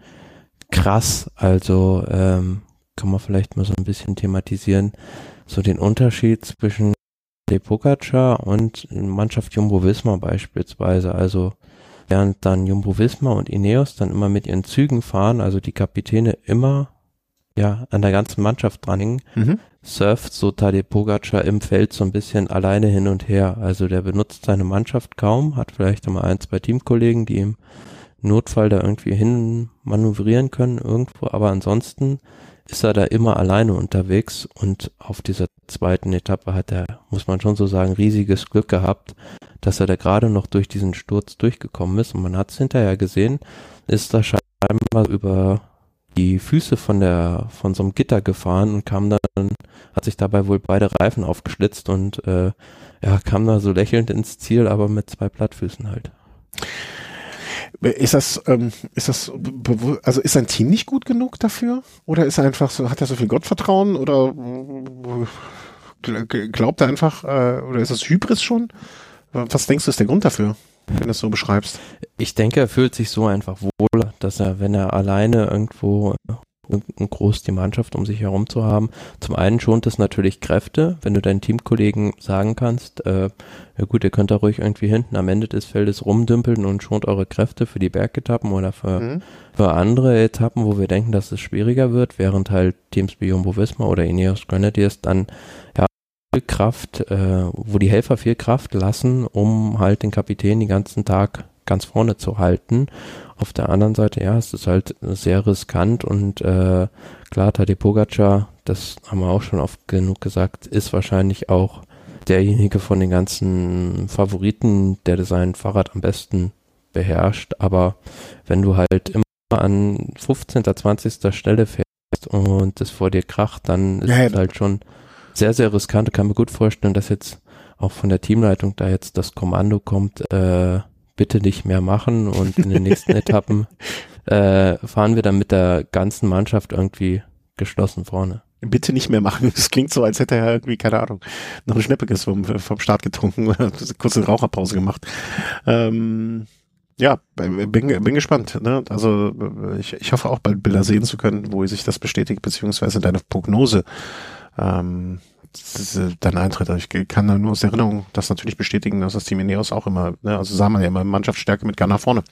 krass. 0.70 1.32
Also 1.36 2.06
ähm, 2.08 2.62
kann 2.96 3.12
man 3.12 3.20
vielleicht 3.20 3.58
mal 3.58 3.66
so 3.66 3.74
ein 3.78 3.84
bisschen 3.84 4.16
thematisieren, 4.16 4.94
so 5.46 5.62
den 5.62 5.80
Unterschied 5.80 6.46
zwischen 6.46 6.94
De 7.50 7.60
Pogacar 7.60 8.48
und 8.48 8.88
Mannschaft 8.92 9.54
Jumbo 9.54 9.84
Visma 9.84 10.16
beispielsweise. 10.18 11.14
Also 11.14 11.54
während 12.08 12.44
dann 12.46 12.66
Jumbo 12.66 12.98
Visma 12.98 13.34
und 13.34 13.50
Ineos 13.50 13.96
dann 13.96 14.12
immer 14.12 14.30
mit 14.30 14.48
ihren 14.48 14.64
Zügen 14.64 15.02
fahren, 15.02 15.42
also 15.42 15.60
die 15.60 15.72
Kapitäne 15.72 16.38
immer 16.44 16.90
ja 17.58 17.88
an 17.90 18.02
der 18.02 18.12
ganzen 18.12 18.42
Mannschaft 18.42 18.86
dranhängen, 18.86 19.22
mhm. 19.36 19.60
surft 19.84 20.34
so 20.34 20.52
Tadej 20.52 20.84
Pogacar 20.84 21.46
im 21.46 21.62
Feld 21.62 21.94
so 21.94 22.04
ein 22.04 22.12
bisschen 22.12 22.48
alleine 22.50 22.88
hin 22.88 23.08
und 23.08 23.28
her. 23.28 23.58
Also 23.60 23.88
der 23.88 24.02
benutzt 24.02 24.46
seine 24.46 24.64
Mannschaft 24.64 25.16
kaum, 25.16 25.56
hat 25.56 25.72
vielleicht 25.72 26.08
immer 26.08 26.24
ein, 26.24 26.40
zwei 26.40 26.60
Teamkollegen, 26.60 27.26
die 27.26 27.38
ihm 27.38 27.58
Notfall 28.22 28.70
da 28.70 28.82
irgendwie 28.82 29.14
hin 29.14 29.70
manövrieren 29.84 30.50
können 30.50 30.80
irgendwo, 30.80 31.28
aber 31.28 31.52
ansonsten 31.52 32.20
ist 32.70 32.84
er 32.84 32.94
da 32.94 33.04
immer 33.04 33.38
alleine 33.38 33.74
unterwegs 33.74 34.48
und 34.54 34.92
auf 34.98 35.22
dieser 35.22 35.48
zweiten 35.68 36.14
Etappe 36.14 36.54
hat 36.54 36.72
er, 36.72 36.86
muss 37.10 37.28
man 37.28 37.40
schon 37.40 37.56
so 37.56 37.68
sagen, 37.68 37.94
riesiges 37.94 38.50
Glück 38.50 38.68
gehabt, 38.68 39.16
dass 39.62 39.80
er 39.80 39.88
da 39.88 39.96
gerade 39.96 40.30
noch 40.30 40.48
durch 40.48 40.68
diesen 40.68 40.94
Sturz 40.94 41.38
durchgekommen 41.38 42.00
ist 42.00 42.16
und 42.16 42.22
man 42.22 42.38
hat 42.38 42.52
es 42.52 42.58
hinterher 42.58 42.98
gesehen, 42.98 43.40
ist 43.88 44.14
da 44.14 44.22
scheinbar 44.24 45.08
über 45.10 45.62
die 46.18 46.40
Füße 46.40 46.78
von 46.78 47.00
der 47.00 47.48
von 47.50 47.74
so 47.74 47.84
einem 47.84 47.94
Gitter 47.94 48.22
gefahren 48.22 48.74
und 48.74 48.86
kam 48.86 49.10
dann, 49.10 49.50
hat 49.94 50.06
sich 50.06 50.18
dabei 50.18 50.48
wohl 50.48 50.60
beide 50.60 50.90
Reifen 51.00 51.24
aufgeschlitzt 51.24 51.90
und 51.90 52.26
äh, 52.26 52.52
ja, 53.04 53.20
kam 53.24 53.46
da 53.46 53.60
so 53.60 53.72
lächelnd 53.72 54.10
ins 54.10 54.38
Ziel, 54.40 54.68
aber 54.68 54.88
mit 54.88 55.10
zwei 55.10 55.30
Plattfüßen 55.30 55.90
halt. 55.90 56.12
Ist 57.86 58.16
das, 58.16 58.42
ähm, 58.48 58.72
ist 58.96 59.10
das, 59.10 59.32
also 60.04 60.22
ist 60.22 60.32
sein 60.32 60.48
Team 60.48 60.70
nicht 60.70 60.88
gut 60.88 61.06
genug 61.06 61.38
dafür? 61.40 61.84
Oder 62.06 62.26
ist 62.26 62.40
er 62.40 62.46
einfach 62.46 62.72
so, 62.72 62.90
hat 62.90 63.00
er 63.00 63.06
so 63.06 63.16
viel 63.16 63.28
Gottvertrauen 63.28 63.96
oder 63.96 64.34
glaubt 66.02 66.82
er 66.82 66.88
einfach, 66.88 67.24
äh, 67.24 67.62
oder 67.62 67.80
ist 67.80 67.92
das 67.92 68.10
Hybris 68.10 68.42
schon? 68.42 68.70
Was 69.34 69.68
denkst 69.68 69.86
du, 69.86 69.92
ist 69.92 70.00
der 70.00 70.08
Grund 70.08 70.26
dafür, 70.26 70.56
wenn 70.88 71.04
du 71.04 71.10
es 71.10 71.20
so 71.20 71.30
beschreibst? 71.30 71.80
Ich 72.18 72.34
denke, 72.34 72.62
er 72.62 72.68
fühlt 72.68 72.96
sich 72.96 73.12
so 73.12 73.28
einfach 73.28 73.62
wohl, 73.62 74.02
dass 74.18 74.40
er, 74.40 74.60
wenn 74.60 74.74
er 74.74 74.94
alleine 74.94 75.46
irgendwo 75.46 76.16
groß 76.98 77.44
die 77.44 77.52
Mannschaft 77.52 77.96
um 77.96 78.06
sich 78.06 78.22
herum 78.22 78.48
zu 78.48 78.64
haben. 78.64 78.90
Zum 79.20 79.36
einen 79.36 79.60
schont 79.60 79.86
es 79.88 79.98
natürlich 79.98 80.40
Kräfte, 80.40 80.98
wenn 81.02 81.14
du 81.14 81.22
deinen 81.22 81.42
Teamkollegen 81.42 82.14
sagen 82.20 82.56
kannst, 82.56 83.06
äh, 83.06 83.30
ja 83.78 83.86
gut, 83.86 84.04
ihr 84.04 84.10
könnt 84.10 84.32
da 84.32 84.38
ruhig 84.38 84.60
irgendwie 84.60 84.88
hinten 84.88 85.18
am 85.18 85.28
Ende 85.28 85.48
des 85.48 85.66
Feldes 85.66 86.06
rumdümpeln 86.06 86.66
und 86.66 86.82
schont 86.82 87.06
eure 87.06 87.26
Kräfte 87.26 87.66
für 87.66 87.80
die 87.80 87.90
Bergetappen 87.90 88.52
oder 88.52 88.72
für, 88.72 89.00
mhm. 89.00 89.22
für 89.54 89.74
andere 89.74 90.24
Etappen, 90.24 90.66
wo 90.66 90.78
wir 90.80 90.88
denken, 90.88 91.12
dass 91.12 91.32
es 91.32 91.40
schwieriger 91.40 91.92
wird, 91.92 92.18
während 92.18 92.52
halt 92.52 92.76
Teams 92.92 93.18
wie 93.20 93.28
Jumbo 93.28 93.58
Visma 93.58 93.86
oder 93.86 94.06
Ineos 94.06 94.48
Grenadiers 94.48 95.02
dann 95.02 95.28
ja 95.78 95.86
viel 96.34 96.42
Kraft, 96.42 97.00
äh, 97.12 97.46
wo 97.52 97.80
die 97.80 97.90
Helfer 97.90 98.18
viel 98.18 98.36
Kraft 98.36 98.74
lassen, 98.74 99.26
um 99.26 99.80
halt 99.80 100.04
den 100.04 100.12
Kapitän 100.12 100.60
den 100.60 100.70
ganzen 100.70 101.06
Tag 101.06 101.46
ganz 101.66 101.86
vorne 101.86 102.18
zu 102.18 102.38
halten. 102.38 102.88
Auf 103.38 103.54
der 103.54 103.70
anderen 103.70 103.96
Seite, 103.96 104.24
ja, 104.24 104.38
es 104.38 104.54
ist 104.54 104.68
halt 104.68 104.96
sehr 105.02 105.46
riskant 105.46 106.04
und 106.04 106.42
äh, 106.42 106.88
klar, 107.32 107.54
Tadej 107.54 107.76
Pogacar, 107.76 108.50
das 108.64 108.96
haben 109.08 109.20
wir 109.20 109.28
auch 109.28 109.42
schon 109.42 109.60
oft 109.60 109.88
genug 109.88 110.22
gesagt, 110.22 110.68
ist 110.68 110.94
wahrscheinlich 110.94 111.50
auch 111.50 111.82
derjenige 112.28 112.80
von 112.80 113.00
den 113.00 113.10
ganzen 113.10 114.08
Favoriten, 114.08 114.98
der 115.06 115.24
sein 115.26 115.56
Fahrrad 115.56 115.94
am 115.94 116.02
besten 116.02 116.52
beherrscht. 116.94 117.54
Aber 117.60 117.96
wenn 118.46 118.62
du 118.62 118.78
halt 118.78 119.10
immer 119.10 119.24
an 119.50 120.14
15., 120.18 120.64
20. 120.64 121.34
Stelle 121.36 121.66
fährst 121.66 122.28
und 122.28 122.82
es 122.82 122.90
vor 122.90 123.12
dir 123.12 123.24
kracht, 123.24 123.70
dann 123.70 124.02
ist 124.02 124.10
ja, 124.10 124.26
es 124.26 124.34
halt 124.34 124.56
schon 124.56 124.80
sehr, 125.34 125.54
sehr 125.54 125.72
riskant. 125.74 126.10
Ich 126.10 126.14
kann 126.14 126.28
mir 126.28 126.34
gut 126.34 126.52
vorstellen, 126.52 126.94
dass 126.94 127.10
jetzt 127.10 127.40
auch 127.78 127.92
von 127.92 128.10
der 128.10 128.22
Teamleitung 128.22 128.76
da 128.76 128.90
jetzt 128.90 129.18
das 129.18 129.36
Kommando 129.36 129.80
kommt, 129.80 130.22
äh, 130.32 130.80
bitte 131.16 131.40
nicht 131.40 131.66
mehr 131.66 131.82
machen 131.82 132.28
und 132.28 132.58
in 132.58 132.70
den 132.70 132.84
nächsten 132.84 133.12
Etappen 133.16 133.68
äh, 134.26 134.78
fahren 134.86 135.16
wir 135.16 135.22
dann 135.22 135.38
mit 135.38 135.52
der 135.52 135.84
ganzen 135.84 136.28
Mannschaft 136.28 136.74
irgendwie 136.74 137.22
geschlossen 137.58 138.06
vorne. 138.06 138.42
Bitte 138.62 138.94
nicht 138.94 139.10
mehr 139.10 139.22
machen. 139.22 139.52
Es 139.56 139.70
klingt 139.70 139.94
so, 139.94 140.04
als 140.04 140.20
hätte 140.20 140.36
er 140.36 140.52
irgendwie, 140.52 140.78
keine 140.78 141.00
Ahnung, 141.00 141.22
noch 141.66 141.76
ein 141.76 141.82
Schnäppiges 141.82 142.24
vom, 142.24 142.44
vom 142.44 142.80
Start 142.80 143.04
getrunken 143.04 143.48
oder 143.50 143.72
kurze 143.98 144.26
Raucherpause 144.26 144.76
gemacht. 144.76 145.06
Ähm, 145.66 146.48
ja, 146.98 147.20
bin, 147.36 147.72
bin 147.72 148.16
gespannt. 148.16 148.60
Ne? 148.62 148.84
Also 148.90 149.34
ich, 149.80 149.94
ich 149.94 150.14
hoffe 150.14 150.30
auch 150.30 150.40
bald 150.40 150.64
Bilder 150.64 150.84
sehen 150.84 151.04
zu 151.04 151.18
können, 151.18 151.52
wo 151.52 151.66
sich 151.66 151.84
das 151.84 152.00
bestätigt, 152.00 152.42
beziehungsweise 152.42 153.02
deine 153.02 153.20
Prognose 153.30 153.84
ähm, 154.58 155.20
dann 156.20 156.38
eintritt. 156.38 156.70
Also 156.70 156.86
ich 156.86 157.08
kann 157.08 157.28
da 157.28 157.38
nur 157.38 157.52
aus 157.52 157.64
Erinnerung 157.64 158.06
das 158.14 158.30
natürlich 158.30 158.58
bestätigen, 158.58 159.02
dass 159.02 159.14
das 159.14 159.26
Team 159.26 159.40
Ineos 159.40 159.72
auch 159.72 159.88
immer, 159.88 160.14
ne, 160.22 160.38
also 160.38 160.56
sah 160.56 160.70
man 160.70 160.82
ja 160.82 160.88
immer 160.88 161.04
Mannschaftsstärke 161.04 161.66
mit 161.66 161.78
Ghana 161.78 161.98
vorne. 161.98 162.24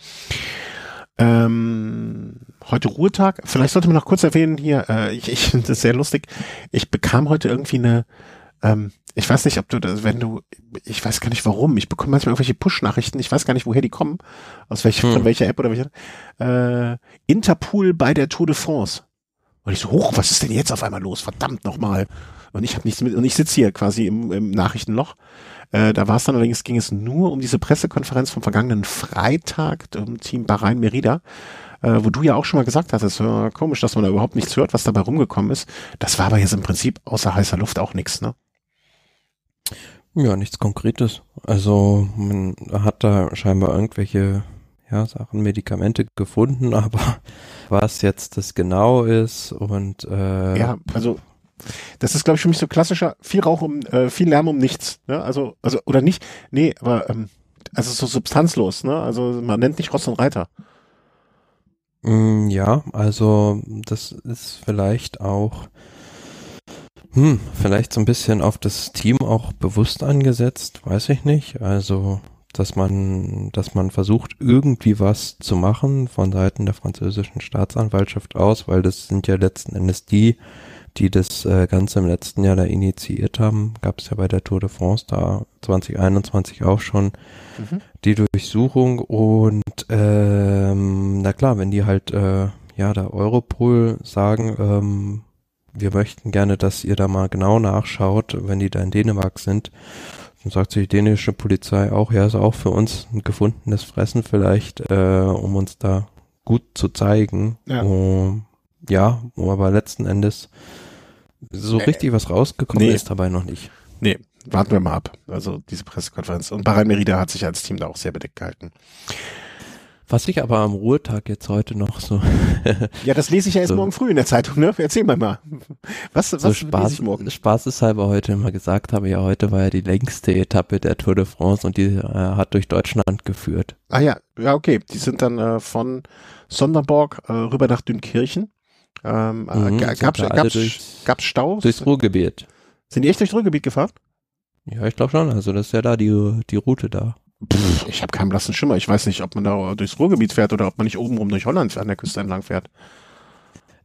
Ähm, 1.18 2.40
heute 2.70 2.88
Ruhetag. 2.88 3.42
Vielleicht 3.46 3.74
sollte 3.74 3.88
man 3.88 3.96
noch 3.96 4.06
kurz 4.06 4.24
erwähnen 4.24 4.58
hier, 4.58 4.86
äh, 4.90 5.16
ich, 5.16 5.32
ich 5.32 5.50
finde 5.50 5.68
das 5.68 5.82
sehr 5.82 5.94
lustig. 5.94 6.28
Ich 6.72 6.90
bekam 6.90 7.30
heute 7.30 7.50
irgendwie 7.50 7.78
eine, 7.78 8.06
ähm, 8.64 8.92
ich 9.14 9.30
weiß 9.30 9.46
nicht, 9.46 9.60
ob 9.60 9.70
du 9.70 9.80
das, 9.80 10.04
wenn 10.04 10.20
du, 10.20 10.42
ich 10.86 11.04
weiß 11.06 11.20
gar 11.22 11.30
nicht 11.30 11.46
warum, 11.46 11.78
ich 11.78 11.88
bekomme 11.88 12.12
manchmal 12.12 12.32
irgendwelche 12.32 12.56
Push-Nachrichten, 12.56 13.20
ich 13.20 13.32
weiß 13.32 13.46
gar 13.46 13.54
nicht, 13.54 13.68
woher 13.68 13.82
die 13.82 13.90
kommen, 13.90 14.18
aus 14.70 14.84
welcher, 14.86 15.04
hm. 15.04 15.14
von 15.14 15.26
welcher 15.26 15.46
App 15.48 15.60
oder 15.60 15.70
welcher, 15.70 15.92
äh, 16.40 16.98
Interpool 17.28 17.94
bei 17.94 18.16
der 18.16 18.30
Tour 18.30 18.48
de 18.48 18.56
France. 18.56 19.04
Und 19.64 19.74
ich 19.74 19.80
so, 19.80 19.92
hoch, 19.92 20.14
was 20.16 20.32
ist 20.32 20.42
denn 20.42 20.52
jetzt 20.52 20.72
auf 20.72 20.84
einmal 20.84 21.02
los? 21.02 21.22
Verdammt 21.22 21.64
nochmal. 21.64 22.08
Und 22.54 22.63
ich 22.63 22.76
habe 22.76 22.88
nichts 22.88 23.02
mit, 23.02 23.16
und 23.16 23.24
ich 23.26 23.36
sitze 23.36 23.56
hier 23.56 23.72
quasi 23.72 24.08
im, 24.08 24.32
im 24.32 24.52
Nachrichtenloch. 24.52 25.16
Äh, 25.72 25.92
da 25.92 26.08
war 26.08 26.18
es 26.18 26.24
dann 26.24 26.36
allerdings, 26.36 26.63
ging 26.63 26.78
es 26.78 26.92
nur 26.92 27.32
um 27.32 27.42
diese 27.42 27.60
Pressekonferenz 27.60 28.30
vom 28.30 28.44
vergangenen 28.44 28.84
Freitag, 28.84 29.88
um 29.98 30.20
Team 30.20 30.46
Bahrain 30.46 30.80
Merida, 30.80 31.22
äh, 31.82 32.00
wo 32.04 32.12
du 32.12 32.22
ja 32.22 32.36
auch 32.36 32.46
schon 32.46 32.60
mal 32.60 32.63
gesagt 32.63 32.94
hast, 32.94 33.02
es 33.02 33.20
ist 33.20 33.54
komisch, 33.54 33.82
dass 33.82 33.96
man 33.96 34.04
da 34.04 34.10
überhaupt 34.10 34.36
nichts 34.36 34.56
hört, 34.56 34.74
was 34.74 34.84
dabei 34.84 35.02
rumgekommen 35.02 35.52
ist. 35.52 35.68
Das 35.98 36.20
war 36.20 36.28
aber 36.28 36.38
jetzt 36.38 36.54
im 36.54 36.62
Prinzip 36.62 37.02
außer 37.06 37.34
heißer 37.34 37.58
Luft 37.58 37.80
auch 37.80 37.94
nichts, 37.94 38.22
ne? 38.22 38.36
Ja, 40.16 40.36
nichts 40.36 40.60
Konkretes. 40.60 41.24
Also 41.46 42.08
man 42.16 42.56
hat 42.72 43.04
da 43.04 43.36
scheinbar 43.36 43.74
irgendwelche 43.74 44.44
ja, 44.92 45.08
Sachen, 45.08 45.42
Medikamente 45.42 46.06
gefunden, 46.16 46.74
aber 46.76 47.18
was 47.70 48.04
jetzt 48.04 48.38
das 48.38 48.54
genau 48.54 49.04
ist 49.06 49.52
und 49.52 50.04
äh, 50.04 50.58
ja, 50.58 50.78
also 50.94 51.18
das 51.99 52.15
ist, 52.15 52.23
glaube 52.23 52.36
ich, 52.36 52.41
für 52.41 52.47
mich 52.47 52.58
so 52.58 52.67
klassischer, 52.67 53.15
viel 53.21 53.41
Rauch 53.41 53.62
um, 53.62 53.82
äh, 53.82 54.10
viel 54.10 54.30
Lärm 54.30 54.47
um 54.47 54.58
nichts. 54.58 54.99
Ne? 55.08 55.21
Also, 55.21 55.56
also, 55.62 55.80
oder 55.86 56.02
nicht, 56.02 56.26
nee, 56.52 56.73
aber 56.80 57.10
ähm, 57.10 57.30
also 57.73 57.91
so 57.91 58.06
substanzlos, 58.06 58.84
ne? 58.84 58.95
Also 58.95 59.41
man 59.41 59.60
nennt 59.60 59.78
nicht 59.78 59.93
Ross 59.93 60.08
und 60.08 60.19
Reiter. 60.19 60.47
Mm, 62.04 62.49
ja, 62.49 62.84
also 62.93 63.62
das 63.65 64.12
ist 64.12 64.60
vielleicht 64.63 65.21
auch 65.21 65.69
hm, 67.13 67.39
vielleicht 67.54 67.93
so 67.93 68.02
ein 68.02 68.06
bisschen 68.06 68.41
auf 68.41 68.58
das 68.58 68.91
Team 68.91 69.19
auch 69.21 69.54
bewusst 69.54 70.02
angesetzt, 70.02 70.82
weiß 70.84 71.10
ich 71.10 71.26
nicht. 71.26 71.62
Also, 71.62 72.21
dass 72.54 72.76
man, 72.76 73.52
dass 73.52 73.76
man 73.76 73.91
versucht, 73.91 74.36
irgendwie 74.39 74.99
was 74.99 75.38
zu 75.38 75.56
machen 75.56 76.08
von 76.08 76.32
Seiten 76.32 76.65
der 76.65 76.73
französischen 76.73 77.39
Staatsanwaltschaft 77.39 78.36
aus, 78.36 78.67
weil 78.67 78.82
das 78.82 79.08
sind 79.08 79.28
ja 79.28 79.36
letzten 79.36 79.76
Endes 79.76 80.06
die, 80.06 80.38
die 80.97 81.10
das 81.10 81.45
äh, 81.45 81.67
Ganze 81.67 81.99
im 81.99 82.08
letzten 82.08 82.43
Jahr 82.43 82.56
da 82.56 82.63
initiiert 82.63 83.39
haben. 83.39 83.73
Gab 83.82 83.99
es 83.99 84.10
ja 84.10 84.15
bei 84.15 84.27
der 84.27 84.43
Tour 84.43 84.60
de 84.60 84.69
France 84.69 85.06
da 85.08 85.45
2021 85.62 86.63
auch 86.63 86.79
schon 86.79 87.13
mhm. 87.58 87.82
die 88.06 88.15
Durchsuchung 88.15 88.99
und 88.99 89.63
ähm, 89.89 91.21
na 91.21 91.34
klar, 91.34 91.58
wenn 91.58 91.71
die 91.71 91.86
halt 91.86 92.12
äh, 92.12 92.47
ja 92.75 92.93
der 92.93 93.13
Europol 93.13 93.97
sagen, 94.03 94.56
ähm, 94.60 95.21
wir 95.73 95.91
möchten 95.91 96.32
gerne, 96.32 96.58
dass 96.58 96.84
ihr 96.84 96.95
da 96.95 97.08
mal 97.08 97.29
genau 97.29 97.60
nachschaut, 97.60 98.38
wenn 98.47 98.60
die 98.60 98.69
da 98.69 98.79
in 98.82 98.91
Dänemark 98.91 99.39
sind, 99.39 99.71
dann 100.43 100.51
sagt 100.51 100.71
sich 100.71 100.88
die 100.88 100.97
dänische 100.97 101.34
Polizei 101.34 101.91
auch, 101.91 102.12
ja, 102.12 102.25
ist 102.25 102.36
auch 102.36 102.53
für 102.53 102.69
uns 102.69 103.08
ein 103.12 103.23
gefundenes 103.23 103.84
Fressen 103.84 104.23
vielleicht, 104.23 104.82
äh, 104.91 105.25
um 105.25 105.56
uns 105.56 105.77
da 105.77 106.08
gut 106.45 106.63
zu 106.73 106.89
zeigen. 106.89 107.58
Ja. 107.65 107.82
Um, 107.82 108.45
ja, 108.89 109.22
aber 109.36 109.72
letzten 109.72 110.06
Endes 110.06 110.50
so 111.52 111.80
äh, 111.80 111.84
richtig 111.84 112.12
was 112.12 112.30
rausgekommen 112.30 112.88
nee. 112.88 112.93
ist 112.93 113.10
dabei 113.10 113.30
noch 113.30 113.43
nicht. 113.43 113.72
Nee, 114.00 114.19
warten 114.46 114.72
wir 114.72 114.80
mal 114.80 114.93
ab. 114.93 115.17
Also 115.28 115.62
diese 115.69 115.84
Pressekonferenz. 115.84 116.52
Und 116.52 116.63
Bahrain 116.63 116.88
Merida 116.88 117.19
hat 117.19 117.30
sich 117.30 117.46
als 117.46 117.63
Team 117.63 117.78
da 117.78 117.88
auch 117.88 117.98
sehr 117.98 118.12
bedeckt 118.12 118.36
gehalten. 118.36 118.72
Was 120.10 120.28
ich 120.28 120.43
aber 120.43 120.60
am 120.60 120.74
Ruhetag 120.74 121.30
jetzt 121.30 121.48
heute 121.50 121.78
noch 121.78 122.00
so. 122.00 122.22
ja, 123.04 123.13
das 123.13 123.30
lese 123.30 123.50
ich 123.50 123.56
ja 123.56 123.62
erst 123.62 123.69
so, 123.69 123.76
morgen 123.76 123.91
früh 123.91 124.10
in 124.10 124.15
der 124.15 124.26
Zeitung, 124.26 124.60
ne? 124.60 124.74
Erzähl 124.78 125.06
mal 125.06 125.17
mal. 125.17 125.39
Was, 126.12 126.30
so 126.30 126.43
was 126.43 126.58
Spaß, 126.58 126.84
lese 126.84 126.93
ich 126.93 127.02
morgen? 127.02 127.32
Spaßeshalber 127.32 128.08
heute 128.08 128.34
immer 128.34 128.52
gesagt 128.52 128.93
habe, 128.93 129.10
ja, 129.10 129.22
heute 129.22 129.52
war 129.52 129.63
ja 129.63 129.69
die 129.69 129.82
längste 129.82 130.36
Etappe 130.36 130.80
der 130.80 130.98
Tour 130.98 131.15
de 131.15 131.26
France 131.26 131.65
und 131.65 131.78
die 131.78 131.96
äh, 131.96 132.04
hat 132.04 132.54
durch 132.54 132.67
Deutschland 132.67 133.24
geführt. 133.24 133.76
Ah 133.89 134.02
ja, 134.02 134.17
ja, 134.38 134.54
okay. 134.54 134.82
Die 134.91 134.98
sind 134.98 135.22
dann 135.22 135.39
äh, 135.39 135.60
von 135.60 136.04
Sonderborg 136.50 137.22
äh, 137.28 137.32
rüber 137.32 137.67
nach 137.67 137.82
Dünkirchen. 137.82 138.52
Ähm, 139.03 139.49
äh, 139.49 139.71
mhm, 139.71 139.77
gab's, 139.77 140.21
durchs, 140.53 141.01
gab's 141.06 141.23
Staus? 141.23 141.63
Durchs 141.63 141.86
Ruhrgebiet. 141.86 142.47
Sind 142.89 143.03
die 143.03 143.10
echt 143.10 143.19
durchs 143.19 143.34
Ruhrgebiet 143.34 143.63
gefahren? 143.63 143.91
Ja, 144.65 144.86
ich 144.86 144.95
glaube 144.95 145.12
schon. 145.12 145.29
Also 145.29 145.51
das 145.51 145.67
ist 145.67 145.71
ja 145.73 145.82
da 145.82 145.97
die, 145.97 146.39
die 146.49 146.56
Route 146.56 146.89
da. 146.89 147.15
Pff, 147.51 147.88
ich 147.88 148.01
habe 148.01 148.12
keinen 148.12 148.29
blassen 148.29 148.53
Schimmer. 148.53 148.77
Ich 148.77 148.88
weiß 148.88 149.06
nicht, 149.08 149.21
ob 149.21 149.36
man 149.36 149.43
da 149.43 149.75
durchs 149.75 149.99
Ruhrgebiet 149.99 150.34
fährt 150.34 150.53
oder 150.53 150.67
ob 150.67 150.77
man 150.77 150.86
nicht 150.86 150.97
oben 150.97 151.17
rum 151.17 151.29
durch 151.29 151.45
Holland 151.45 151.77
an 151.77 151.88
der 151.88 151.97
Küste 151.97 152.21
entlang 152.21 152.43
fährt. 152.43 152.69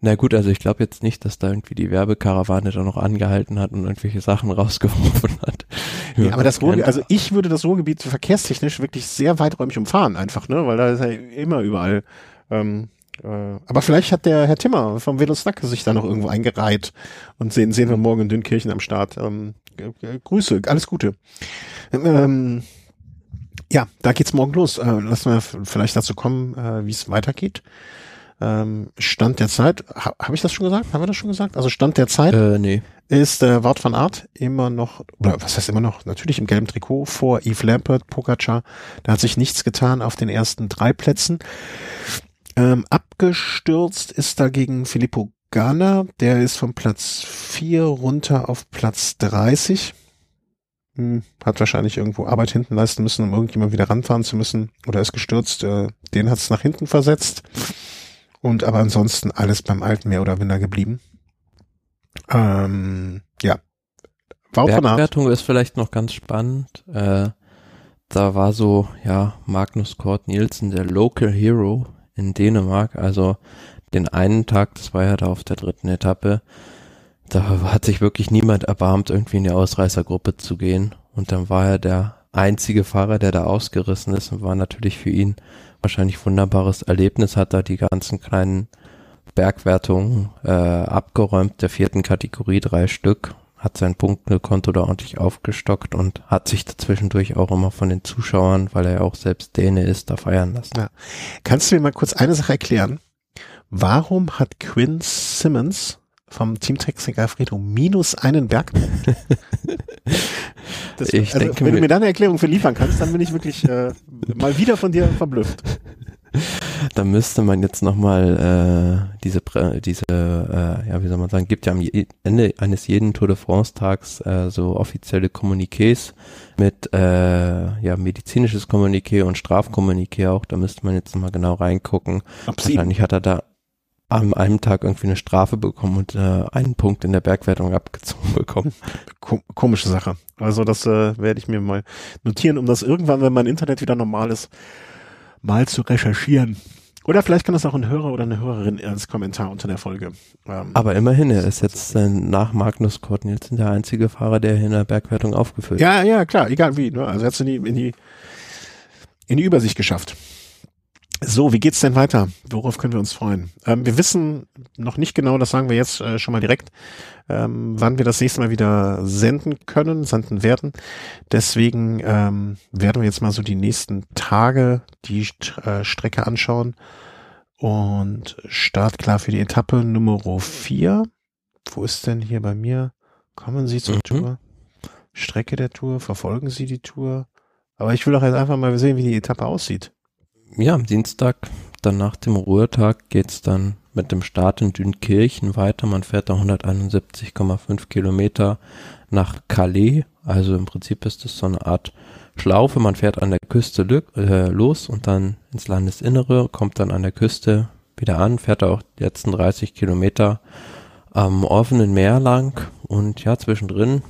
Na 0.00 0.14
gut, 0.14 0.32
also 0.32 0.48
ich 0.50 0.60
glaube 0.60 0.84
jetzt 0.84 1.02
nicht, 1.02 1.24
dass 1.24 1.38
da 1.38 1.48
irgendwie 1.48 1.74
die 1.74 1.90
Werbekarawane 1.90 2.70
da 2.70 2.84
noch 2.84 2.96
angehalten 2.96 3.58
hat 3.58 3.72
und 3.72 3.84
irgendwelche 3.84 4.20
Sachen 4.20 4.50
rausgeworfen 4.52 5.40
hat. 5.44 5.66
Ja, 6.16 6.32
aber 6.32 6.44
das 6.44 6.62
Ruhrgebiet, 6.62 6.86
also 6.86 7.02
ich 7.08 7.32
würde 7.32 7.48
das 7.48 7.64
Ruhrgebiet 7.64 8.02
verkehrstechnisch 8.02 8.78
wirklich 8.78 9.06
sehr 9.06 9.38
weiträumig 9.40 9.76
umfahren 9.76 10.16
einfach, 10.16 10.48
ne, 10.48 10.66
weil 10.66 10.76
da 10.76 10.90
ist 10.90 11.00
ja 11.00 11.06
immer 11.06 11.60
überall 11.60 12.04
ähm, 12.50 12.84
äh, 12.84 12.97
aber 13.24 13.82
vielleicht 13.82 14.12
hat 14.12 14.26
der 14.26 14.46
Herr 14.46 14.56
Timmer 14.56 15.00
vom 15.00 15.18
Velosnack 15.18 15.60
sich 15.60 15.84
da 15.84 15.92
noch 15.92 16.04
irgendwo 16.04 16.28
eingereiht 16.28 16.92
und 17.38 17.52
sehen, 17.52 17.72
sehen 17.72 17.88
wir 17.88 17.96
morgen 17.96 18.22
in 18.22 18.28
Dünnkirchen 18.28 18.70
am 18.70 18.80
Start. 18.80 19.16
Ähm, 19.16 19.54
äh, 19.78 20.18
Grüße, 20.22 20.62
alles 20.66 20.86
Gute. 20.86 21.14
Ähm, 21.92 22.62
ja, 23.70 23.86
da 24.02 24.12
geht's 24.12 24.32
morgen 24.32 24.52
los. 24.52 24.78
Äh, 24.78 24.84
lassen 24.84 25.32
wir 25.32 25.40
vielleicht 25.40 25.96
dazu 25.96 26.14
kommen, 26.14 26.54
äh, 26.56 26.86
wie 26.86 26.90
es 26.90 27.10
weitergeht. 27.10 27.62
Ähm, 28.40 28.90
Stand 28.98 29.40
der 29.40 29.48
Zeit, 29.48 29.84
ha, 29.94 30.14
habe 30.22 30.34
ich 30.34 30.40
das 30.40 30.52
schon 30.52 30.64
gesagt? 30.64 30.92
Haben 30.92 31.02
wir 31.02 31.06
das 31.06 31.16
schon 31.16 31.28
gesagt? 31.28 31.56
Also 31.56 31.68
Stand 31.68 31.98
der 31.98 32.06
Zeit 32.06 32.34
äh, 32.34 32.58
nee. 32.58 32.82
ist 33.08 33.42
äh, 33.42 33.64
Wout 33.64 33.82
van 33.82 33.96
Art 33.96 34.28
immer 34.32 34.70
noch, 34.70 35.04
oder 35.18 35.40
was 35.40 35.56
heißt 35.56 35.68
immer 35.68 35.80
noch, 35.80 36.04
natürlich 36.04 36.38
im 36.38 36.46
gelben 36.46 36.68
Trikot 36.68 37.06
vor 37.06 37.40
Yves 37.40 37.64
Lampert, 37.64 38.06
Pogacar. 38.06 38.62
Da 39.02 39.12
hat 39.12 39.20
sich 39.20 39.36
nichts 39.36 39.64
getan 39.64 40.02
auf 40.02 40.14
den 40.14 40.28
ersten 40.28 40.68
drei 40.68 40.92
Plätzen. 40.92 41.40
Ähm, 42.58 42.84
abgestürzt 42.90 44.10
ist 44.10 44.40
dagegen 44.40 44.84
Filippo 44.84 45.30
Ganna, 45.52 46.06
der 46.18 46.42
ist 46.42 46.56
von 46.56 46.74
Platz 46.74 47.22
4 47.24 47.84
runter 47.84 48.48
auf 48.48 48.68
Platz 48.70 49.16
30. 49.18 49.94
Hm, 50.96 51.22
hat 51.44 51.60
wahrscheinlich 51.60 51.98
irgendwo 51.98 52.26
Arbeit 52.26 52.50
hinten 52.50 52.74
leisten 52.74 53.04
müssen, 53.04 53.22
um 53.22 53.32
irgendjemand 53.32 53.70
wieder 53.70 53.88
ranfahren 53.88 54.24
zu 54.24 54.34
müssen. 54.34 54.72
Oder 54.88 55.00
ist 55.00 55.12
gestürzt. 55.12 55.62
Äh, 55.62 55.86
den 56.14 56.28
hat 56.28 56.38
es 56.38 56.50
nach 56.50 56.62
hinten 56.62 56.88
versetzt. 56.88 57.44
Und 58.40 58.64
aber 58.64 58.80
ansonsten 58.80 59.30
alles 59.30 59.62
beim 59.62 59.84
Alten 59.84 60.08
mehr 60.08 60.20
oder 60.20 60.40
weniger 60.40 60.58
geblieben. 60.58 60.98
Ähm, 62.28 63.22
ja. 63.40 63.60
Bergwertung 64.50 65.30
ist 65.30 65.42
vielleicht 65.42 65.76
noch 65.76 65.92
ganz 65.92 66.12
spannend. 66.12 66.82
Äh, 66.92 67.28
da 68.08 68.34
war 68.34 68.52
so, 68.52 68.88
ja, 69.04 69.38
Magnus 69.46 69.96
Kort 69.96 70.26
Nielsen, 70.26 70.72
der 70.72 70.84
Local 70.84 71.30
Hero 71.30 71.86
in 72.18 72.34
Dänemark. 72.34 72.96
Also 72.96 73.36
den 73.94 74.08
einen 74.08 74.46
Tag, 74.46 74.74
das 74.74 74.92
war 74.92 75.04
ja 75.04 75.16
da 75.16 75.26
auf 75.26 75.44
der 75.44 75.56
dritten 75.56 75.88
Etappe, 75.88 76.42
da 77.28 77.62
hat 77.72 77.84
sich 77.84 78.00
wirklich 78.00 78.30
niemand 78.30 78.64
erbarmt, 78.64 79.10
irgendwie 79.10 79.38
in 79.38 79.44
die 79.44 79.50
Ausreißergruppe 79.50 80.36
zu 80.36 80.56
gehen. 80.56 80.94
Und 81.14 81.32
dann 81.32 81.48
war 81.48 81.66
er 81.66 81.78
der 81.78 82.16
einzige 82.32 82.84
Fahrer, 82.84 83.18
der 83.18 83.32
da 83.32 83.44
ausgerissen 83.44 84.14
ist 84.14 84.32
und 84.32 84.42
war 84.42 84.54
natürlich 84.54 84.98
für 84.98 85.10
ihn 85.10 85.36
wahrscheinlich 85.82 86.24
wunderbares 86.24 86.82
Erlebnis, 86.82 87.36
hat 87.36 87.52
da 87.52 87.62
die 87.62 87.76
ganzen 87.76 88.20
kleinen 88.20 88.68
Bergwertungen 89.34 90.30
äh, 90.44 90.50
abgeräumt, 90.50 91.62
der 91.62 91.68
vierten 91.68 92.02
Kategorie 92.02 92.60
drei 92.60 92.86
Stück, 92.86 93.34
hat 93.58 93.76
sein 93.76 93.94
Punktekonto 93.94 94.72
da 94.72 94.80
ordentlich 94.80 95.18
aufgestockt 95.18 95.94
und 95.94 96.22
hat 96.26 96.48
sich 96.48 96.64
dazwischendurch 96.64 97.36
auch 97.36 97.50
immer 97.50 97.70
von 97.70 97.88
den 97.88 98.04
Zuschauern, 98.04 98.70
weil 98.72 98.86
er 98.86 98.92
ja 98.92 99.00
auch 99.00 99.14
selbst 99.14 99.56
Däne 99.56 99.84
ist, 99.84 100.10
da 100.10 100.16
feiern 100.16 100.54
lassen. 100.54 100.74
Ja. 100.76 100.90
Kannst 101.44 101.70
du 101.70 101.74
mir 101.74 101.80
mal 101.80 101.92
kurz 101.92 102.12
eine 102.12 102.34
Sache 102.34 102.52
erklären? 102.52 103.00
Warum 103.70 104.38
hat 104.38 104.60
Quinn 104.60 105.00
Simmons 105.02 105.98
vom 106.30 106.60
Teamtechniker 106.60 107.22
Alfredo 107.22 107.58
minus 107.58 108.14
einen 108.14 108.48
Bergpunkt. 108.48 108.88
Das, 110.98 111.12
ich 111.12 111.32
also, 111.34 111.38
denke, 111.38 111.64
wenn 111.64 111.74
du 111.74 111.80
mir 111.80 111.88
da 111.88 111.96
eine 111.96 112.06
Erklärung 112.06 112.38
für 112.38 112.46
liefern 112.46 112.74
kannst, 112.74 113.00
dann 113.00 113.12
bin 113.12 113.20
ich 113.20 113.32
wirklich 113.32 113.66
äh, 113.66 113.92
mal 114.34 114.58
wieder 114.58 114.76
von 114.76 114.92
dir 114.92 115.06
verblüfft. 115.06 115.62
Da 116.94 117.04
müsste 117.04 117.42
man 117.42 117.62
jetzt 117.62 117.82
nochmal 117.82 119.08
äh, 119.12 119.18
diese, 119.24 119.40
diese 119.80 120.04
äh, 120.08 120.88
ja, 120.88 121.02
wie 121.02 121.08
soll 121.08 121.18
man 121.18 121.28
sagen, 121.28 121.48
gibt 121.48 121.66
ja 121.66 121.72
am 121.72 121.82
Ende 122.22 122.54
eines 122.58 122.86
jeden 122.86 123.12
Tour 123.12 123.28
de 123.28 123.36
France-Tags 123.36 124.20
äh, 124.20 124.50
so 124.50 124.76
offizielle 124.76 125.28
Kommuniqués 125.28 126.12
mit 126.56 126.92
äh, 126.92 127.80
ja, 127.80 127.96
medizinisches 127.96 128.68
Kommuniqué 128.68 129.22
und 129.24 129.36
Strafkommuniqué 129.36 130.30
auch. 130.30 130.44
Da 130.44 130.56
müsste 130.56 130.86
man 130.86 130.94
jetzt 130.94 131.14
nochmal 131.14 131.32
genau 131.32 131.54
reingucken. 131.54 132.22
Ob 132.46 132.64
Wahrscheinlich 132.64 133.00
hat 133.00 133.12
er 133.12 133.20
da 133.20 133.42
am 134.08 134.32
einem 134.32 134.60
Tag 134.60 134.84
irgendwie 134.84 135.08
eine 135.08 135.16
Strafe 135.16 135.56
bekommen 135.56 135.98
und 135.98 136.14
äh, 136.14 136.44
einen 136.52 136.74
Punkt 136.74 137.04
in 137.04 137.12
der 137.12 137.20
Bergwertung 137.20 137.74
abgezogen 137.74 138.34
bekommen. 138.34 138.72
Kom 139.20 139.42
komische 139.54 139.88
Sache. 139.88 140.16
Also 140.38 140.64
das 140.64 140.86
äh, 140.86 141.18
werde 141.18 141.38
ich 141.38 141.48
mir 141.48 141.60
mal 141.60 141.82
notieren, 142.24 142.56
um 142.56 142.66
das 142.66 142.82
irgendwann, 142.82 143.20
wenn 143.20 143.32
mein 143.32 143.46
Internet 143.46 143.82
wieder 143.82 143.94
normal 143.94 144.30
ist, 144.30 144.48
mal 145.42 145.66
zu 145.66 145.82
recherchieren. 145.82 146.56
Oder 147.04 147.22
vielleicht 147.22 147.46
kann 147.46 147.54
das 147.54 147.64
auch 147.64 147.74
ein 147.74 147.88
Hörer 147.88 148.12
oder 148.12 148.24
eine 148.24 148.38
Hörerin 148.38 148.84
als 148.84 149.08
Kommentar 149.08 149.50
unter 149.50 149.66
der 149.66 149.78
Folge. 149.78 150.12
Ähm, 150.46 150.72
Aber 150.74 150.94
immerhin, 150.94 151.30
er 151.30 151.44
ist 151.44 151.62
jetzt 151.62 151.94
äh, 151.94 152.08
nach 152.08 152.52
Magnus 152.52 153.00
Kort 153.00 153.24
Nielsen 153.24 153.56
der 153.56 153.70
einzige 153.70 154.10
Fahrer, 154.10 154.40
der 154.40 154.56
in 154.56 154.72
der 154.72 154.84
Bergwertung 154.84 155.32
aufgeführt 155.32 155.80
Ja, 155.80 156.02
ja, 156.02 156.26
klar, 156.26 156.50
egal 156.50 156.76
wie. 156.76 156.90
Ne? 156.90 157.06
Also 157.06 157.24
er 157.24 157.28
hat 157.28 157.40
in 157.40 157.46
die, 157.46 157.56
in 157.56 157.74
die 157.74 157.92
in 159.28 159.36
die 159.36 159.44
Übersicht 159.44 159.76
geschafft. 159.76 160.16
So, 161.20 161.52
wie 161.52 161.58
geht's 161.58 161.80
denn 161.80 161.96
weiter? 161.96 162.28
Worauf 162.48 162.78
können 162.78 162.92
wir 162.92 163.00
uns 163.00 163.12
freuen? 163.12 163.50
Ähm, 163.66 163.84
wir 163.84 163.98
wissen 163.98 164.46
noch 164.76 164.98
nicht 164.98 165.14
genau, 165.14 165.36
das 165.36 165.50
sagen 165.50 165.68
wir 165.68 165.76
jetzt 165.76 166.00
äh, 166.00 166.18
schon 166.18 166.32
mal 166.32 166.40
direkt, 166.40 166.70
ähm, 167.28 167.74
wann 167.80 167.98
wir 167.98 168.04
das 168.04 168.20
nächste 168.20 168.40
Mal 168.40 168.50
wieder 168.50 169.04
senden 169.04 169.58
können, 169.66 170.04
senden 170.04 170.44
werden. 170.44 170.72
Deswegen 171.32 172.00
ähm, 172.04 172.56
werden 172.70 173.02
wir 173.02 173.06
jetzt 173.06 173.20
mal 173.20 173.32
so 173.32 173.42
die 173.42 173.56
nächsten 173.56 174.04
Tage 174.14 174.82
die 175.06 175.26
äh, 175.64 175.82
Strecke 175.82 176.24
anschauen 176.24 176.76
und 177.58 178.36
startklar 178.46 179.18
für 179.18 179.32
die 179.32 179.40
Etappe 179.40 179.84
Nummer 179.84 180.38
4. 180.38 181.02
Wo 181.72 181.82
ist 181.82 182.06
denn 182.06 182.22
hier 182.22 182.40
bei 182.40 182.54
mir? 182.54 182.92
Kommen 183.34 183.66
Sie 183.66 183.82
zur 183.82 183.96
mhm. 183.96 184.02
Tour? 184.04 184.38
Strecke 185.12 185.56
der 185.56 185.70
Tour, 185.70 185.98
verfolgen 185.98 186.48
Sie 186.48 186.66
die 186.66 186.78
Tour? 186.78 187.26
Aber 187.76 187.92
ich 187.92 188.06
will 188.06 188.12
doch 188.12 188.22
jetzt 188.22 188.34
einfach 188.34 188.56
mal 188.56 188.78
sehen, 188.78 188.96
wie 188.96 189.02
die 189.02 189.16
Etappe 189.16 189.44
aussieht 189.44 189.92
ja, 190.56 190.74
am 190.74 190.86
Dienstag, 190.86 191.36
dann 191.82 191.96
nach 191.96 192.16
dem 192.16 192.36
Ruhetag, 192.36 193.08
geht's 193.08 193.42
dann 193.42 193.76
mit 193.94 194.12
dem 194.12 194.22
Start 194.22 194.60
in 194.60 194.72
Dünkirchen 194.72 195.56
weiter. 195.56 195.86
Man 195.86 196.02
fährt 196.02 196.28
da 196.28 196.34
171,5 196.34 197.88
Kilometer 197.88 198.58
nach 199.10 199.40
Calais. 199.48 200.04
Also 200.24 200.54
im 200.54 200.66
Prinzip 200.66 201.04
ist 201.04 201.24
es 201.24 201.38
so 201.38 201.46
eine 201.46 201.64
Art 201.66 201.92
Schlaufe. 202.36 202.80
Man 202.80 202.94
fährt 202.94 203.20
an 203.20 203.30
der 203.30 203.40
Küste 203.48 203.82
äh, 204.16 204.48
los 204.48 204.88
und 204.88 205.06
dann 205.06 205.36
ins 205.52 205.68
Landesinnere, 205.68 206.48
kommt 206.48 206.78
dann 206.78 206.90
an 206.90 207.02
der 207.02 207.12
Küste 207.12 207.68
wieder 207.96 208.18
an, 208.18 208.38
fährt 208.38 208.62
auch 208.62 208.82
die 208.98 209.04
letzten 209.04 209.32
30 209.32 209.74
Kilometer 209.74 210.40
am 211.10 211.44
offenen 211.44 211.92
Meer 211.92 212.20
lang 212.20 212.60
und 212.86 213.24
ja, 213.24 213.36
zwischendrin, 213.36 214.02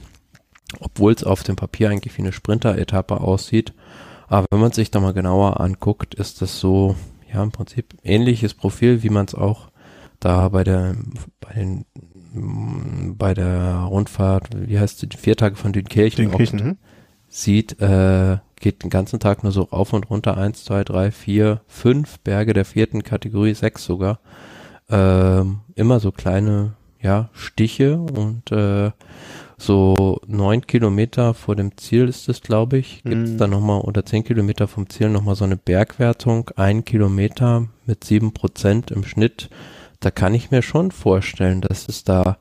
obwohl 0.81 1.13
es 1.13 1.25
auf 1.25 1.43
dem 1.43 1.57
Papier 1.57 1.89
eigentlich 1.89 2.17
wie 2.19 2.23
eine 2.23 2.33
Sprinter-Etappe 2.33 3.21
aussieht, 3.21 3.73
aber 4.29 4.47
wenn 4.51 4.61
man 4.61 4.73
sich 4.73 4.91
da 4.91 5.01
mal 5.01 5.13
genauer 5.13 5.61
anguckt, 5.61 6.15
ist 6.15 6.43
das 6.43 6.61
so, 6.61 6.97
ja, 7.33 7.43
im 7.43 7.51
Prinzip 7.51 7.95
ähnliches 8.03 8.55
Profil, 8.55 9.03
wie 9.03 9.11
man 9.11 9.27
es 9.27 9.35
auch 9.35 9.71
da 10.21 10.49
bei 10.49 10.65
der, 10.65 10.97
bei 11.41 11.53
den, 11.55 11.85
bei 13.17 13.35
der 13.35 13.87
Rundfahrt, 13.89 14.49
wie 14.55 14.79
heißt 14.79 15.03
die, 15.03 15.17
vier 15.17 15.37
Tage 15.37 15.57
von 15.57 15.73
Dünkirchen, 15.73 16.29
Dünkirchen 16.29 16.65
mhm. 16.65 16.77
sieht, 17.29 17.81
äh, 17.81 18.39
geht 18.61 18.83
den 18.83 18.91
ganzen 18.91 19.21
Tag 19.21 19.43
nur 19.43 19.53
so 19.53 19.63
rauf 19.63 19.93
und 19.93 20.11
runter, 20.11 20.37
eins, 20.37 20.65
zwei, 20.65 20.85
drei, 20.85 21.11
vier, 21.11 21.63
fünf 21.67 22.19
Berge 22.21 22.53
der 22.53 22.65
vierten 22.65 23.03
Kategorie, 23.03 23.55
sechs 23.55 23.85
sogar, 23.85 24.21
ähm, 24.91 25.61
immer 25.75 26.01
so 26.01 26.13
kleine, 26.13 26.75
ja, 27.01 27.31
Stiche 27.33 27.99
und, 27.99 28.51
äh, 28.51 28.91
so 29.59 30.21
neun 30.27 30.67
Kilometer 30.67 31.35
vor 31.35 31.57
dem 31.57 31.77
Ziel 31.77 32.09
ist 32.09 32.29
es, 32.29 32.41
glaube 32.41 32.79
ich, 32.79 33.03
gibt 33.03 33.27
es 33.27 33.31
mm. 33.33 33.39
da 33.39 33.47
nochmal, 33.49 33.81
oder 33.81 34.07
zehn 34.07 34.23
Kilometer 34.25 34.69
vom 34.69 34.89
Ziel 34.89 35.09
nochmal 35.09 35.35
so 35.35 35.45
eine 35.45 35.57
Bergwertung, 35.57 36.51
ein 36.57 36.85
Kilometer 36.85 37.67
mit 37.85 38.05
sieben 38.05 38.33
Prozent 38.33 38.91
im 38.93 39.05
Schnitt. 39.05 39.51
Da 40.01 40.13
kann 40.13 40.33
ich 40.33 40.53
mir 40.53 40.63
schon 40.63 40.93
vorstellen, 40.93 41.61
dass 41.61 41.89
es 41.89 42.05
da 42.05 42.39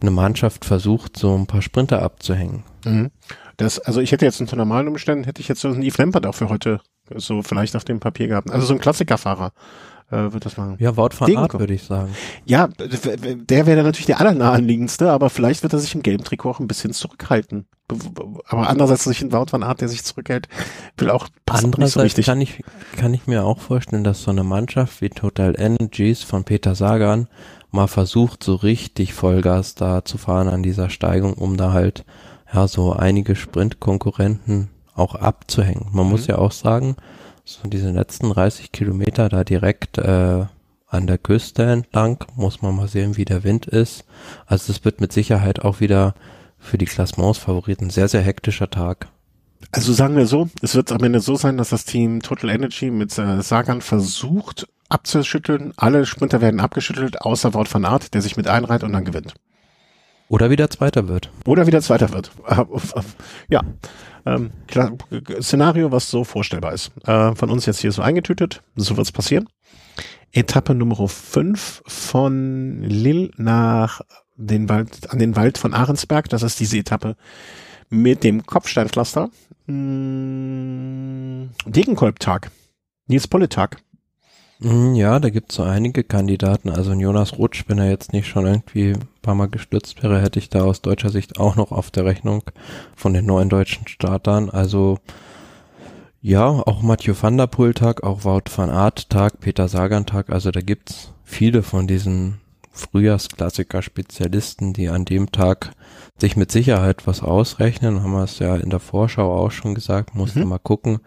eine 0.00 0.10
Mannschaft 0.10 0.64
versucht, 0.64 1.16
so 1.16 1.34
ein 1.34 1.46
paar 1.46 1.62
Sprinter 1.62 2.02
abzuhängen. 2.02 2.64
Mhm. 2.84 3.10
Das, 3.56 3.80
also 3.80 4.00
ich 4.00 4.12
hätte 4.12 4.26
jetzt 4.26 4.40
unter 4.40 4.54
normalen 4.54 4.88
Umständen, 4.88 5.24
hätte 5.24 5.40
ich 5.40 5.48
jetzt 5.48 5.62
so 5.62 5.68
einen 5.68 5.82
Yves 5.82 5.98
Lampert 5.98 6.26
auch 6.26 6.34
für 6.34 6.48
heute 6.48 6.80
so 7.14 7.42
vielleicht 7.42 7.74
auf 7.74 7.84
dem 7.84 7.98
Papier 7.98 8.28
gehabt. 8.28 8.50
Also 8.50 8.66
so 8.66 8.74
ein 8.74 8.80
Klassikerfahrer 8.80 9.52
äh, 10.10 10.32
wird 10.32 10.46
das 10.46 10.56
machen. 10.56 10.76
Ja, 10.78 10.96
Wort 10.96 11.14
von 11.14 11.36
Art, 11.36 11.58
würde 11.58 11.74
ich 11.74 11.82
sagen. 11.82 12.14
Ja, 12.46 12.68
der 12.68 13.66
wäre 13.66 13.82
natürlich 13.82 14.06
der 14.06 14.20
allernaheliegendste, 14.20 15.10
aber 15.10 15.30
vielleicht 15.30 15.62
wird 15.62 15.72
er 15.72 15.78
sich 15.78 15.94
im 15.94 16.02
gelben 16.02 16.24
Trikot 16.24 16.50
auch 16.50 16.60
ein 16.60 16.68
bisschen 16.68 16.92
zurückhalten. 16.92 17.66
Aber 18.46 18.68
andererseits 18.68 19.04
sich 19.04 19.22
ein 19.22 19.32
Wout 19.32 19.46
van 19.50 19.62
Art, 19.62 19.80
der 19.80 19.88
sich 19.88 20.04
zurückhält, 20.04 20.48
will 20.96 21.10
auch 21.10 21.28
Andererseits 21.46 22.16
so 22.16 22.22
kann 22.22 22.40
ich, 22.40 22.62
kann 22.96 23.14
ich 23.14 23.26
mir 23.26 23.44
auch 23.44 23.60
vorstellen, 23.60 24.04
dass 24.04 24.22
so 24.22 24.30
eine 24.30 24.44
Mannschaft 24.44 25.00
wie 25.00 25.08
Total 25.08 25.54
Energies 25.58 26.22
von 26.22 26.44
Peter 26.44 26.74
Sagan 26.74 27.28
mal 27.70 27.86
versucht, 27.86 28.42
so 28.44 28.54
richtig 28.54 29.14
Vollgas 29.14 29.74
da 29.74 30.04
zu 30.04 30.18
fahren 30.18 30.48
an 30.48 30.62
dieser 30.62 30.90
Steigung, 30.90 31.34
um 31.34 31.56
da 31.56 31.72
halt, 31.72 32.04
ja, 32.52 32.66
so 32.66 32.92
einige 32.92 33.36
Sprintkonkurrenten 33.36 34.70
auch 34.94 35.14
abzuhängen. 35.14 35.88
Man 35.92 36.06
mhm. 36.06 36.12
muss 36.12 36.26
ja 36.26 36.38
auch 36.38 36.52
sagen, 36.52 36.96
so 37.48 37.66
diese 37.66 37.90
letzten 37.90 38.30
30 38.30 38.72
Kilometer 38.72 39.30
da 39.30 39.42
direkt 39.42 39.96
äh, 39.96 40.44
an 40.86 41.06
der 41.06 41.16
Küste 41.16 41.64
entlang, 41.64 42.24
muss 42.36 42.60
man 42.60 42.76
mal 42.76 42.88
sehen, 42.88 43.16
wie 43.16 43.24
der 43.24 43.42
Wind 43.42 43.66
ist. 43.66 44.04
Also 44.46 44.70
es 44.70 44.84
wird 44.84 45.00
mit 45.00 45.12
Sicherheit 45.12 45.60
auch 45.64 45.80
wieder 45.80 46.14
für 46.58 46.76
die 46.76 46.84
Klassements-Favoriten 46.84 47.88
sehr, 47.88 48.08
sehr 48.08 48.20
hektischer 48.20 48.68
Tag. 48.68 49.08
Also 49.72 49.94
sagen 49.94 50.16
wir 50.16 50.26
so, 50.26 50.48
es 50.60 50.74
wird 50.74 50.92
am 50.92 51.02
Ende 51.02 51.20
so 51.20 51.36
sein, 51.36 51.56
dass 51.56 51.70
das 51.70 51.84
Team 51.86 52.20
Total 52.20 52.50
Energy 52.50 52.90
mit 52.90 53.16
äh, 53.18 53.42
Sagan 53.42 53.80
versucht 53.80 54.68
abzuschütteln. 54.90 55.72
Alle 55.76 56.04
Sprinter 56.04 56.42
werden 56.42 56.60
abgeschüttelt, 56.60 57.22
außer 57.22 57.54
Wort 57.54 57.72
van 57.72 57.84
Art, 57.84 58.12
der 58.12 58.20
sich 58.20 58.36
mit 58.36 58.46
einreiht 58.46 58.82
und 58.82 58.92
dann 58.92 59.04
gewinnt. 59.04 59.34
Oder 60.28 60.50
wieder 60.50 60.68
Zweiter 60.68 61.08
wird. 61.08 61.30
Oder 61.46 61.66
wieder 61.66 61.80
Zweiter 61.80 62.12
wird. 62.12 62.30
ja. 63.48 63.62
Ähm, 64.26 64.50
Szenario, 65.40 65.92
was 65.92 66.10
so 66.10 66.24
vorstellbar 66.24 66.72
ist. 66.72 66.90
Äh, 67.06 67.34
von 67.34 67.50
uns 67.50 67.66
jetzt 67.66 67.80
hier 67.80 67.92
so 67.92 68.02
eingetütet. 68.02 68.62
So 68.76 68.96
wird's 68.96 69.12
passieren. 69.12 69.48
Etappe 70.32 70.74
Nummer 70.74 71.08
5 71.08 71.82
von 71.86 72.82
Lille 72.82 73.30
nach 73.36 74.00
den 74.36 74.68
Wald, 74.68 75.10
an 75.10 75.18
den 75.18 75.36
Wald 75.36 75.58
von 75.58 75.74
Ahrensberg. 75.74 76.28
Das 76.28 76.42
ist 76.42 76.60
diese 76.60 76.78
Etappe 76.78 77.16
mit 77.88 78.24
dem 78.24 78.44
Kopfsteinpflaster. 78.44 79.30
Hm, 79.66 81.50
Degenkolb-Tag. 81.66 82.50
Nils 83.06 83.26
Polle-Tag. 83.26 83.78
Hm, 84.60 84.96
ja, 84.96 85.20
da 85.20 85.30
gibt's 85.30 85.54
so 85.54 85.62
einige 85.62 86.02
Kandidaten. 86.02 86.70
Also 86.70 86.92
Jonas 86.92 87.38
Rutsch, 87.38 87.64
wenn 87.68 87.78
er 87.78 87.90
jetzt 87.90 88.12
nicht 88.12 88.26
schon 88.26 88.46
irgendwie 88.46 88.94
ein 88.94 89.08
paar 89.22 89.36
Mal 89.36 89.48
gestürzt 89.48 90.02
wäre, 90.02 90.20
hätte 90.20 90.40
ich 90.40 90.50
da 90.50 90.64
aus 90.64 90.82
deutscher 90.82 91.10
Sicht 91.10 91.38
auch 91.38 91.54
noch 91.54 91.70
auf 91.70 91.92
der 91.92 92.04
Rechnung 92.04 92.42
von 92.96 93.14
den 93.14 93.24
neuen 93.24 93.50
deutschen 93.50 93.86
Startern. 93.86 94.50
Also 94.50 94.98
ja, 96.20 96.48
auch 96.48 96.82
Mathieu 96.82 97.14
van 97.18 97.36
der 97.36 97.46
Poel 97.46 97.72
Tag, 97.72 98.02
auch 98.02 98.24
Wout 98.24 98.50
van 98.54 98.70
Aert 98.70 99.10
Tag, 99.10 99.38
Peter 99.38 99.68
Sagan 99.68 100.06
Tag. 100.06 100.30
Also 100.30 100.50
da 100.50 100.60
gibt's 100.60 101.12
viele 101.22 101.62
von 101.62 101.86
diesen 101.86 102.40
Frühjahrsklassiker-Spezialisten, 102.72 104.72
die 104.72 104.88
an 104.88 105.04
dem 105.04 105.30
Tag 105.30 105.70
sich 106.16 106.36
mit 106.36 106.50
Sicherheit 106.50 107.06
was 107.06 107.22
ausrechnen. 107.22 108.02
Haben 108.02 108.12
wir 108.12 108.24
es 108.24 108.40
ja 108.40 108.56
in 108.56 108.70
der 108.70 108.80
Vorschau 108.80 109.36
auch 109.36 109.52
schon 109.52 109.76
gesagt. 109.76 110.16
Musste 110.16 110.40
mhm. 110.40 110.48
mal 110.48 110.58
gucken 110.58 110.98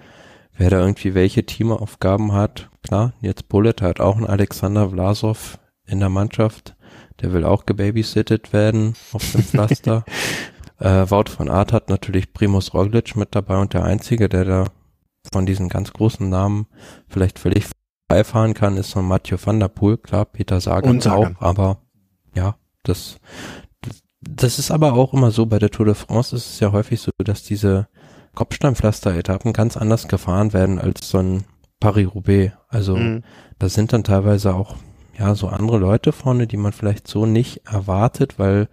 wer 0.62 0.70
da 0.70 0.80
irgendwie 0.80 1.16
welche 1.16 1.44
Teamaufgaben 1.44 2.34
hat. 2.34 2.70
Klar, 2.84 3.14
jetzt 3.20 3.50
Bullet 3.50 3.82
hat 3.82 4.00
auch 4.00 4.16
einen 4.16 4.28
Alexander 4.28 4.92
Vlasov 4.92 5.58
in 5.88 6.00
der 6.00 6.10
Mannschaft. 6.10 6.76
Der 7.20 7.34
will 7.34 7.46
auch 7.46 7.66
gebabysittet 7.66 8.54
werden 8.54 8.94
auf 9.12 9.32
dem 9.32 9.42
Pflaster. 9.42 10.06
äh, 10.78 11.10
Wout 11.10 11.32
von 11.32 11.50
Art 11.50 11.74
hat 11.74 11.90
natürlich 11.90 12.32
Primus 12.32 12.76
Roglic 12.76 13.16
mit 13.16 13.34
dabei 13.34 13.58
und 13.58 13.74
der 13.74 13.86
einzige, 13.86 14.30
der 14.30 14.46
da 14.46 14.66
von 15.34 15.48
diesen 15.48 15.68
ganz 15.68 15.94
großen 15.94 16.30
Namen 16.30 16.68
vielleicht 17.08 17.40
völlig 17.40 17.66
beifahren 18.08 18.54
kann, 18.54 18.78
ist 18.78 18.92
so 18.92 19.02
Mathieu 19.02 19.38
van 19.44 19.60
der 19.60 19.68
Poel. 19.68 19.98
Klar, 19.98 20.26
Peter 20.26 20.62
Sagan, 20.62 21.02
Sagan. 21.02 21.38
auch, 21.38 21.42
aber 21.42 21.78
ja, 22.36 22.56
das, 22.84 23.18
das 24.22 24.60
ist 24.60 24.70
aber 24.70 24.94
auch 24.94 25.14
immer 25.14 25.32
so 25.32 25.48
bei 25.48 25.58
der 25.58 25.72
Tour 25.72 25.88
de 25.88 25.96
France 25.96 26.36
ist 26.36 26.54
es 26.54 26.60
ja 26.60 26.72
häufig 26.72 27.02
so, 27.02 27.10
dass 27.18 27.42
diese 27.42 27.88
Kopfsteinpflaster-Etappen 28.36 29.54
ganz 29.54 29.78
anders 29.78 30.08
gefahren 30.08 30.54
werden 30.54 30.80
als 30.80 31.10
so 31.10 31.20
ein 31.20 31.44
Paris-Roubaix. 31.80 32.54
Also 32.70 32.96
mhm. 32.96 33.24
da 33.60 33.70
sind 33.70 33.94
dann 33.94 34.04
teilweise 34.04 34.56
auch 34.56 34.76
ja 35.18 35.36
so 35.36 35.48
andere 35.48 35.78
Leute 35.78 36.12
vorne, 36.12 36.48
die 36.48 36.58
man 36.58 36.72
vielleicht 36.72 37.08
so 37.08 37.26
nicht 37.26 37.68
erwartet, 37.68 38.40
weil 38.40 38.70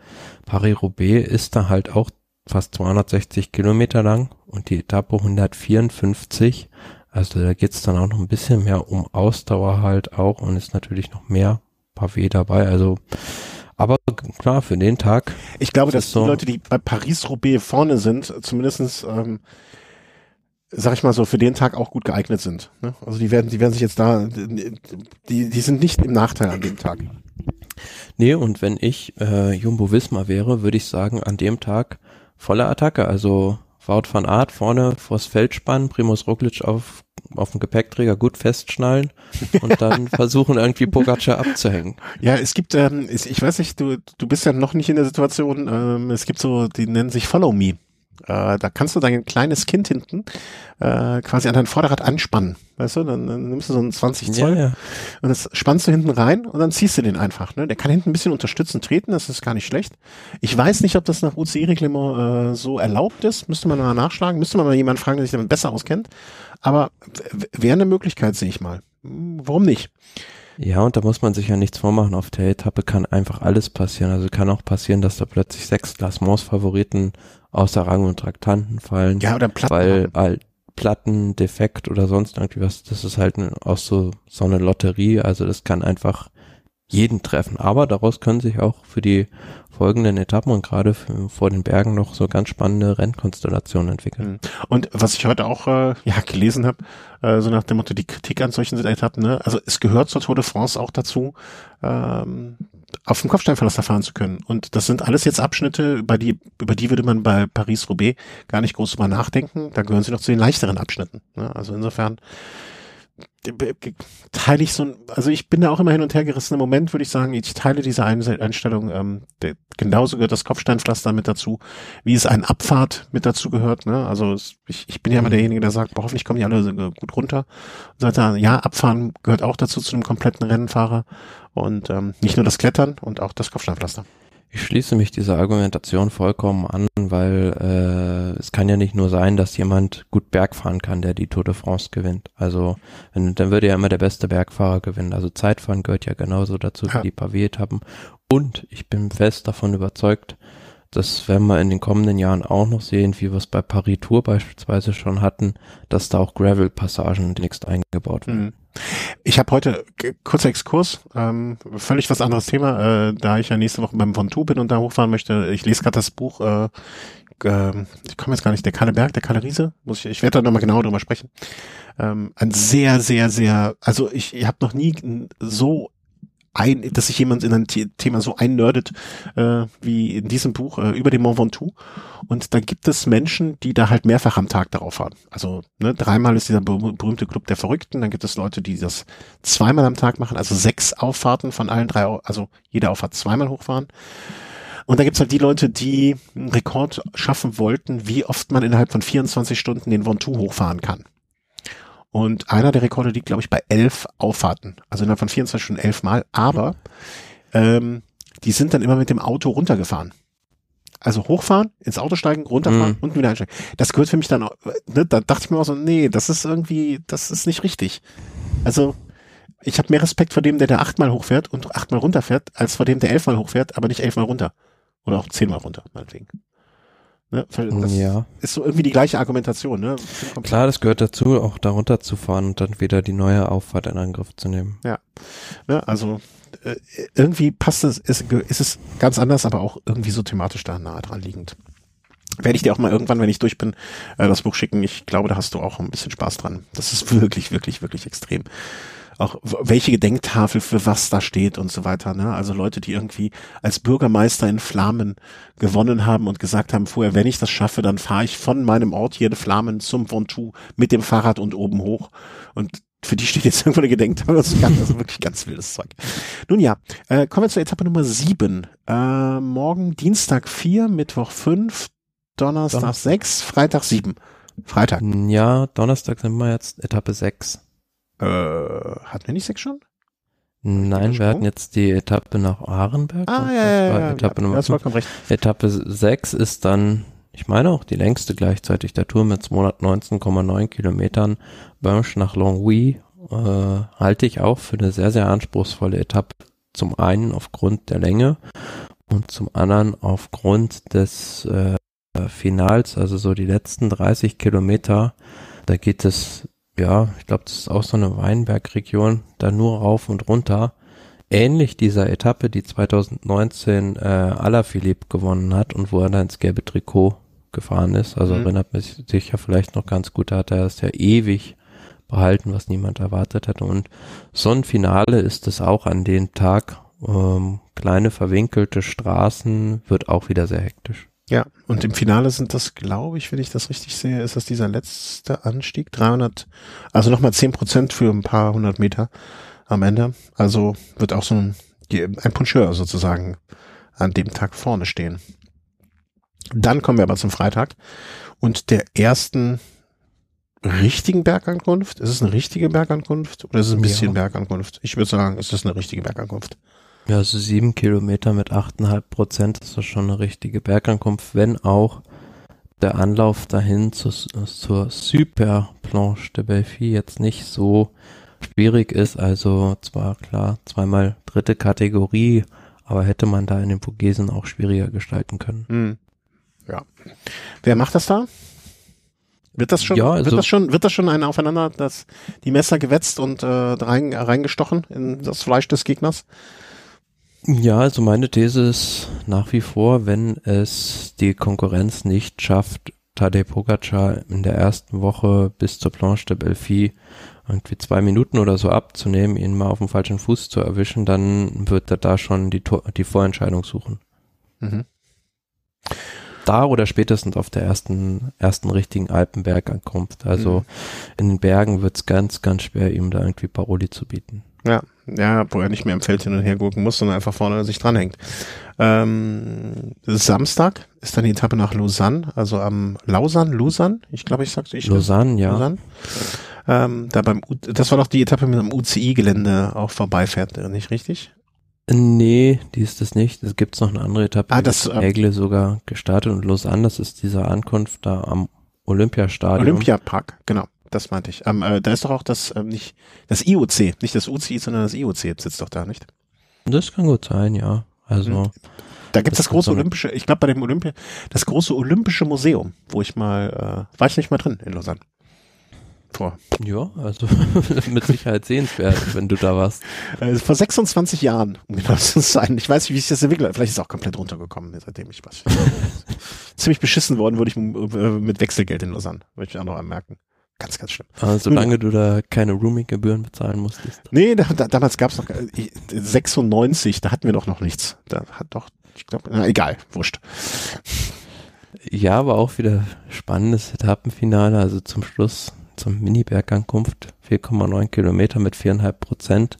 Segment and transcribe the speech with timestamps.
[0.47, 2.11] Paris-Roubaix ist da halt auch
[2.47, 6.69] fast 260 Kilometer lang und die Etappe 154.
[7.11, 10.75] Also da geht's dann auch noch ein bisschen mehr um Ausdauer halt auch und ist
[10.75, 11.61] natürlich noch mehr
[11.97, 12.67] Pavé dabei.
[12.67, 12.97] Also
[13.79, 13.97] aber
[14.39, 15.35] klar, für den Tag.
[15.61, 19.39] Ich glaube, dass so die Leute, die bei Paris-Roubaix vorne sind, zumindestens, ähm,
[20.71, 22.71] sag ich mal so, für den Tag auch gut geeignet sind.
[22.83, 22.95] Ne?
[23.07, 26.61] Also die werden, die werden sich jetzt da, die, die sind nicht im Nachteil an
[26.61, 26.99] dem Tag.
[28.17, 32.01] Nee, und wenn ich äh, Jumbo Wismar wäre, würde ich sagen, an dem Tag
[32.37, 33.07] volle Attacke.
[33.07, 33.59] Also
[33.89, 37.03] Wout van Art vorne vors Feld spannen, Primus Roglic auf
[37.37, 39.11] auf dem Gepäckträger gut festschnallen
[39.61, 41.97] und dann versuchen irgendwie Pogacar abzuhängen.
[42.21, 45.05] Ja, es gibt, ähm, ich weiß nicht, du, du bist ja noch nicht in der
[45.05, 47.75] Situation, ähm, es gibt so, die nennen sich Follow Me.
[48.27, 50.25] Äh, da kannst du dein kleines Kind hinten
[50.81, 52.57] äh, quasi an dein Vorderrad anspannen.
[52.77, 54.73] Weißt du, dann, dann nimmst du so einen 20 Zoll ja, ja.
[55.23, 57.57] und das spannst du hinten rein und dann ziehst du den einfach.
[57.57, 57.67] Ne?
[57.67, 59.95] Der kann hinten ein bisschen unterstützen, treten, das ist gar nicht schlecht.
[60.41, 63.49] Ich weiß nicht, ob das nach UCI-Reglement äh, so erlaubt ist.
[63.49, 66.09] Müsste man mal nachschlagen, müsste man mal jemanden fragen, der sich damit besser auskennt.
[66.61, 66.91] Aber
[67.53, 68.81] wäre eine Möglichkeit, sehe ich mal.
[69.03, 69.91] Warum nicht?
[70.61, 72.15] Ja, und da muss man sich ja nichts vormachen.
[72.15, 74.11] Auf der Etappe kann einfach alles passieren.
[74.11, 77.13] Also kann auch passieren, dass da plötzlich sechs Glasmons-Favoriten
[77.53, 79.21] außer Rang und Traktanten fallen.
[79.21, 79.75] Ja, oder Platten.
[79.75, 80.43] Weil halt
[80.77, 82.85] Platten, Defekt oder sonst irgendwie was.
[82.85, 85.21] Das ist halt auch so, so eine Lotterie.
[85.21, 86.29] Also das kann einfach
[86.91, 87.57] jeden treffen.
[87.59, 89.27] Aber daraus können sich auch für die
[89.71, 94.33] folgenden Etappen und gerade vor den Bergen noch so ganz spannende Rennkonstellationen entwickeln.
[94.33, 94.39] Mhm.
[94.69, 96.79] Und was ich heute auch äh, ja gelesen habe,
[97.23, 99.41] äh, so nach dem Motto die Kritik an solchen Etappen, ne?
[99.45, 101.35] also es gehört zur Tour de France auch dazu,
[101.83, 102.57] ähm,
[103.05, 104.39] auf dem Kopfsteinverlaster fahren zu können.
[104.47, 108.61] Und das sind alles jetzt Abschnitte, über die, über die würde man bei Paris-Roubaix gar
[108.61, 109.71] nicht groß drüber nachdenken.
[109.75, 111.21] Da gehören sie noch zu den leichteren Abschnitten.
[111.37, 111.55] Ne?
[111.55, 112.19] Also insofern
[114.33, 116.55] teile ich so ein, also ich bin da auch immer hin und her gerissen.
[116.55, 121.13] Im Moment würde ich sagen, ich teile diese Einstellung, ähm, der, genauso gehört das Kopfsteinpflaster
[121.13, 121.59] mit dazu,
[122.05, 123.87] wie es ein Abfahrt mit dazu gehört.
[123.87, 124.07] Ne?
[124.07, 125.33] Also es, ich, ich bin ja immer mhm.
[125.33, 127.47] derjenige, der sagt, boah, hoffentlich kommen die alle gut runter.
[127.93, 131.05] Und sagt dann, ja, Abfahren gehört auch dazu zu einem kompletten Rennfahrer
[131.59, 134.05] und ähm, nicht nur das Klettern und auch das Kopfsteinpflaster.
[134.51, 139.37] Ich schließe mich dieser Argumentation vollkommen an, weil äh, es kann ja nicht nur sein,
[139.37, 142.31] dass jemand gut Berg fahren kann, der die Tour de France gewinnt.
[142.35, 142.77] Also
[143.13, 145.13] wenn, dann würde ja immer der beste Bergfahrer gewinnen.
[145.13, 146.95] Also Zeitfahren gehört ja genauso dazu ja.
[146.95, 147.81] wie die Pavé-Etappen.
[148.33, 150.39] Und ich bin fest davon überzeugt,
[150.91, 153.99] das werden wir in den kommenden Jahren auch noch sehen, wie wir es bei Paris
[154.01, 155.55] Tour beispielsweise schon hatten,
[155.89, 158.45] dass da auch Gravel-Passagen demnächst eingebaut werden.
[158.45, 158.53] Mhm.
[159.25, 159.85] Ich habe heute,
[160.25, 164.29] kurzer Exkurs, ähm, völlig was anderes Thema, äh, da ich ja nächste Woche beim Von
[164.29, 165.51] bin und da hochfahren möchte.
[165.53, 166.69] Ich lese gerade das Buch, äh,
[167.45, 170.23] äh, ich komme jetzt gar nicht, der Kalle Berg, der Kalle Riese, muss ich, ich
[170.23, 171.31] werde da nochmal genau drüber sprechen.
[171.99, 174.95] Ähm, ein sehr, sehr, sehr, also ich, ich habe noch nie
[175.41, 175.91] so
[176.59, 178.93] ein, dass sich jemand in ein Thema so einnördet
[179.37, 181.73] äh, wie in diesem Buch äh, über den Mont Ventoux.
[182.27, 185.15] Und da gibt es Menschen, die da halt mehrfach am Tag darauf fahren.
[185.31, 188.01] Also ne, dreimal ist dieser berühmte Club der Verrückten.
[188.01, 189.07] Dann gibt es Leute, die das
[189.43, 193.89] zweimal am Tag machen, also sechs Auffahrten von allen drei, also jede Auffahrt zweimal hochfahren.
[194.87, 198.91] Und da gibt's halt die Leute, die einen Rekord schaffen wollten, wie oft man innerhalb
[198.91, 201.05] von 24 Stunden den Ventoux hochfahren kann.
[202.19, 204.75] Und einer der Rekorde liegt, glaube ich, bei elf Auffahrten.
[204.91, 206.25] Also innerhalb von 24 Stunden elf Mal.
[206.33, 206.75] Aber
[207.53, 208.03] ähm,
[208.43, 210.13] die sind dann immer mit dem Auto runtergefahren.
[210.99, 212.99] Also hochfahren, ins Auto steigen, runterfahren mhm.
[213.01, 213.55] und wieder einsteigen.
[213.77, 216.45] Das gehört für mich dann, ne, da dachte ich mir auch so, nee, das ist
[216.45, 218.03] irgendwie, das ist nicht richtig.
[218.65, 218.97] Also
[219.63, 222.85] ich habe mehr Respekt vor dem, der da achtmal hochfährt und achtmal runterfährt, als vor
[222.85, 224.55] dem, der elfmal hochfährt, aber nicht elfmal runter.
[225.05, 226.27] Oder auch zehnmal runter, meinetwegen.
[227.31, 227.47] Ne?
[227.51, 228.25] Das ja.
[228.41, 229.81] ist so irgendwie die gleiche Argumentation.
[229.81, 229.97] Ne?
[230.43, 233.99] Klar, das gehört dazu, auch darunter zu fahren und dann wieder die neue Auffahrt in
[233.99, 234.79] Angriff zu nehmen.
[234.83, 234.99] Ja,
[235.67, 235.87] ne?
[235.87, 236.21] also
[236.63, 236.77] äh,
[237.15, 241.03] irgendwie passt es, ist, ist es ganz anders, aber auch irgendwie so thematisch da nahe
[241.03, 241.57] dran liegend.
[242.39, 243.75] Werde ich dir auch mal irgendwann, wenn ich durch bin,
[244.17, 244.83] äh, das Buch schicken.
[244.83, 246.65] Ich glaube, da hast du auch ein bisschen Spaß dran.
[246.73, 248.45] Das ist wirklich, wirklich, wirklich extrem
[249.19, 252.15] auch welche Gedenktafel für was da steht und so weiter.
[252.15, 252.33] Ne?
[252.33, 255.17] Also Leute, die irgendwie als Bürgermeister in Flamen
[255.59, 258.93] gewonnen haben und gesagt haben, vorher, wenn ich das schaffe, dann fahre ich von meinem
[258.93, 262.11] Ort hier in Flamen zum Ventoux mit dem Fahrrad und oben hoch.
[262.55, 264.37] Und für die steht jetzt irgendwo eine Gedenktafel.
[264.37, 265.89] Das ist ganz, wirklich ganz wildes Zeug.
[266.49, 266.77] Nun ja,
[267.09, 268.69] äh, kommen wir zur Etappe Nummer sieben.
[268.87, 271.89] Äh, morgen Dienstag vier, Mittwoch fünf,
[272.37, 273.03] Donnerstag Donnerstag.
[273.03, 274.15] sechs, Freitag sieben.
[274.65, 275.03] Freitag.
[275.03, 277.61] Ja, Donnerstag sind wir jetzt Etappe sechs.
[278.21, 279.81] Äh, hatten wir nicht sechs schon?
[280.63, 283.29] Nein, wir hatten jetzt die Etappe nach Arenberg.
[283.31, 285.09] Ah, ja, ja, ja, Etappe ja, Nummer vollkommen recht.
[285.29, 291.37] Etappe 6 ist dann, ich meine auch die längste gleichzeitig der Tour mit 219,9 Kilometern.
[291.81, 293.01] Bönsch nach Longwy
[293.31, 293.35] äh,
[293.97, 296.35] halte ich auch für eine sehr, sehr anspruchsvolle Etappe.
[296.75, 298.37] Zum einen aufgrund der Länge
[299.09, 301.77] und zum anderen aufgrund des äh,
[302.29, 305.15] Finals, also so die letzten 30 Kilometer.
[305.67, 306.49] Da geht es
[306.79, 310.75] ja, ich glaube, das ist auch so eine Weinbergregion, da nur rauf und runter.
[311.31, 316.65] Ähnlich dieser Etappe, die 2019 äh, Alaphilippe gewonnen hat und wo er dann ins gelbe
[316.65, 317.17] Trikot
[317.53, 318.17] gefahren ist.
[318.17, 318.43] Also mhm.
[318.43, 321.57] erinnert mich sicher vielleicht noch ganz gut, da hat er es ja ewig
[322.09, 323.65] behalten, was niemand erwartet hatte.
[323.65, 323.89] Und
[324.33, 326.81] so ein Finale ist es auch an dem Tag.
[327.07, 331.08] Ähm, kleine verwinkelte Straßen wird auch wieder sehr hektisch.
[331.29, 334.47] Ja, und im Finale sind das, glaube ich, wenn ich das richtig sehe, ist das
[334.47, 336.49] dieser letzte Anstieg, 300,
[336.93, 339.11] also nochmal 10 Prozent für ein paar hundert Meter
[339.67, 340.15] am Ende.
[340.35, 341.55] Also wird auch so ein,
[341.93, 343.37] ein Puncheur sozusagen
[343.95, 345.21] an dem Tag vorne stehen.
[346.55, 347.75] Dann kommen wir aber zum Freitag
[348.41, 349.61] und der ersten
[350.65, 352.01] richtigen Bergankunft.
[352.01, 354.23] Ist es eine richtige Bergankunft oder ist es ein bisschen ja.
[354.23, 354.81] Bergankunft?
[354.83, 356.57] Ich würde sagen, es ist eine richtige Bergankunft.
[357.09, 362.03] Ja, also sieben Kilometer mit achteinhalb Prozent ist das schon eine richtige Bergankunft, wenn auch
[362.83, 367.91] der Anlauf dahin zu, zur Super Planche de Belfi jetzt nicht so
[368.45, 369.19] schwierig ist.
[369.19, 372.45] Also zwar klar, zweimal dritte Kategorie,
[372.85, 375.65] aber hätte man da in den Vogesen auch schwieriger gestalten können.
[375.69, 375.99] Hm.
[376.69, 376.83] Ja.
[377.63, 378.27] Wer macht das da?
[379.55, 382.07] Wird das schon, ja, also, wird das schon, wird das schon ein Aufeinander, dass
[382.45, 386.27] die Messer gewetzt und äh, rein, reingestochen in das Fleisch des Gegners?
[387.47, 393.45] Ja, also meine These ist nach wie vor, wenn es die Konkurrenz nicht schafft, Tadej
[393.45, 396.93] Pogacar in der ersten Woche bis zur Planche de Belfi
[397.49, 401.69] irgendwie zwei Minuten oder so abzunehmen, ihn mal auf dem falschen Fuß zu erwischen, dann
[401.69, 404.01] wird er da schon die, Tor die Vorentscheidung suchen.
[404.61, 404.85] Mhm.
[406.45, 410.27] Da oder spätestens auf der ersten, ersten richtigen Alpenbergankunft.
[410.27, 410.65] Also mhm.
[411.19, 414.45] in den Bergen wird es ganz, ganz schwer, ihm da irgendwie Paroli zu bieten.
[414.65, 414.83] Ja,
[415.17, 417.65] ja, wo er nicht mehr im Feld hin und her gucken muss, sondern einfach vorne
[417.65, 418.17] sich dranhängt.
[418.79, 424.51] Ähm, Samstag ist dann die Etappe nach Lausanne, also am Lausanne, Lausanne, ich glaube, ich
[424.51, 424.87] sag's ich.
[424.87, 425.53] Lausanne, ja.
[425.53, 425.79] Lausanne.
[426.69, 430.91] Ähm, da beim, U das war doch die Etappe mit dem UCI-Gelände auch vorbeifährt, nicht
[430.91, 431.33] richtig?
[431.91, 433.43] Nee, die ist es nicht.
[433.43, 436.99] Es gibt noch eine andere Etappe, ah, das, äh, Ägle sogar gestartet und Lausanne, das
[436.99, 438.49] ist diese Ankunft da am
[438.85, 439.69] Olympiastadion.
[439.69, 440.67] Olympiapark, genau.
[440.91, 441.47] Das meinte ich.
[441.47, 442.95] Ähm, äh, da ist doch auch das ähm, nicht
[443.27, 446.07] das IOC, nicht das UCI, sondern das IOC sitzt doch da, nicht?
[446.65, 447.85] Das kann gut sein, ja.
[448.07, 448.51] Also mhm.
[449.13, 450.93] da gibt's das, das große olympische, ich glaube bei dem Olympia,
[451.31, 455.01] das große olympische Museum, wo ich mal äh, war ich nicht mal drin in Lausanne.
[456.13, 456.39] Vor.
[456.65, 457.29] Ja, also
[457.91, 459.83] mit Sicherheit sehenswert, wenn du da warst.
[460.21, 462.57] Also vor 26 Jahren, um genau zu sein.
[462.57, 463.57] Ich weiß nicht, wie sich das entwickelt hat.
[463.57, 465.45] Vielleicht ist es auch komplett runtergekommen, seitdem ich was.
[466.57, 470.17] Ziemlich beschissen worden wurde ich mit Wechselgeld in Lausanne, möchte ich auch noch anmerken.
[470.59, 471.07] Ganz, ganz schlimm.
[471.21, 471.81] Aber solange hm.
[471.81, 474.01] du da keine Roaming-Gebühren bezahlen musstest.
[474.11, 475.27] Nee, da, da, damals gab es noch
[475.93, 477.97] 96, äh, da hatten wir doch noch nichts.
[478.09, 480.19] Da hat doch, ich glaube, egal, wurscht.
[481.91, 488.93] Ja, aber auch wieder spannendes Etappenfinale, also zum Schluss, zum Mini-Bergankunft, 4,9 Kilometer mit 4,5
[488.93, 489.59] Prozent.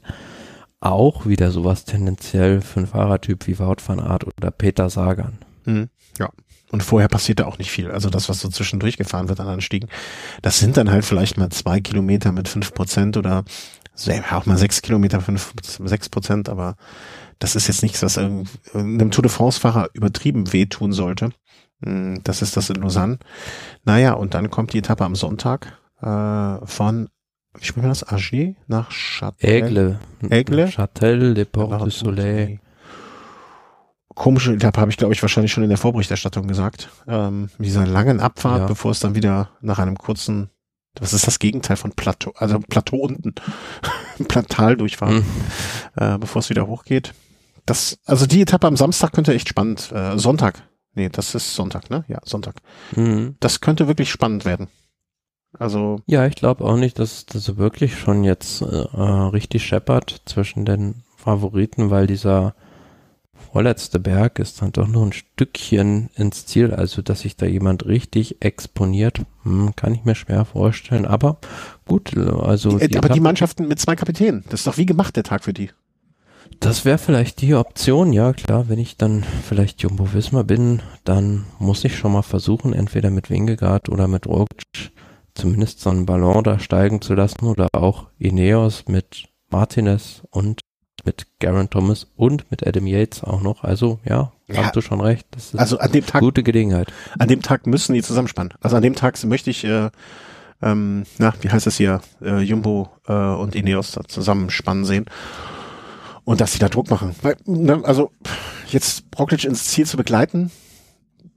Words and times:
Auch 0.81 1.25
wieder 1.25 1.51
sowas 1.51 1.85
tendenziell 1.85 2.61
für 2.61 2.79
einen 2.79 2.87
Fahrertyp 2.87 3.47
wie 3.47 3.59
Wout 3.59 3.77
van 3.85 3.99
Aert 3.99 4.25
oder 4.25 4.51
Peter 4.51 4.89
Sagan. 4.89 5.37
Mhm, 5.65 5.89
ja. 6.17 6.29
Und 6.71 6.83
vorher 6.83 7.07
passiert 7.07 7.39
da 7.39 7.45
auch 7.45 7.57
nicht 7.57 7.71
viel. 7.71 7.89
Also 7.89 8.09
das, 8.09 8.29
was 8.29 8.41
so 8.41 8.49
zwischendurch 8.49 8.97
gefahren 8.97 9.27
wird 9.27 9.39
an 9.39 9.47
Anstiegen, 9.47 9.89
das 10.41 10.59
sind 10.59 10.77
dann 10.77 10.91
halt 10.91 11.03
vielleicht 11.03 11.37
mal 11.37 11.49
zwei 11.49 11.79
Kilometer 11.79 12.31
mit 12.31 12.47
fünf 12.47 12.73
Prozent 12.73 13.17
oder 13.17 13.43
auch 14.31 14.45
mal 14.45 14.57
sechs 14.57 14.81
Kilometer, 14.81 15.19
fünf, 15.19 15.53
sechs 15.61 16.09
Prozent, 16.09 16.47
aber 16.47 16.75
das 17.39 17.55
ist 17.55 17.67
jetzt 17.67 17.83
nichts, 17.83 18.01
was 18.01 18.17
einem 18.17 18.45
Tour 19.11 19.23
de 19.23 19.31
France-Fahrer 19.31 19.89
übertrieben 19.93 20.53
wehtun 20.53 20.93
sollte. 20.93 21.31
Hm, 21.83 22.21
das 22.23 22.41
ist 22.41 22.55
das 22.55 22.69
in 22.69 22.77
Lausanne. 22.77 23.17
Naja, 23.83 24.13
und 24.13 24.33
dann 24.33 24.49
kommt 24.49 24.73
die 24.73 24.79
Etappe 24.79 25.05
am 25.05 25.15
Sonntag 25.15 25.77
äh, 26.01 26.65
von 26.65 27.09
wie 27.57 27.65
spricht 27.65 27.81
man 27.81 27.89
das? 27.89 28.07
Agier 28.07 28.55
nach 28.67 28.91
Châtel? 28.91 29.49
Aigle. 29.49 29.99
Aigle? 30.29 30.67
Châtel 30.67 31.33
de 31.33 31.45
Port 31.45 31.81
du 31.81 31.89
Soleil. 31.89 32.59
Komische 34.19 34.51
Etappe 34.53 34.81
habe 34.81 34.91
ich, 34.91 34.97
glaube 34.97 35.13
ich, 35.13 35.21
wahrscheinlich 35.21 35.53
schon 35.53 35.63
in 35.63 35.69
der 35.69 35.77
Vorberichterstattung 35.77 36.45
gesagt. 36.45 36.89
Ähm, 37.07 37.49
mit 37.57 37.67
dieser 37.67 37.85
langen 37.87 38.19
Abfahrt, 38.19 38.59
Ja. 38.59 38.67
bevor 38.67 38.91
es 38.91 38.99
dann 38.99 39.15
wieder 39.15 39.51
nach 39.61 39.79
einem 39.79 39.95
kurzen, 39.97 40.49
was 40.99 41.13
ist 41.13 41.25
das 41.25 41.39
Gegenteil 41.39 41.77
von 41.77 41.91
Plateau, 41.93 42.33
also 42.35 42.59
Plateau 42.59 42.97
unten, 42.97 43.33
Platal 44.27 44.75
durchfahren, 44.75 45.23
Hm. 45.23 45.25
äh, 45.95 46.17
bevor 46.17 46.41
es 46.41 46.49
wieder 46.49 46.67
hochgeht. 46.67 47.13
Das, 47.65 47.97
also 48.05 48.25
die 48.25 48.41
Etappe 48.41 48.67
am 48.67 48.75
Samstag 48.75 49.13
könnte 49.13 49.33
echt 49.33 49.47
spannend, 49.47 49.89
äh, 49.93 50.17
Sonntag. 50.17 50.63
Nee, 50.95 51.07
das 51.07 51.33
ist 51.33 51.55
Sonntag, 51.55 51.89
ne? 51.89 52.03
Ja, 52.09 52.19
Sonntag. 52.25 52.55
Mhm. 52.97 53.37
Das 53.39 53.61
könnte 53.61 53.87
wirklich 53.87 54.11
spannend 54.11 54.43
werden. 54.43 54.67
Also, 55.57 56.01
Ja, 56.07 56.25
ich 56.25 56.35
glaube 56.35 56.65
auch 56.65 56.75
nicht, 56.75 56.99
dass 56.99 57.25
das 57.25 57.55
wirklich 57.55 57.97
schon 57.97 58.25
jetzt 58.25 58.61
äh, 58.63 58.65
richtig 58.65 59.65
scheppert 59.65 60.23
zwischen 60.25 60.65
den 60.65 61.03
Favoriten, 61.15 61.89
weil 61.89 62.05
dieser 62.05 62.53
vorletzte 63.51 63.99
Berg 63.99 64.39
ist 64.39 64.61
dann 64.61 64.71
doch 64.71 64.87
nur 64.87 65.05
ein 65.05 65.13
Stückchen 65.13 66.09
ins 66.15 66.45
Ziel, 66.45 66.73
also 66.73 67.01
dass 67.01 67.21
sich 67.21 67.35
da 67.35 67.45
jemand 67.45 67.85
richtig 67.85 68.37
exponiert, 68.41 69.21
hm, 69.43 69.75
kann 69.75 69.93
ich 69.93 70.05
mir 70.05 70.15
schwer 70.15 70.45
vorstellen. 70.45 71.05
Aber 71.05 71.37
gut, 71.87 72.15
also 72.17 72.77
die, 72.77 72.87
die 72.89 72.97
aber 72.97 73.09
die 73.09 73.19
Mannschaften 73.19 73.67
mit 73.67 73.79
zwei 73.79 73.95
Kapitänen, 73.95 74.43
das 74.49 74.61
ist 74.61 74.67
doch 74.67 74.77
wie 74.77 74.85
gemacht 74.85 75.15
der 75.15 75.23
Tag 75.23 75.43
für 75.43 75.53
die. 75.53 75.69
Das 76.59 76.83
wäre 76.83 76.97
vielleicht 76.97 77.41
die 77.41 77.55
Option, 77.55 78.11
ja 78.11 78.33
klar. 78.33 78.67
Wenn 78.67 78.79
ich 78.79 78.97
dann 78.97 79.23
vielleicht 79.47 79.81
Jumbo 79.81 80.13
Visma 80.13 80.43
bin, 80.43 80.81
dann 81.03 81.45
muss 81.59 81.83
ich 81.85 81.97
schon 81.97 82.11
mal 82.11 82.21
versuchen, 82.21 82.73
entweder 82.73 83.11
mit 83.11 83.29
Wingegaard 83.29 83.87
oder 83.89 84.07
mit 84.07 84.27
Roglic 84.27 84.91
zumindest 85.35 85.79
so 85.79 85.89
einen 85.89 86.05
Ballon 86.05 86.43
da 86.43 86.59
steigen 86.59 87.01
zu 87.01 87.13
lassen 87.13 87.45
oder 87.45 87.69
auch 87.71 88.07
Ineos 88.17 88.85
mit 88.87 89.29
Martinez 89.49 90.23
und 90.31 90.61
mit 91.05 91.27
Garen 91.39 91.69
Thomas 91.69 92.07
und 92.15 92.49
mit 92.51 92.65
Adam 92.65 92.87
Yates 92.87 93.23
auch 93.23 93.41
noch. 93.41 93.63
Also 93.63 93.99
ja, 94.05 94.31
Ja. 94.47 94.63
hast 94.65 94.75
du 94.75 94.81
schon 94.81 95.01
recht. 95.01 95.25
Das 95.31 95.53
ist 95.53 95.59
Also 95.59 95.79
an 95.79 95.91
dem 95.91 96.05
Tag, 96.05 96.21
gute 96.21 96.43
Gelegenheit. 96.43 96.91
an 97.17 97.27
dem 97.27 97.41
Tag 97.41 97.67
müssen 97.67 97.93
die 97.93 98.01
zusammenspannen. 98.03 98.53
Also 98.61 98.75
an 98.77 98.81
dem 98.83 98.95
Tag 98.95 99.21
möchte 99.25 99.49
ich, 99.49 99.63
äh, 99.63 99.89
ähm, 100.61 101.03
na, 101.17 101.33
wie 101.41 101.49
heißt 101.49 101.67
es 101.67 101.77
hier, 101.77 102.01
äh, 102.21 102.39
Jumbo 102.41 102.89
äh, 103.07 103.13
und 103.13 103.55
Ineos 103.55 103.97
zusammenspannen 104.07 104.85
sehen. 104.85 105.05
Und 106.25 106.41
dass 106.41 106.53
sie 106.53 106.59
da 106.59 106.69
Druck 106.69 106.89
machen. 106.89 107.15
Weil, 107.21 107.37
ne, 107.45 107.81
also 107.83 108.11
jetzt 108.67 109.03
Roglic 109.17 109.45
ins 109.45 109.65
Ziel 109.65 109.85
zu 109.87 109.97
begleiten, 109.97 110.51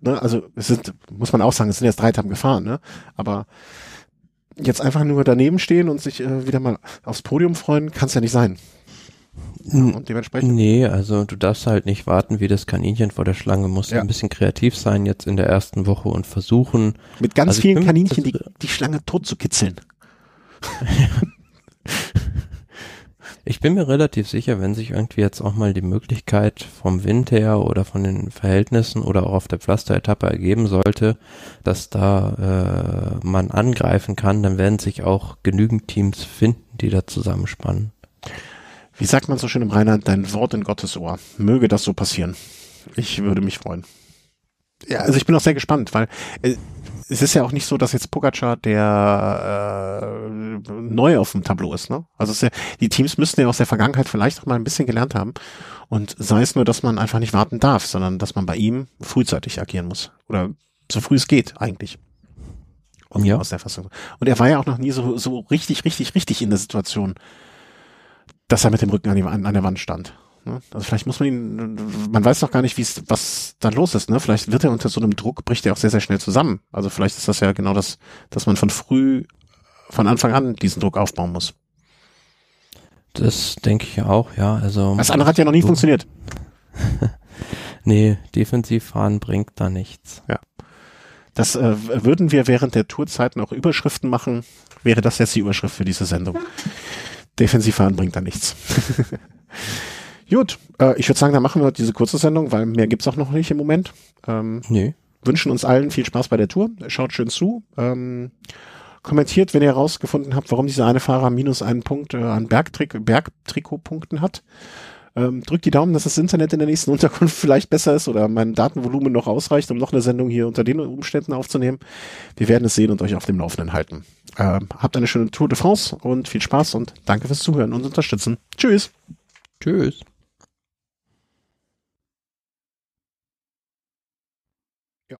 ne, 0.00 0.20
also 0.20 0.42
es 0.56 0.66
sind, 0.66 0.92
muss 1.10 1.32
man 1.32 1.40
auch 1.40 1.52
sagen, 1.52 1.70
es 1.70 1.78
sind 1.78 1.86
jetzt 1.86 2.00
drei 2.00 2.08
Etappen 2.10 2.28
gefahren, 2.30 2.64
ne? 2.64 2.80
Aber 3.16 3.46
jetzt 4.56 4.82
einfach 4.82 5.02
nur 5.04 5.24
daneben 5.24 5.58
stehen 5.58 5.88
und 5.88 6.00
sich 6.02 6.20
äh, 6.20 6.46
wieder 6.46 6.60
mal 6.60 6.78
aufs 7.04 7.22
Podium 7.22 7.54
freuen, 7.54 7.90
kann 7.90 8.08
es 8.08 8.14
ja 8.14 8.20
nicht 8.20 8.32
sein. 8.32 8.58
Und 9.70 10.08
dementsprechend. 10.08 10.52
Nee, 10.54 10.86
also 10.86 11.24
du 11.24 11.36
darfst 11.36 11.66
halt 11.66 11.86
nicht 11.86 12.06
warten 12.06 12.40
wie 12.40 12.48
das 12.48 12.66
Kaninchen 12.66 13.10
vor 13.10 13.24
der 13.24 13.34
Schlange. 13.34 13.68
Musst 13.68 13.90
Ja. 13.90 14.00
ein 14.00 14.06
bisschen 14.06 14.28
kreativ 14.28 14.76
sein 14.76 15.06
jetzt 15.06 15.26
in 15.26 15.36
der 15.36 15.46
ersten 15.46 15.86
Woche 15.86 16.08
und 16.08 16.26
versuchen, 16.26 16.94
Mit 17.20 17.34
ganz 17.34 17.50
Also 17.50 17.60
vielen 17.62 17.76
bin- 17.76 17.84
Kaninchen 17.86 18.24
die, 18.24 18.34
die 18.60 18.68
Schlange 18.68 19.04
tot 19.04 19.26
zu 19.26 19.36
kitzeln. 19.36 19.76
Ich 23.44 23.58
bin 23.58 23.74
mir 23.74 23.88
relativ 23.88 24.28
sicher, 24.28 24.60
wenn 24.60 24.72
sich 24.74 24.90
irgendwie 24.90 25.20
jetzt 25.20 25.40
auch 25.40 25.54
mal 25.54 25.74
die 25.74 25.82
Möglichkeit 25.82 26.62
vom 26.80 27.02
Wind 27.02 27.32
her 27.32 27.58
oder 27.58 27.84
von 27.84 28.04
den 28.04 28.30
Verhältnissen 28.30 29.02
oder 29.02 29.26
auch 29.26 29.32
auf 29.32 29.48
der 29.48 29.58
Pflasteretappe 29.58 30.26
ergeben 30.28 30.68
sollte, 30.68 31.18
dass 31.64 31.90
da 31.90 33.18
äh, 33.20 33.26
man 33.26 33.50
angreifen 33.50 34.14
kann, 34.14 34.44
dann 34.44 34.58
werden 34.58 34.78
sich 34.78 35.02
auch 35.02 35.38
genügend 35.42 35.88
Teams 35.88 36.22
finden, 36.22 36.62
die 36.80 36.88
da 36.88 37.04
zusammenspannen. 37.04 37.90
Wie 38.96 39.06
sagt 39.06 39.28
man 39.28 39.38
so 39.38 39.48
schön 39.48 39.62
im 39.62 39.70
Rheinland, 39.70 40.06
dein 40.08 40.32
Wort 40.32 40.54
in 40.54 40.64
Gottes 40.64 40.96
Ohr. 40.96 41.18
Möge 41.38 41.68
das 41.68 41.82
so 41.82 41.92
passieren. 41.92 42.36
Ich 42.96 43.22
würde 43.22 43.40
mich 43.40 43.58
freuen. 43.58 43.84
Ja, 44.86 45.00
also 45.00 45.16
ich 45.16 45.24
bin 45.26 45.34
auch 45.34 45.40
sehr 45.40 45.54
gespannt, 45.54 45.94
weil 45.94 46.08
äh, 46.42 46.56
es 47.08 47.22
ist 47.22 47.34
ja 47.34 47.42
auch 47.44 47.52
nicht 47.52 47.66
so, 47.66 47.76
dass 47.78 47.92
jetzt 47.92 48.10
Pogacar 48.10 48.56
der 48.56 50.28
äh, 50.28 50.70
neu 50.72 51.18
auf 51.18 51.32
dem 51.32 51.44
Tableau 51.44 51.72
ist. 51.74 51.90
Ne? 51.90 52.04
Also 52.16 52.32
es 52.32 52.42
ist 52.42 52.42
ja, 52.42 52.48
die 52.80 52.88
Teams 52.88 53.18
müssten 53.18 53.40
ja 53.40 53.46
aus 53.46 53.58
der 53.58 53.66
Vergangenheit 53.66 54.08
vielleicht 54.08 54.40
auch 54.40 54.46
mal 54.46 54.56
ein 54.56 54.64
bisschen 54.64 54.86
gelernt 54.86 55.14
haben. 55.14 55.34
Und 55.88 56.14
sei 56.18 56.42
es 56.42 56.54
nur, 56.54 56.64
dass 56.64 56.82
man 56.82 56.98
einfach 56.98 57.18
nicht 57.18 57.32
warten 57.34 57.60
darf, 57.60 57.86
sondern 57.86 58.18
dass 58.18 58.34
man 58.34 58.46
bei 58.46 58.56
ihm 58.56 58.88
frühzeitig 59.00 59.60
agieren 59.60 59.86
muss. 59.86 60.10
Oder 60.28 60.50
so 60.90 61.00
früh 61.00 61.16
es 61.16 61.28
geht 61.28 61.60
eigentlich. 61.60 61.98
Und 63.08 63.24
Ja. 63.24 63.36
aus 63.36 63.50
der 63.50 63.58
Fassung. 63.58 63.88
Und 64.18 64.26
er 64.26 64.38
war 64.38 64.48
ja 64.48 64.58
auch 64.58 64.66
noch 64.66 64.78
nie 64.78 64.90
so, 64.90 65.18
so 65.18 65.40
richtig, 65.40 65.84
richtig, 65.84 66.14
richtig 66.14 66.40
in 66.40 66.48
der 66.50 66.58
Situation, 66.58 67.14
dass 68.48 68.64
er 68.64 68.70
mit 68.70 68.82
dem 68.82 68.90
Rücken 68.90 69.08
an, 69.10 69.16
die, 69.16 69.22
an, 69.22 69.46
an 69.46 69.54
der 69.54 69.62
Wand 69.62 69.78
stand. 69.78 70.14
Ne? 70.44 70.60
Also 70.72 70.84
vielleicht 70.84 71.06
muss 71.06 71.20
man 71.20 71.28
ihn, 71.28 71.78
man 72.10 72.24
weiß 72.24 72.42
noch 72.42 72.50
gar 72.50 72.62
nicht, 72.62 72.76
wie 72.76 72.82
es, 72.82 73.02
was 73.08 73.54
da 73.60 73.68
los 73.70 73.94
ist. 73.94 74.10
Ne? 74.10 74.20
Vielleicht 74.20 74.50
wird 74.50 74.64
er 74.64 74.70
unter 74.70 74.88
so 74.88 75.00
einem 75.00 75.14
Druck, 75.16 75.44
bricht 75.44 75.64
er 75.66 75.72
auch 75.72 75.76
sehr, 75.76 75.90
sehr 75.90 76.00
schnell 76.00 76.20
zusammen. 76.20 76.60
Also 76.72 76.90
vielleicht 76.90 77.16
ist 77.16 77.28
das 77.28 77.40
ja 77.40 77.52
genau 77.52 77.74
das, 77.74 77.98
dass 78.30 78.46
man 78.46 78.56
von 78.56 78.70
früh, 78.70 79.24
von 79.90 80.06
Anfang 80.06 80.32
an 80.32 80.54
diesen 80.54 80.80
Druck 80.80 80.96
aufbauen 80.98 81.32
muss. 81.32 81.54
Das 83.14 83.56
denke 83.56 83.86
ich 83.86 84.02
auch, 84.02 84.36
ja. 84.36 84.56
Also 84.56 84.96
Das 84.96 85.10
andere 85.10 85.28
hat 85.28 85.38
ja 85.38 85.44
noch 85.44 85.52
nie 85.52 85.60
So. 85.60 85.68
funktioniert. 85.68 86.06
Nee, 87.84 88.16
defensiv 88.36 88.84
fahren 88.84 89.18
bringt 89.18 89.50
da 89.56 89.68
nichts. 89.68 90.22
Das 91.34 91.56
äh, 91.56 91.74
würden 92.04 92.30
wir 92.30 92.46
während 92.46 92.74
der 92.74 92.86
Tourzeiten 92.86 93.40
auch 93.40 93.50
Überschriften 93.50 94.08
machen, 94.08 94.44
wäre 94.84 95.00
das 95.00 95.18
jetzt 95.18 95.34
die 95.34 95.40
Überschrift 95.40 95.74
für 95.74 95.84
diese 95.84 96.04
Sendung. 96.06 96.38
Defensivfahren 97.38 97.96
bringt 97.96 98.14
da 98.16 98.20
nichts. 98.20 98.56
Gut, 100.30 100.58
äh, 100.80 100.98
ich 100.98 101.08
würde 101.08 101.18
sagen, 101.18 101.34
dann 101.34 101.42
machen 101.42 101.62
wir 101.62 101.72
diese 101.72 101.92
kurze 101.92 102.18
Sendung, 102.18 102.52
weil 102.52 102.64
mehr 102.66 102.86
gibt's 102.86 103.06
auch 103.08 103.16
noch 103.16 103.30
nicht 103.30 103.50
im 103.50 103.56
Moment. 103.58 103.92
Ähm, 104.26 104.62
Nee. 104.68 104.94
wünschen 105.24 105.50
uns 105.52 105.64
allen 105.64 105.90
viel 105.90 106.06
Spaß 106.06 106.28
bei 106.28 106.36
der 106.36 106.48
Tour. 106.48 106.70
Schaut 106.88 107.12
schön 107.12 107.28
zu. 107.28 107.62
Ähm, 107.76 108.30
kommentiert, 109.02 109.52
wenn 109.52 109.62
ihr 109.62 109.68
herausgefunden 109.68 110.34
habt, 110.34 110.50
warum 110.50 110.66
dieser 110.66 110.86
eine 110.86 111.00
Fahrer 111.00 111.28
minus 111.30 111.60
einen 111.62 111.82
Punkt 111.82 112.14
äh, 112.14 112.18
an 112.22 112.48
Bergtrick 112.48 113.04
Bergtrikotpunkten 113.04 114.20
hat. 114.20 114.42
Ähm, 115.14 115.42
drückt 115.42 115.64
die 115.64 115.70
Daumen, 115.70 115.92
dass 115.92 116.04
das 116.04 116.18
Internet 116.18 116.52
in 116.52 116.58
der 116.58 116.68
nächsten 116.68 116.90
Unterkunft 116.92 117.36
vielleicht 117.36 117.70
besser 117.70 117.94
ist 117.94 118.08
oder 118.08 118.28
mein 118.28 118.54
Datenvolumen 118.54 119.12
noch 119.12 119.26
ausreicht, 119.26 119.70
um 119.70 119.76
noch 119.76 119.92
eine 119.92 120.02
Sendung 120.02 120.30
hier 120.30 120.46
unter 120.46 120.64
den 120.64 120.80
Umständen 120.80 121.32
aufzunehmen. 121.32 121.78
Wir 122.36 122.48
werden 122.48 122.64
es 122.64 122.74
sehen 122.74 122.90
und 122.90 123.02
euch 123.02 123.14
auf 123.14 123.26
dem 123.26 123.38
Laufenden 123.38 123.72
halten. 123.72 124.04
Ähm, 124.38 124.68
habt 124.78 124.96
eine 124.96 125.06
schöne 125.06 125.30
Tour 125.30 125.48
de 125.48 125.58
France 125.58 125.96
und 125.96 126.28
viel 126.28 126.40
Spaß 126.40 126.74
und 126.74 126.94
danke 127.04 127.26
fürs 127.26 127.40
Zuhören 127.40 127.72
und 127.72 127.84
Unterstützen. 127.84 128.38
Tschüss. 128.56 128.90
Tschüss. 129.60 130.00